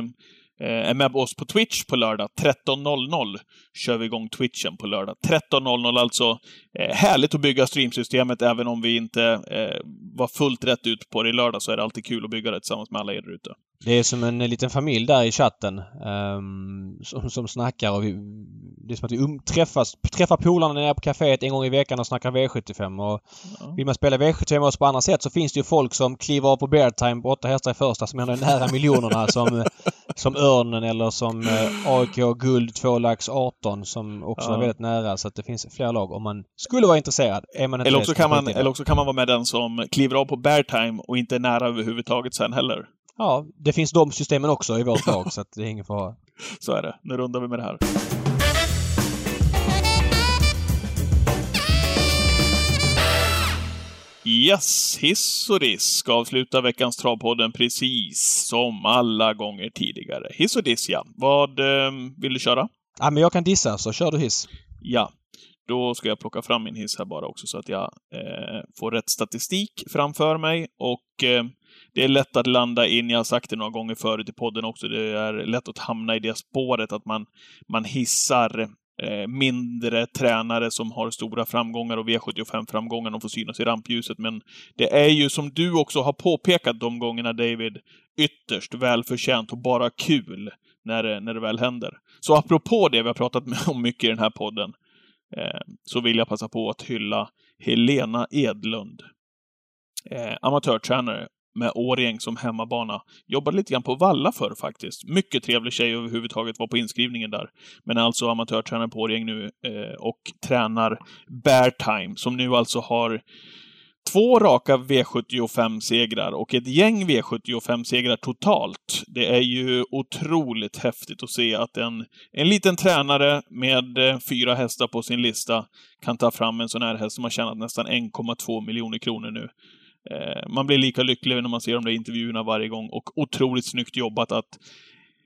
eh, 0.61 0.89
är 0.91 0.95
med 0.95 1.17
oss 1.17 1.35
på 1.35 1.45
Twitch 1.45 1.85
på 1.85 1.97
lördag. 1.97 2.29
13.00 2.41 3.37
kör 3.75 3.99
vi 3.99 4.05
igång 4.07 4.29
Twitchen 4.29 4.77
på 4.77 4.87
lördag. 4.87 5.17
13.00 5.27 5.99
alltså. 5.99 6.39
Eh, 6.79 6.95
härligt 6.95 7.35
att 7.35 7.41
bygga 7.41 7.67
streamsystemet, 7.67 8.43
även 8.43 8.67
om 8.67 8.83
vi 8.83 8.97
inte 8.97 9.23
eh, 9.51 9.81
var 10.15 10.29
fullt 10.29 10.65
rätt 10.65 10.87
ut 10.87 11.11
på 11.11 11.23
det 11.23 11.29
i 11.29 11.33
lördag, 11.33 11.63
så 11.63 11.73
är 11.73 11.77
det 11.77 11.83
alltid 11.83 12.05
kul 12.05 12.25
att 12.25 12.31
bygga 12.31 12.51
det 12.51 12.61
tillsammans 12.61 12.91
med 12.91 13.01
alla 13.01 13.13
er 13.13 13.35
ute. 13.35 13.51
Det 13.85 13.93
är 13.93 14.03
som 14.03 14.25
en 14.25 14.39
liten 14.39 14.71
familj 14.71 15.07
där 15.07 15.25
i 15.25 15.33
chatten 15.33 15.83
um, 16.05 16.99
som, 17.03 17.31
som 17.31 17.49
snackar 17.49 17.91
och 17.91 18.05
vi, 18.05 18.13
det 18.77 18.95
är 18.95 18.97
som 18.97 19.07
att 19.07 19.13
vi 19.13 19.19
um, 19.19 19.39
träffas, 19.39 19.97
träffar 20.13 20.37
polarna 20.37 20.75
nere 20.75 20.95
på 20.95 21.01
kaféet 21.01 21.43
en 21.43 21.51
gång 21.51 21.65
i 21.65 21.69
veckan 21.69 22.01
och 22.01 22.07
snackar 22.07 22.31
V75 22.31 23.13
och 23.13 23.21
ja. 23.61 23.75
vill 23.77 23.87
man 23.87 23.95
spela 23.95 24.17
V75 24.17 24.59
med 24.59 24.69
oss 24.69 24.77
på 24.77 24.87
andra 24.87 25.01
sätt 25.01 25.23
så 25.23 25.31
finns 25.31 25.53
det 25.53 25.61
ju 25.61 25.65
folk 25.65 25.95
som 25.95 26.17
kliver 26.17 26.49
av 26.49 26.57
på 26.57 26.67
Beartime 26.67 27.23
på 27.23 27.29
åtta 27.29 27.49
hästar 27.49 27.71
i 27.71 27.75
första 27.75 28.07
som 28.07 28.19
ändå 28.21 28.33
är 28.33 28.37
nära 28.37 28.73
miljonerna 28.73 29.27
som, 29.29 29.65
som 30.15 30.37
Örnen 30.37 30.85
eller 30.85 31.11
som 31.11 31.43
eh, 31.43 31.93
AIK 31.93 32.39
Guld 32.39 32.75
2 32.75 32.99
lax 32.99 33.29
18 33.29 33.85
som 33.85 34.25
också 34.25 34.51
ja. 34.51 34.55
är 34.55 34.61
väldigt 34.61 34.79
nära 34.79 35.17
så 35.17 35.29
att 35.29 35.35
det 35.35 35.43
finns 35.43 35.67
flera 35.71 35.93
lag 35.93 36.13
om 36.13 36.23
man 36.23 36.45
skulle 36.65 36.87
vara 36.87 36.97
intresserad. 36.97 37.45
Är 37.55 37.69
man 37.69 37.81
eller, 37.81 37.99
också 37.99 38.15
kan 38.15 38.31
man, 38.31 38.49
eller 38.49 38.71
också 38.71 38.85
kan 38.85 38.97
man 38.97 39.07
vara 39.07 39.17
med 39.17 39.29
den 39.29 39.47
som 39.47 39.87
kliver 39.91 40.17
av 40.17 40.25
på 40.25 40.37
Beartime 40.37 41.03
och 41.09 41.19
inte 41.19 41.35
är 41.35 41.41
nära 41.41 41.69
överhuvudtaget 41.69 42.35
sen 42.35 42.53
heller. 42.53 42.87
ja, 43.19 43.47
det 43.57 43.73
finns 43.73 43.93
de 43.93 44.13
systemen 44.13 44.51
också 44.51 44.79
i 44.79 44.83
vårt 44.83 45.07
lag 45.13 45.33
så 45.33 45.45
det 45.55 45.63
är 45.63 45.67
ingen 45.67 45.85
fara. 45.85 46.15
Så 46.61 46.73
är 46.73 46.83
det. 46.83 46.95
Nu 47.03 47.17
rundar 47.17 47.41
vi 47.41 47.49
med 47.49 47.59
det 47.59 47.63
här. 47.63 47.79
Yes, 54.27 54.99
hiss 55.01 55.51
och 55.51 55.61
diss 55.61 55.83
ska 55.83 56.13
avsluta 56.13 56.61
veckans 56.61 56.97
Travpodden 56.97 57.53
precis 57.53 58.47
som 58.49 58.87
alla 58.87 59.35
gånger 59.35 59.71
tidigare. 59.71 60.29
Hiss 60.31 60.57
och 60.57 60.63
diss, 60.63 60.89
ja. 60.89 61.05
Vad 61.17 61.59
eh, 61.59 61.93
vill 62.17 62.33
du 62.33 62.41
köra? 62.41 62.69
Ja, 62.99 63.11
men 63.11 63.23
jag 63.23 63.33
kan 63.33 63.45
dissa, 63.45 63.79
så 63.79 63.93
kör 63.93 64.11
du 64.11 64.19
hiss. 64.19 64.49
Ja. 64.83 65.13
Då 65.67 65.95
ska 65.95 66.09
jag 66.09 66.19
plocka 66.19 66.43
fram 66.43 66.65
min 66.65 66.75
hiss 66.75 66.99
här 66.99 67.05
bara 67.05 67.27
också 67.27 67.47
så 67.47 67.59
att 67.59 67.69
jag 67.69 67.91
eh, 68.15 68.61
får 68.79 68.91
rätt 68.91 69.11
statistik 69.11 69.73
framför 69.93 70.39
mig. 70.39 70.67
Och 70.79 71.25
eh, 71.25 71.45
det 71.95 72.05
är 72.05 72.09
lätt 72.09 72.37
att 72.37 72.47
landa 72.47 72.87
in, 72.87 73.11
jag 73.11 73.19
har 73.19 73.25
sagt 73.25 73.51
det 73.51 73.57
några 73.57 73.71
gånger 73.71 73.95
förut 73.95 74.29
i 74.29 74.33
podden 74.33 74.65
också, 74.65 74.89
det 74.89 75.19
är 75.19 75.33
lätt 75.33 75.69
att 75.69 75.79
hamna 75.79 76.17
i 76.17 76.19
det 76.19 76.39
spåret 76.39 76.93
att 76.93 77.05
man, 77.05 77.27
man 77.69 77.85
hissar 77.85 78.61
eh, 79.03 79.27
mindre 79.29 80.07
tränare 80.07 80.71
som 80.71 80.93
har 80.93 81.11
stora 81.11 81.47
framgångar 81.47 81.97
och 81.97 82.09
V75-framgångar, 82.09 83.11
de 83.11 83.21
får 83.21 83.29
synas 83.29 83.61
i 83.61 83.65
rampljuset. 83.65 84.19
Men 84.19 84.41
det 84.77 84.93
är 84.93 85.09
ju 85.09 85.29
som 85.29 85.51
du 85.51 85.73
också 85.73 86.01
har 86.01 86.13
påpekat 86.13 86.81
de 86.81 86.99
gångerna, 86.99 87.33
David, 87.33 87.79
ytterst 88.19 88.75
välförtjänt 88.75 89.53
och 89.53 89.59
bara 89.59 89.91
kul 89.91 90.51
när 90.85 91.03
det, 91.03 91.21
när 91.21 91.35
det 91.35 91.41
väl 91.41 91.59
händer. 91.59 91.99
Så 92.21 92.37
apropå 92.37 92.89
det 92.89 93.03
vi 93.03 93.09
har 93.09 93.15
pratat 93.15 93.69
om 93.69 93.83
mycket 93.83 94.05
i 94.05 94.09
den 94.09 94.19
här 94.19 94.31
podden, 94.31 94.73
Eh, 95.37 95.61
så 95.83 96.01
vill 96.01 96.17
jag 96.17 96.29
passa 96.29 96.49
på 96.49 96.71
att 96.71 96.83
hylla 96.83 97.29
Helena 97.59 98.27
Edlund. 98.31 99.03
Eh, 100.11 100.35
amatörtränare 100.43 101.29
med 101.55 101.73
Årjäng 101.75 102.21
som 102.21 102.37
hemmabana. 102.37 103.03
Jobbade 103.27 103.57
lite 103.57 103.73
grann 103.73 103.83
på 103.83 103.95
Valla 103.95 104.33
förr 104.33 104.55
faktiskt. 104.61 105.09
Mycket 105.09 105.43
trevlig 105.43 105.73
tjej 105.73 105.95
överhuvudtaget, 105.95 106.59
var 106.59 106.67
på 106.67 106.77
inskrivningen 106.77 107.31
där. 107.31 107.49
Men 107.85 107.97
är 107.97 108.03
alltså 108.03 108.29
amatörtränare 108.29 108.89
på 108.89 109.01
Årjäng 109.01 109.27
nu 109.27 109.45
eh, 109.45 109.95
och 109.99 110.21
tränar 110.47 110.99
Bear 111.45 111.71
Time, 111.71 112.17
som 112.17 112.37
nu 112.37 112.57
alltså 112.57 112.81
har 112.81 113.23
två 114.13 114.39
raka 114.39 114.77
V75-segrar 114.77 116.33
och 116.33 116.55
ett 116.55 116.67
gäng 116.67 117.05
V75-segrar 117.09 118.17
totalt. 118.17 119.03
Det 119.07 119.27
är 119.27 119.41
ju 119.41 119.85
otroligt 119.91 120.77
häftigt 120.77 121.23
att 121.23 121.31
se 121.31 121.55
att 121.55 121.77
en, 121.77 122.05
en 122.33 122.49
liten 122.49 122.77
tränare 122.77 123.43
med 123.51 123.99
eh, 123.99 124.19
fyra 124.19 124.55
hästar 124.55 124.87
på 124.87 125.03
sin 125.03 125.23
lista 125.23 125.65
kan 126.05 126.17
ta 126.17 126.31
fram 126.31 126.61
en 126.61 126.69
sån 126.69 126.83
här 126.83 126.95
häst 126.95 127.15
som 127.15 127.25
har 127.25 127.31
tjänat 127.31 127.59
nästan 127.59 127.87
1,2 127.87 128.67
miljoner 128.67 128.99
kronor 128.99 129.31
nu. 129.31 129.49
Eh, 130.11 130.49
man 130.49 130.67
blir 130.67 130.79
lika 130.79 131.03
lycklig 131.03 131.35
när 131.35 131.49
man 131.49 131.61
ser 131.61 131.75
de 131.75 131.85
där 131.85 131.93
intervjuerna 131.93 132.43
varje 132.43 132.69
gång 132.69 132.89
och 132.93 133.19
otroligt 133.19 133.71
snyggt 133.71 133.97
jobbat 133.97 134.33
att 134.33 134.59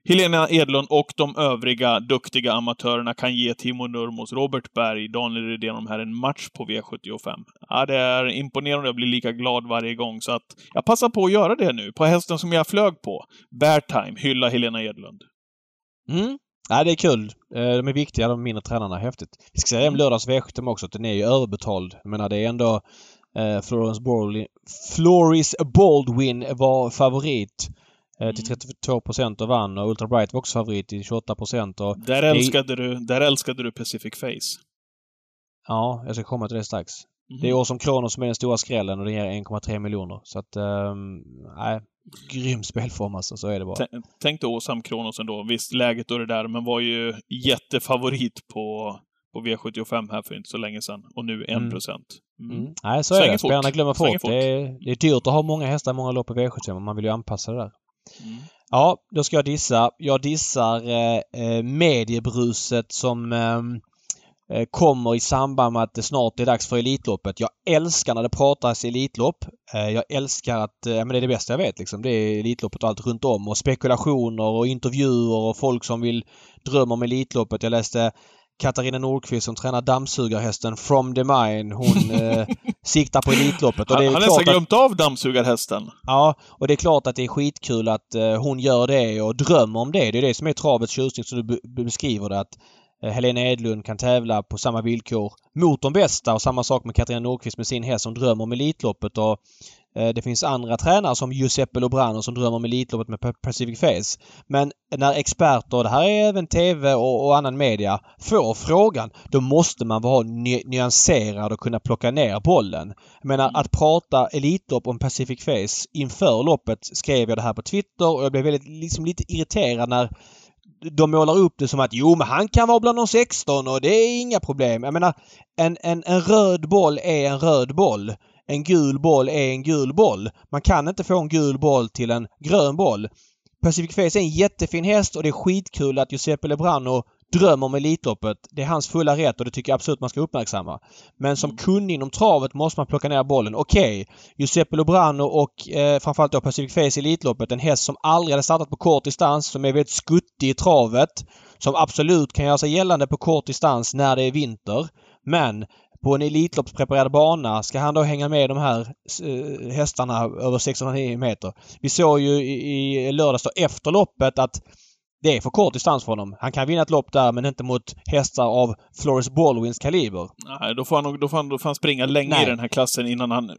Helena 0.08 0.50
Edlund 0.50 0.86
och 0.90 1.06
de 1.16 1.36
övriga 1.36 2.00
duktiga 2.00 2.52
amatörerna 2.52 3.14
kan 3.14 3.34
ge 3.34 3.54
Timo 3.54 3.86
Nurmos, 3.86 4.32
Robert 4.32 4.72
Berg, 4.74 5.08
Daniel 5.08 5.44
Redén 5.44 5.74
de 5.74 5.86
här 5.86 5.98
en 5.98 6.14
match 6.14 6.48
på 6.48 6.66
V75. 6.66 7.44
Ja, 7.68 7.86
det 7.86 7.96
är 7.96 8.26
imponerande. 8.26 8.88
Jag 8.88 8.94
blir 8.94 9.06
lika 9.06 9.32
glad 9.32 9.68
varje 9.68 9.94
gång, 9.94 10.20
så 10.20 10.32
att 10.32 10.42
jag 10.74 10.84
passar 10.84 11.08
på 11.08 11.24
att 11.24 11.32
göra 11.32 11.54
det 11.54 11.72
nu. 11.72 11.92
På 11.92 12.04
hästen 12.04 12.38
som 12.38 12.52
jag 12.52 12.66
flög 12.66 13.02
på. 13.02 13.24
Bear 13.60 13.80
Time, 13.80 14.20
hylla 14.20 14.48
Helena 14.48 14.82
Edlund. 14.82 15.22
Mm. 16.10 16.38
Ja, 16.68 16.84
det 16.84 16.90
är 16.90 16.96
kul. 16.96 17.32
Eh, 17.54 17.76
de 17.76 17.88
är 17.88 17.92
viktiga, 17.92 18.28
de 18.28 18.42
mindre 18.42 18.62
tränarna. 18.62 18.96
Häftigt. 18.96 19.30
Vi 19.52 19.60
ska 19.60 19.76
säga 19.76 19.88
om 19.88 19.96
lördags 19.96 20.28
V75 20.28 20.70
också, 20.70 20.86
att 20.86 20.92
den 20.92 21.04
är 21.04 21.14
ju 21.14 21.22
överbetald. 21.22 21.94
Jag 22.02 22.10
menar, 22.10 22.28
det 22.28 22.36
är 22.36 22.48
ändå 22.48 22.80
eh, 23.36 23.60
Florence 23.60 24.02
Baldwin, 24.02 24.46
Floris 24.96 25.54
Baldwin 25.74 26.46
var 26.50 26.90
favorit 26.90 27.68
eh, 28.20 28.32
till 28.32 28.44
32 28.44 28.92
mm. 28.92 29.00
procent 29.00 29.40
och 29.40 29.48
vann 29.48 29.78
och 29.78 29.88
Ultra 29.88 30.08
Bright 30.08 30.32
var 30.32 30.38
också 30.38 30.58
favorit 30.58 30.88
till 30.88 31.04
28 31.04 31.34
procent. 31.34 31.80
Där 32.06 32.22
älskade, 32.22 32.76
du, 32.76 32.94
där 32.94 33.20
älskade 33.20 33.62
du 33.62 33.72
Pacific 33.72 34.14
Face. 34.14 34.60
Ja, 35.68 36.04
jag 36.06 36.14
ska 36.14 36.24
komma 36.24 36.48
till 36.48 36.56
det 36.56 36.64
strax. 36.64 36.92
Mm. 37.30 37.40
Det 37.40 37.48
är 37.48 37.52
Åsom 37.52 37.78
Kronos 37.78 38.14
som 38.14 38.22
är 38.22 38.26
den 38.26 38.34
stora 38.34 38.56
skrällen 38.56 38.98
och 38.98 39.04
den 39.04 39.14
ger 39.14 39.24
1,3 39.24 39.78
miljoner. 39.78 40.20
Så 40.22 40.38
att, 40.38 40.56
um, 40.56 41.22
nej. 41.56 41.80
Grym 42.30 42.62
spelform 42.62 43.14
alltså, 43.14 43.36
så 43.36 43.48
är 43.48 43.58
det 43.58 43.64
bara. 43.64 43.86
Tänk 44.20 44.40
dig 44.40 44.48
Åsam 44.48 44.82
Kronos 44.82 45.18
ändå. 45.18 45.46
Visst, 45.48 45.72
läget 45.72 46.10
och 46.10 46.18
det 46.18 46.26
där, 46.26 46.48
men 46.48 46.64
var 46.64 46.80
ju 46.80 47.14
jättefavorit 47.44 48.48
på 48.54 48.96
på 49.32 49.40
V75 49.40 50.12
här 50.12 50.22
för 50.22 50.36
inte 50.36 50.48
så 50.48 50.56
länge 50.56 50.82
sedan. 50.82 51.02
Och 51.14 51.24
nu 51.24 51.44
1 51.44 51.50
mm. 51.50 51.70
procent. 51.70 52.06
Mm. 52.40 52.56
Mm. 52.56 52.74
Nej, 52.82 53.04
så 53.04 53.14
Svänger 53.14 53.28
är 53.28 53.32
det. 53.32 53.38
Spelarna 53.38 53.70
glömmer 53.70 53.94
fort. 53.94 54.20
fort. 54.20 54.30
Det, 54.30 54.36
är, 54.36 54.78
det 54.84 54.90
är 54.90 54.96
dyrt 54.96 55.26
att 55.26 55.32
ha 55.32 55.42
många 55.42 55.66
hästar 55.66 55.90
i 55.90 55.94
många 55.94 56.12
lopp 56.12 56.26
på 56.26 56.34
V75, 56.34 56.74
men 56.74 56.82
man 56.82 56.96
vill 56.96 57.04
ju 57.04 57.10
anpassa 57.10 57.52
det 57.52 57.58
där. 57.58 57.70
Mm. 58.22 58.38
Ja, 58.70 58.96
då 59.10 59.24
ska 59.24 59.36
jag 59.36 59.44
dissa. 59.44 59.90
Jag 59.98 60.22
dissar 60.22 60.88
eh, 60.88 61.16
eh 61.16 61.62
mediebruset 61.62 62.92
som 62.92 63.32
eh, 63.32 63.62
eh, 64.58 64.64
kommer 64.70 65.14
i 65.14 65.20
samband 65.20 65.72
med 65.72 65.82
att 65.82 65.94
det 65.94 66.02
snart 66.02 66.40
är 66.40 66.46
dags 66.46 66.66
för 66.66 66.78
Elitloppet. 66.78 67.40
Jag 67.40 67.50
älskar 67.66 68.14
när 68.14 68.22
det 68.22 68.28
pratas 68.28 68.84
Elitlopp. 68.84 69.44
Eh, 69.74 69.90
jag 69.90 70.04
älskar 70.08 70.58
att, 70.58 70.86
eh, 70.86 70.94
men 70.94 71.08
det 71.08 71.16
är 71.16 71.20
det 71.20 71.28
bästa 71.28 71.52
jag 71.52 71.58
vet 71.58 71.78
liksom. 71.78 72.02
Det 72.02 72.10
är 72.10 72.40
Elitloppet 72.40 72.82
och 72.82 72.88
allt 72.88 73.06
runt 73.06 73.24
om 73.24 73.48
och 73.48 73.58
spekulationer 73.58 74.44
och 74.44 74.66
intervjuer 74.66 75.36
och 75.36 75.56
folk 75.56 75.84
som 75.84 76.00
vill 76.00 76.24
drömma 76.64 76.94
om 76.94 77.02
Elitloppet. 77.02 77.62
Jag 77.62 77.70
läste 77.70 78.12
Katarina 78.58 78.98
Nordqvist 78.98 79.44
som 79.44 79.54
tränar 79.54 79.82
dammsugarhästen 79.82 80.76
From 80.76 81.14
the 81.14 81.24
Mine. 81.24 81.74
Hon 81.74 82.10
eh, 82.10 82.46
siktar 82.84 83.22
på 83.22 83.32
Elitloppet. 83.32 83.90
Och 83.90 83.96
det 83.96 84.04
är 84.04 84.10
Han 84.10 84.14
har 84.14 84.20
nästan 84.20 84.44
glömt 84.44 84.72
av 84.72 84.96
dammsugarhästen. 84.96 85.90
Ja, 86.06 86.34
och 86.48 86.68
det 86.68 86.74
är 86.74 86.76
klart 86.76 87.06
att 87.06 87.16
det 87.16 87.24
är 87.24 87.28
skitkul 87.28 87.88
att 87.88 88.14
eh, 88.14 88.42
hon 88.42 88.60
gör 88.60 88.86
det 88.86 89.20
och 89.20 89.36
drömmer 89.36 89.80
om 89.80 89.92
det. 89.92 90.10
Det 90.10 90.18
är 90.18 90.22
det 90.22 90.34
som 90.34 90.46
är 90.46 90.52
travets 90.52 90.92
tjusning 90.92 91.24
som 91.24 91.46
du 91.46 91.60
beskriver 91.84 92.28
det. 92.28 92.40
Att 92.40 92.58
eh, 93.02 93.10
Helena 93.10 93.40
Edlund 93.40 93.84
kan 93.84 93.96
tävla 93.96 94.42
på 94.42 94.58
samma 94.58 94.82
villkor 94.82 95.32
mot 95.54 95.82
de 95.82 95.92
bästa 95.92 96.34
och 96.34 96.42
samma 96.42 96.64
sak 96.64 96.84
med 96.84 96.94
Katarina 96.94 97.20
Nordqvist 97.20 97.56
med 97.56 97.66
sin 97.66 97.82
häst 97.82 98.02
som 98.02 98.14
drömmer 98.14 98.44
om 98.44 98.52
Elitloppet. 98.52 99.18
Och 99.18 99.32
Eh, 99.32 99.77
Eh, 99.96 100.08
det 100.08 100.22
finns 100.22 100.42
andra 100.42 100.76
tränare 100.76 101.16
som 101.16 101.32
Giuseppe 101.32 101.80
Lobrano 101.80 102.22
som 102.22 102.34
drömmer 102.34 102.56
om 102.56 102.64
Elitloppet 102.64 103.08
med 103.08 103.42
Pacific 103.42 103.80
Face. 103.80 104.20
Men 104.46 104.72
när 104.96 105.12
experter, 105.14 105.82
det 105.82 105.88
här 105.88 106.04
är 106.04 106.28
även 106.28 106.46
TV 106.46 106.94
och, 106.94 107.26
och 107.26 107.36
annan 107.36 107.56
media, 107.56 108.00
får 108.20 108.54
frågan 108.54 109.10
då 109.30 109.40
måste 109.40 109.84
man 109.84 110.02
vara 110.02 110.22
ny 110.22 110.62
nyanserad 110.64 111.52
och 111.52 111.60
kunna 111.60 111.80
plocka 111.80 112.10
ner 112.10 112.40
bollen. 112.40 112.94
Jag 113.22 113.28
menar 113.28 113.50
att 113.54 113.70
prata 113.70 114.26
Elitlopp 114.26 114.86
om 114.86 114.98
Pacific 114.98 115.44
Face 115.44 115.88
inför 115.92 116.42
loppet 116.42 116.78
skrev 116.82 117.28
jag 117.28 117.38
det 117.38 117.42
här 117.42 117.54
på 117.54 117.62
Twitter 117.62 118.16
och 118.16 118.24
jag 118.24 118.32
blev 118.32 118.44
väldigt, 118.44 118.68
liksom 118.68 119.04
lite 119.04 119.32
irriterad 119.32 119.88
när 119.88 120.10
de 120.92 121.10
målar 121.10 121.38
upp 121.38 121.54
det 121.58 121.68
som 121.68 121.80
att 121.80 121.92
jo 121.92 122.14
men 122.16 122.26
han 122.26 122.48
kan 122.48 122.68
vara 122.68 122.80
bland 122.80 122.98
de 122.98 123.06
16 123.06 123.68
och 123.68 123.80
det 123.80 123.88
är 123.88 124.20
inga 124.20 124.40
problem. 124.40 124.82
Jag 124.82 124.92
menar 124.92 125.14
en, 125.56 125.76
en, 125.80 126.02
en 126.06 126.20
röd 126.20 126.68
boll 126.68 126.98
är 127.02 127.30
en 127.30 127.38
röd 127.38 127.74
boll 127.74 128.12
en 128.48 128.64
gul 128.64 129.00
boll 129.00 129.28
är 129.28 129.50
en 129.50 129.62
gul 129.62 129.94
boll. 129.94 130.30
Man 130.52 130.60
kan 130.60 130.88
inte 130.88 131.04
få 131.04 131.18
en 131.20 131.28
gul 131.28 131.58
boll 131.58 131.88
till 131.88 132.10
en 132.10 132.26
grön 132.40 132.76
boll. 132.76 133.08
Pacific 133.62 133.94
Face 133.94 134.18
är 134.18 134.22
en 134.22 134.28
jättefin 134.28 134.84
häst 134.84 135.16
och 135.16 135.22
det 135.22 135.28
är 135.28 135.32
skitkul 135.32 135.98
att 135.98 136.12
Giuseppe 136.12 136.48
Lebrano 136.48 137.02
drömmer 137.32 137.66
om 137.66 137.74
Elitloppet. 137.74 138.36
Det 138.50 138.62
är 138.62 138.66
hans 138.66 138.88
fulla 138.88 139.16
rätt 139.16 139.38
och 139.38 139.44
det 139.44 139.50
tycker 139.50 139.72
jag 139.72 139.74
absolut 139.74 140.00
man 140.00 140.10
ska 140.10 140.20
uppmärksamma. 140.20 140.78
Men 141.18 141.36
som 141.36 141.56
kunnig 141.56 141.94
inom 141.94 142.10
travet 142.10 142.54
måste 142.54 142.80
man 142.80 142.86
plocka 142.86 143.08
ner 143.08 143.24
bollen. 143.24 143.54
Okej, 143.54 144.02
okay. 144.02 144.14
Giuseppe 144.36 144.76
Lebrano 144.76 145.22
och 145.24 145.68
eh, 145.68 146.00
framförallt 146.00 146.32
då 146.32 146.40
Pacific 146.40 146.74
Face 146.74 146.80
i 146.80 146.98
Elitloppet. 146.98 147.52
En 147.52 147.58
häst 147.58 147.84
som 147.84 147.96
aldrig 148.02 148.32
hade 148.32 148.42
startat 148.42 148.70
på 148.70 148.76
kort 148.76 149.04
distans, 149.04 149.46
som 149.46 149.64
är 149.64 149.72
väldigt 149.72 149.90
skuttig 149.90 150.48
i 150.48 150.54
travet. 150.54 151.24
Som 151.58 151.74
absolut 151.74 152.32
kan 152.32 152.44
göra 152.44 152.58
sig 152.58 152.70
gällande 152.70 153.06
på 153.06 153.16
kort 153.16 153.46
distans 153.46 153.94
när 153.94 154.16
det 154.16 154.22
är 154.22 154.32
vinter. 154.32 154.88
Men 155.26 155.64
på 156.02 156.14
en 156.14 156.22
Elitloppspreparerad 156.22 157.12
bana 157.12 157.62
ska 157.62 157.78
han 157.78 157.94
då 157.94 158.02
hänga 158.02 158.28
med 158.28 158.50
de 158.50 158.58
här 158.58 158.80
eh, 159.22 159.70
hästarna 159.72 160.20
över 160.22 160.58
609 160.58 161.18
meter. 161.18 161.52
Vi 161.80 161.88
såg 161.88 162.20
ju 162.20 162.30
i, 162.30 163.08
i 163.08 163.12
lördags 163.12 163.42
då 163.42 163.50
efter 163.56 163.90
loppet 163.90 164.38
att 164.38 164.62
det 165.22 165.36
är 165.36 165.40
för 165.40 165.50
kort 165.50 165.72
distans 165.72 166.04
för 166.04 166.12
honom. 166.12 166.36
Han 166.40 166.52
kan 166.52 166.66
vinna 166.66 166.82
ett 166.82 166.90
lopp 166.90 167.12
där 167.12 167.32
men 167.32 167.44
inte 167.44 167.64
mot 167.64 167.94
hästar 168.06 168.44
av 168.44 168.74
Flores 169.02 169.30
Baldwins 169.30 169.78
kaliber. 169.78 170.28
Nej, 170.60 170.74
då 170.74 170.84
får 170.84 171.02
han, 171.02 171.20
då 171.20 171.28
får 171.28 171.36
han, 171.36 171.48
då 171.48 171.58
får 171.58 171.68
han 171.68 171.74
springa 171.74 172.06
länge 172.06 172.30
Nej. 172.30 172.42
i 172.42 172.46
den 172.50 172.58
här 172.58 172.68
klassen 172.68 173.06
innan 173.06 173.30
han 173.30 173.50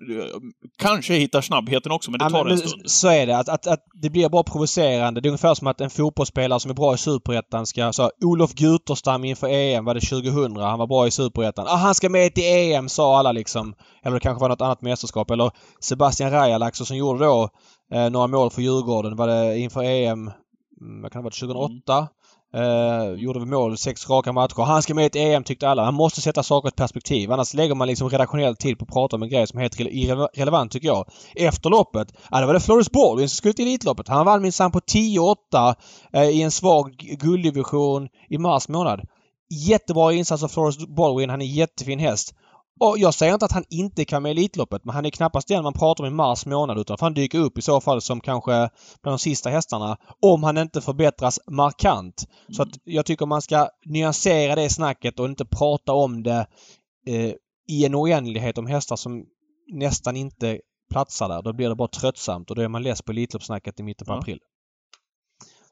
kanske 0.78 1.14
hittar 1.14 1.42
snabbheten 1.42 1.92
också, 1.92 2.12
men 2.12 2.20
det 2.20 2.30
tar 2.30 2.38
ja, 2.38 2.44
men, 2.44 2.54
en 2.54 2.60
stund. 2.60 2.82
Så 2.86 3.08
är 3.08 3.28
det. 3.28 3.38
Att, 3.38 3.50
att, 3.50 3.68
att 3.68 3.80
det 4.02 4.10
blir 4.10 4.30
bara 4.30 4.44
provocerande. 4.44 5.22
Det 5.22 5.28
är 5.28 5.30
ungefär 5.30 5.54
som 5.54 5.68
att 5.68 5.82
en 5.82 5.90
fotbollsspelare 5.90 6.60
som 6.60 6.72
är 6.72 6.76
bra 6.76 6.94
i 6.94 6.98
Superettan 6.98 7.66
ska... 7.66 7.94
Så, 7.94 8.12
Olof 8.24 8.54
Guterstam 8.54 9.26
inför 9.26 9.48
EM 9.48 9.86
var 9.86 9.94
det 9.94 10.02
2000. 10.02 10.58
Han 10.58 10.80
var 10.80 10.88
bra 10.88 11.08
i 11.08 11.12
Superettan. 11.12 11.66
Ah, 11.68 11.76
han 11.76 11.96
ska 11.96 12.10
med 12.10 12.36
till 12.36 12.44
EM 12.44 12.90
sa 12.90 13.20
alla 13.20 13.32
liksom. 13.32 13.74
Eller 14.04 14.14
det 14.14 14.20
kanske 14.20 14.42
var 14.42 14.50
något 14.50 14.62
annat 14.62 14.82
mästerskap. 14.82 15.32
Eller 15.32 15.52
Sebastian 15.80 16.32
Rajalaxo 16.32 16.86
som 16.86 16.98
gjorde 16.98 17.26
då 17.26 17.50
eh, 17.94 18.10
några 18.10 18.28
mål 18.28 18.50
för 18.50 18.62
Djurgården. 18.62 19.16
Var 19.16 19.28
det 19.28 19.60
inför 19.60 19.84
EM 19.84 20.32
vad 20.80 21.12
kan 21.12 21.22
det 21.22 21.24
ha 21.24 21.24
varit, 21.24 21.40
2008? 21.40 22.08
Uh, 22.56 23.14
gjorde 23.14 23.40
vi 23.40 23.46
mål 23.46 23.78
sex 23.78 24.10
raka 24.10 24.32
matcher. 24.32 24.62
Han 24.64 24.82
ska 24.82 24.94
med 24.94 25.04
i 25.04 25.08
ett 25.08 25.16
EM 25.16 25.44
tyckte 25.44 25.70
alla. 25.70 25.84
Han 25.84 25.94
måste 25.94 26.22
sätta 26.22 26.44
saker 26.44 26.68
i 26.68 26.70
ett 26.70 26.76
perspektiv. 26.76 27.32
Annars 27.32 27.54
lägger 27.54 27.76
man 27.76 27.88
liksom 27.88 28.10
redaktionell 28.10 28.56
tid 28.56 28.80
på 28.80 28.84
att 28.84 28.92
prata 28.92 29.16
om 29.16 29.24
en 29.24 29.30
grej 29.30 29.48
som 29.48 29.60
är 29.60 29.62
helt 29.62 29.80
irrelevant 29.80 30.72
tycker 30.72 30.88
jag. 30.88 31.10
Efter 31.36 31.70
loppet, 31.70 32.14
ja 32.32 32.40
då 32.40 32.48
var 32.48 32.54
det 32.54 32.60
Floris 32.60 32.92
Baldwin 32.92 33.30
som 33.30 33.36
skulle 33.36 33.54
till 33.54 33.68
Elitloppet. 33.68 34.08
Han 34.08 34.26
vann 34.26 34.42
minsann 34.42 34.72
på 34.72 34.80
10-8 34.80 35.36
uh, 36.16 36.24
i 36.24 36.42
en 36.42 36.52
svag 36.52 36.92
gulddivision 36.98 38.08
i 38.30 38.38
mars 38.38 38.68
månad. 38.68 39.02
Jättebra 39.68 40.14
insats 40.14 40.44
av 40.44 40.48
Floris 40.48 40.88
Baldwin. 40.88 41.30
Han 41.30 41.42
är 41.42 41.46
en 41.46 41.52
jättefin 41.52 42.00
häst. 42.00 42.36
Och 42.80 43.00
jag 43.00 43.14
säger 43.14 43.34
inte 43.34 43.46
att 43.46 43.52
han 43.52 43.66
inte 43.70 44.06
kan 44.06 44.24
med 44.24 44.32
Elitloppet 44.32 44.86
men 44.86 44.96
han 44.96 45.06
är 45.06 45.10
knappast 45.10 45.48
den 45.48 45.64
man 45.64 45.74
pratar 45.74 46.04
om 46.04 46.08
i 46.08 46.14
mars 46.14 46.46
månad 46.46 46.80
utan 46.80 46.98
han 47.00 47.14
dyker 47.14 47.40
upp 47.40 47.58
i 47.58 47.62
så 47.62 47.82
fall 47.82 48.02
som 48.02 48.22
kanske 48.22 48.52
bland 49.02 49.14
de 49.14 49.20
sista 49.20 49.50
hästarna 49.50 49.98
om 50.22 50.44
han 50.44 50.58
inte 50.58 50.82
förbättras 50.82 51.40
markant. 51.48 52.28
Mm. 52.28 52.54
Så 52.54 52.62
att 52.62 52.70
jag 52.84 53.06
tycker 53.06 53.26
man 53.26 53.42
ska 53.42 53.70
nyansera 53.86 54.56
det 54.56 54.70
snacket 54.70 55.20
och 55.20 55.26
inte 55.26 55.46
prata 55.46 55.94
om 55.94 56.24
det 56.24 56.48
eh, 57.08 57.34
i 57.68 57.86
en 57.86 57.96
oändlighet 57.96 58.58
om 58.58 58.68
hästar 58.68 58.96
som 58.96 59.26
nästan 59.74 60.16
inte 60.16 60.60
platsar 60.92 61.30
där. 61.30 61.42
Då 61.42 61.54
blir 61.54 61.70
det 61.70 61.76
bara 61.76 61.88
tröttsamt 61.88 62.50
och 62.50 62.56
då 62.56 62.62
är 62.62 62.68
man 62.68 62.84
less 62.84 63.02
på 63.02 63.12
Elitloppssnacket 63.12 63.80
i 63.80 63.84
mitten 63.84 64.08
på 64.08 64.14
ja. 64.14 64.18
april. 64.18 64.40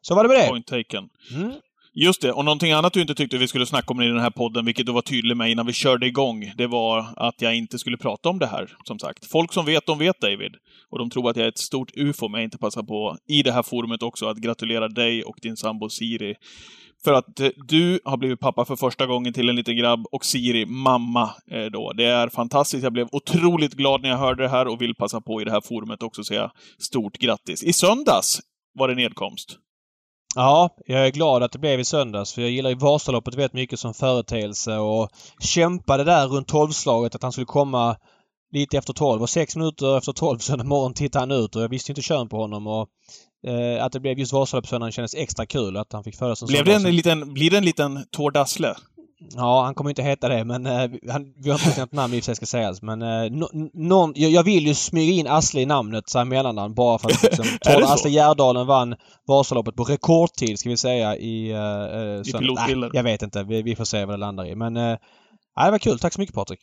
Så 0.01 0.15
var 0.15 0.23
det 0.23 0.29
med 0.29 0.37
det. 0.37 0.47
Point 0.49 0.67
taken. 0.67 1.09
Mm. 1.35 1.53
Just 1.99 2.21
det, 2.21 2.31
och 2.31 2.45
någonting 2.45 2.71
annat 2.71 2.93
du 2.93 3.01
inte 3.01 3.15
tyckte 3.15 3.37
vi 3.37 3.47
skulle 3.47 3.65
snacka 3.65 3.93
om 3.93 4.01
i 4.01 4.07
den 4.07 4.19
här 4.19 4.29
podden, 4.29 4.65
vilket 4.65 4.85
du 4.85 4.91
var 4.91 5.01
tydlig 5.01 5.37
med 5.37 5.51
innan 5.51 5.65
vi 5.65 5.73
körde 5.73 6.07
igång, 6.07 6.51
det 6.57 6.67
var 6.67 7.05
att 7.15 7.41
jag 7.41 7.55
inte 7.55 7.79
skulle 7.79 7.97
prata 7.97 8.29
om 8.29 8.39
det 8.39 8.45
här, 8.47 8.75
som 8.83 8.99
sagt. 8.99 9.25
Folk 9.25 9.53
som 9.53 9.65
vet, 9.65 9.85
de 9.85 9.99
vet 9.99 10.21
David. 10.21 10.51
Och 10.89 10.99
de 10.99 11.09
tror 11.09 11.29
att 11.29 11.35
jag 11.35 11.43
är 11.43 11.49
ett 11.49 11.57
stort 11.57 11.91
ufo, 11.97 12.27
men 12.27 12.41
jag 12.41 12.47
inte 12.47 12.57
passar 12.57 12.83
på, 12.83 13.17
i 13.27 13.43
det 13.43 13.51
här 13.51 13.63
forumet 13.63 14.03
också, 14.03 14.25
att 14.27 14.37
gratulera 14.37 14.87
dig 14.87 15.23
och 15.23 15.35
din 15.41 15.57
sambo 15.57 15.89
Siri. 15.89 16.35
För 17.03 17.13
att 17.13 17.39
eh, 17.39 17.49
du 17.67 17.99
har 18.05 18.17
blivit 18.17 18.39
pappa 18.39 18.65
för 18.65 18.75
första 18.75 19.05
gången 19.05 19.33
till 19.33 19.49
en 19.49 19.55
liten 19.55 19.77
grabb 19.77 20.05
och 20.11 20.25
Siri 20.25 20.65
mamma 20.65 21.29
eh, 21.51 21.65
då. 21.65 21.93
Det 21.93 22.05
är 22.05 22.29
fantastiskt. 22.29 22.83
Jag 22.83 22.93
blev 22.93 23.07
otroligt 23.11 23.73
glad 23.73 24.01
när 24.01 24.09
jag 24.09 24.17
hörde 24.17 24.43
det 24.43 24.49
här 24.49 24.67
och 24.67 24.81
vill 24.81 24.95
passa 24.95 25.21
på 25.21 25.41
i 25.41 25.45
det 25.45 25.51
här 25.51 25.61
forumet 25.61 26.03
också 26.03 26.23
säga 26.23 26.51
stort 26.79 27.17
grattis. 27.17 27.63
I 27.63 27.73
söndags 27.73 28.39
var 28.73 28.87
det 28.87 28.95
nedkomst. 28.95 29.59
Ja, 30.35 30.69
jag 30.85 31.07
är 31.07 31.11
glad 31.11 31.43
att 31.43 31.51
det 31.51 31.59
blev 31.59 31.79
i 31.79 31.85
söndags 31.85 32.33
för 32.33 32.41
jag 32.41 32.51
gillar 32.51 32.69
ju 32.69 32.75
Vasaloppet 32.75 33.35
väldigt 33.35 33.53
mycket 33.53 33.79
som 33.79 33.93
företeelse 33.93 34.77
och 34.77 35.09
kämpade 35.39 36.03
där 36.03 36.27
runt 36.27 36.47
tolvslaget 36.47 37.15
att 37.15 37.23
han 37.23 37.31
skulle 37.31 37.45
komma 37.45 37.97
lite 38.51 38.77
efter 38.77 38.93
tolv 38.93 39.21
och 39.21 39.29
sex 39.29 39.55
minuter 39.55 39.97
efter 39.97 40.11
tolv 40.13 40.39
söndag 40.39 40.63
morgon 40.63 40.93
tittade 40.93 41.21
han 41.21 41.43
ut 41.43 41.55
och 41.55 41.61
jag 41.61 41.69
visste 41.69 41.91
inte 41.91 42.01
kön 42.01 42.29
på 42.29 42.37
honom 42.37 42.67
och 42.67 42.89
eh, 43.47 43.85
att 43.85 43.91
det 43.91 43.99
blev 43.99 44.19
just 44.19 44.33
Vasaloppssöndagen 44.33 44.91
kändes 44.91 45.15
extra 45.15 45.45
kul 45.45 45.77
att 45.77 45.93
han 45.93 46.03
fick 46.03 46.15
födas 46.15 46.41
en 46.41 46.47
Blev 46.47 46.65
det 46.65 46.73
en 46.73 46.95
liten, 46.95 47.33
blir 47.33 47.51
det 47.51 47.57
en 47.57 47.65
liten 47.65 48.05
Dassle? 48.33 48.75
Ja, 49.19 49.63
han 49.63 49.75
kommer 49.75 49.89
inte 49.89 50.01
heta 50.01 50.29
det 50.29 50.43
men 50.43 50.65
eh, 50.65 50.89
han, 51.11 51.33
vi 51.37 51.49
har 51.49 51.55
inte 51.55 51.65
bestämt 51.65 51.91
namn 51.91 52.13
i 52.13 52.19
och 52.19 52.23
för 52.23 52.25
sig 52.25 52.35
ska 52.35 52.45
sägas. 52.45 52.81
Men 52.81 53.01
eh, 53.01 53.31
no, 53.31 53.69
någon, 53.73 54.13
jag, 54.15 54.31
jag, 54.31 54.43
vill 54.43 54.67
ju 54.67 54.73
smyga 54.73 55.13
in 55.13 55.27
Asle 55.27 55.61
i 55.61 55.65
namnet, 55.65 56.09
så 56.09 56.17
här 56.17 56.25
mellannamn, 56.25 56.73
bara 56.73 56.99
för 56.99 57.09
att 57.09 57.23
liksom, 57.37 57.45
Asle 57.65 58.09
Gärdalen 58.09 58.67
vann 58.67 58.95
Vasaloppet 59.27 59.75
på 59.75 59.83
rekordtid 59.83 60.59
ska 60.59 60.69
vi 60.69 60.77
säga 60.77 61.15
i... 61.15 61.51
Eh, 61.51 62.29
I 62.29 62.33
pilotbilden? 62.39 62.91
jag 62.93 63.03
vet 63.03 63.21
inte. 63.21 63.43
Vi, 63.43 63.61
vi, 63.61 63.75
får 63.75 63.85
se 63.85 64.05
vad 64.05 64.13
det 64.13 64.19
landar 64.19 64.45
i. 64.45 64.55
Men 64.55 64.77
eh, 64.77 64.97
det 65.55 65.71
var 65.71 65.79
kul. 65.79 65.99
Tack 65.99 66.13
så 66.13 66.21
mycket 66.21 66.35
Patrik. 66.35 66.59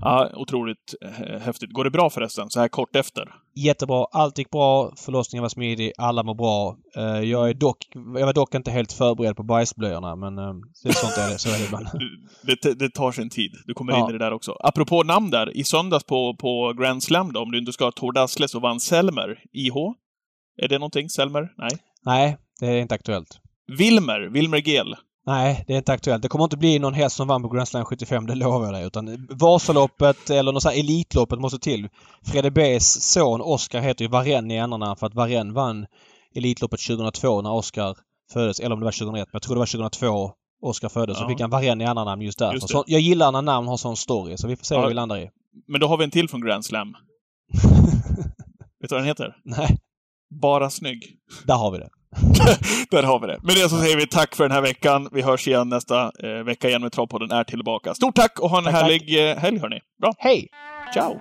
Ja, 0.00 0.30
otroligt 0.34 0.94
eh, 1.02 1.40
häftigt. 1.40 1.72
Går 1.72 1.84
det 1.84 1.90
bra 1.90 2.10
förresten, 2.10 2.50
så 2.50 2.60
här 2.60 2.68
kort 2.68 2.96
efter? 2.96 3.34
Jättebra. 3.54 4.06
Allt 4.12 4.38
gick 4.38 4.50
bra. 4.50 4.92
Förlossningen 4.96 5.42
var 5.42 5.48
smidig. 5.48 5.92
Alla 5.98 6.22
mår 6.22 6.34
bra. 6.34 6.76
Eh, 6.96 7.20
jag, 7.20 7.48
är 7.50 7.54
dock, 7.54 7.78
jag 7.94 8.26
var 8.26 8.32
dock 8.32 8.54
inte 8.54 8.70
helt 8.70 8.92
förberedd 8.92 9.36
på 9.36 9.42
bajsblöjorna, 9.42 10.16
men 10.16 10.38
eh, 10.38 10.54
det 10.82 10.88
är 10.88 10.92
sånt 10.92 11.16
är 11.16 11.28
det. 11.32 11.38
Så 11.38 11.48
är 11.48 11.58
det 11.58 11.64
ibland. 11.64 11.86
Det, 12.42 12.78
det 12.78 12.90
tar 12.90 13.12
sin 13.12 13.30
tid. 13.30 13.52
Du 13.64 13.74
kommer 13.74 13.92
ja. 13.92 13.98
in 14.04 14.10
i 14.10 14.12
det 14.12 14.24
där 14.24 14.32
också. 14.32 14.56
Apropå 14.60 15.02
namn 15.02 15.30
där. 15.30 15.56
I 15.56 15.64
söndags 15.64 16.04
på, 16.04 16.36
på 16.36 16.72
Grand 16.72 17.02
Slam 17.02 17.32
då, 17.32 17.40
om 17.40 17.52
du 17.52 17.58
inte 17.58 17.72
ska 17.72 17.84
ha 17.84 17.92
Tor 17.92 18.12
Dassle, 18.12 18.48
så 18.48 18.60
vann 18.60 18.80
Selmer. 18.80 19.42
IH? 19.52 19.74
Är 20.62 20.68
det 20.68 20.78
någonting? 20.78 21.08
Selmer? 21.08 21.52
Nej? 21.58 21.70
Nej, 22.04 22.36
det 22.60 22.66
är 22.66 22.76
inte 22.76 22.94
aktuellt. 22.94 23.40
Wilmer? 23.78 24.20
Wilmer 24.20 24.58
Gel? 24.58 24.96
Nej, 25.26 25.64
det 25.66 25.72
är 25.72 25.78
inte 25.78 25.92
aktuellt. 25.92 26.22
Det 26.22 26.28
kommer 26.28 26.44
inte 26.44 26.56
bli 26.56 26.78
någon 26.78 26.94
häst 26.94 27.16
som 27.16 27.28
vann 27.28 27.42
på 27.42 27.48
Grand 27.48 27.68
Slam 27.68 27.84
75, 27.84 28.26
det 28.26 28.34
lovar 28.34 28.64
jag 28.64 28.74
dig. 28.74 28.86
Utan 28.86 29.26
Vasaloppet 29.30 30.30
eller 30.30 30.52
något 30.52 30.62
sånt 30.62 30.74
här 30.74 30.80
Elitloppet 30.80 31.38
måste 31.38 31.58
till. 31.58 31.88
Fredde 32.24 32.50
B's 32.50 33.00
son 33.00 33.40
Oskar 33.40 33.80
heter 33.80 34.04
ju 34.04 34.10
Varen 34.10 34.50
i 34.50 34.56
ändarna 34.56 34.96
för 34.96 35.06
att 35.06 35.14
Varen 35.14 35.52
vann 35.52 35.86
Elitloppet 36.34 36.80
2002 36.80 37.42
när 37.42 37.52
Oskar 37.52 37.96
föddes. 38.32 38.60
Eller 38.60 38.74
om 38.74 38.80
det 38.80 38.84
var 38.84 38.92
2001, 38.92 39.28
men 39.28 39.30
jag 39.32 39.42
tror 39.42 39.54
det 39.54 39.58
var 39.58 39.66
2002 39.66 40.32
Oskar 40.62 40.88
föddes. 40.88 41.16
Ja. 41.16 41.22
Så 41.22 41.28
fick 41.28 41.40
han 41.40 41.50
Varen 41.50 41.80
i 41.80 41.84
andra 41.84 42.04
namn 42.04 42.22
just 42.22 42.38
därför. 42.38 42.54
Just 42.54 42.70
så 42.70 42.84
jag 42.86 43.00
gillar 43.00 43.32
när 43.32 43.42
namn 43.42 43.68
har 43.68 43.76
sån 43.76 43.96
story, 43.96 44.36
så 44.36 44.48
vi 44.48 44.56
får 44.56 44.64
se 44.64 44.74
ja. 44.74 44.80
vad 44.80 44.88
vi 44.88 44.94
landar 44.94 45.18
i. 45.18 45.30
Men 45.66 45.80
då 45.80 45.86
har 45.86 45.96
vi 45.96 46.04
en 46.04 46.10
till 46.10 46.28
från 46.28 46.40
Grand 46.40 46.64
Slam. 46.64 46.88
Vet 48.80 48.88
du 48.88 48.94
vad 48.94 49.00
den 49.00 49.06
heter? 49.06 49.36
Nej. 49.44 49.78
Bara 50.40 50.70
snygg. 50.70 51.18
Där 51.44 51.54
har 51.54 51.70
vi 51.70 51.78
det. 51.78 51.88
Där 52.90 53.02
har 53.02 53.20
vi 53.20 53.26
det. 53.26 53.38
Med 53.42 53.54
det 53.56 53.68
så 53.68 53.78
säger 53.80 53.96
vi 53.96 54.06
tack 54.06 54.34
för 54.36 54.44
den 54.44 54.52
här 54.52 54.60
veckan. 54.60 55.08
Vi 55.12 55.22
hörs 55.22 55.48
igen 55.48 55.68
nästa 55.68 56.02
eh, 56.22 56.44
vecka 56.44 56.68
igen 56.68 56.82
med 56.82 56.92
Travpodden 56.92 57.30
är 57.30 57.44
tillbaka. 57.44 57.94
Stort 57.94 58.14
tack 58.14 58.38
och 58.40 58.50
ha 58.50 58.58
en 58.58 58.64
tack, 58.64 58.74
härlig 58.74 59.00
tack. 59.00 59.16
Eh, 59.16 59.36
helg 59.36 59.58
hörni. 59.58 59.80
Bra. 60.00 60.12
Hej! 60.18 60.48
Ciao! 60.94 61.16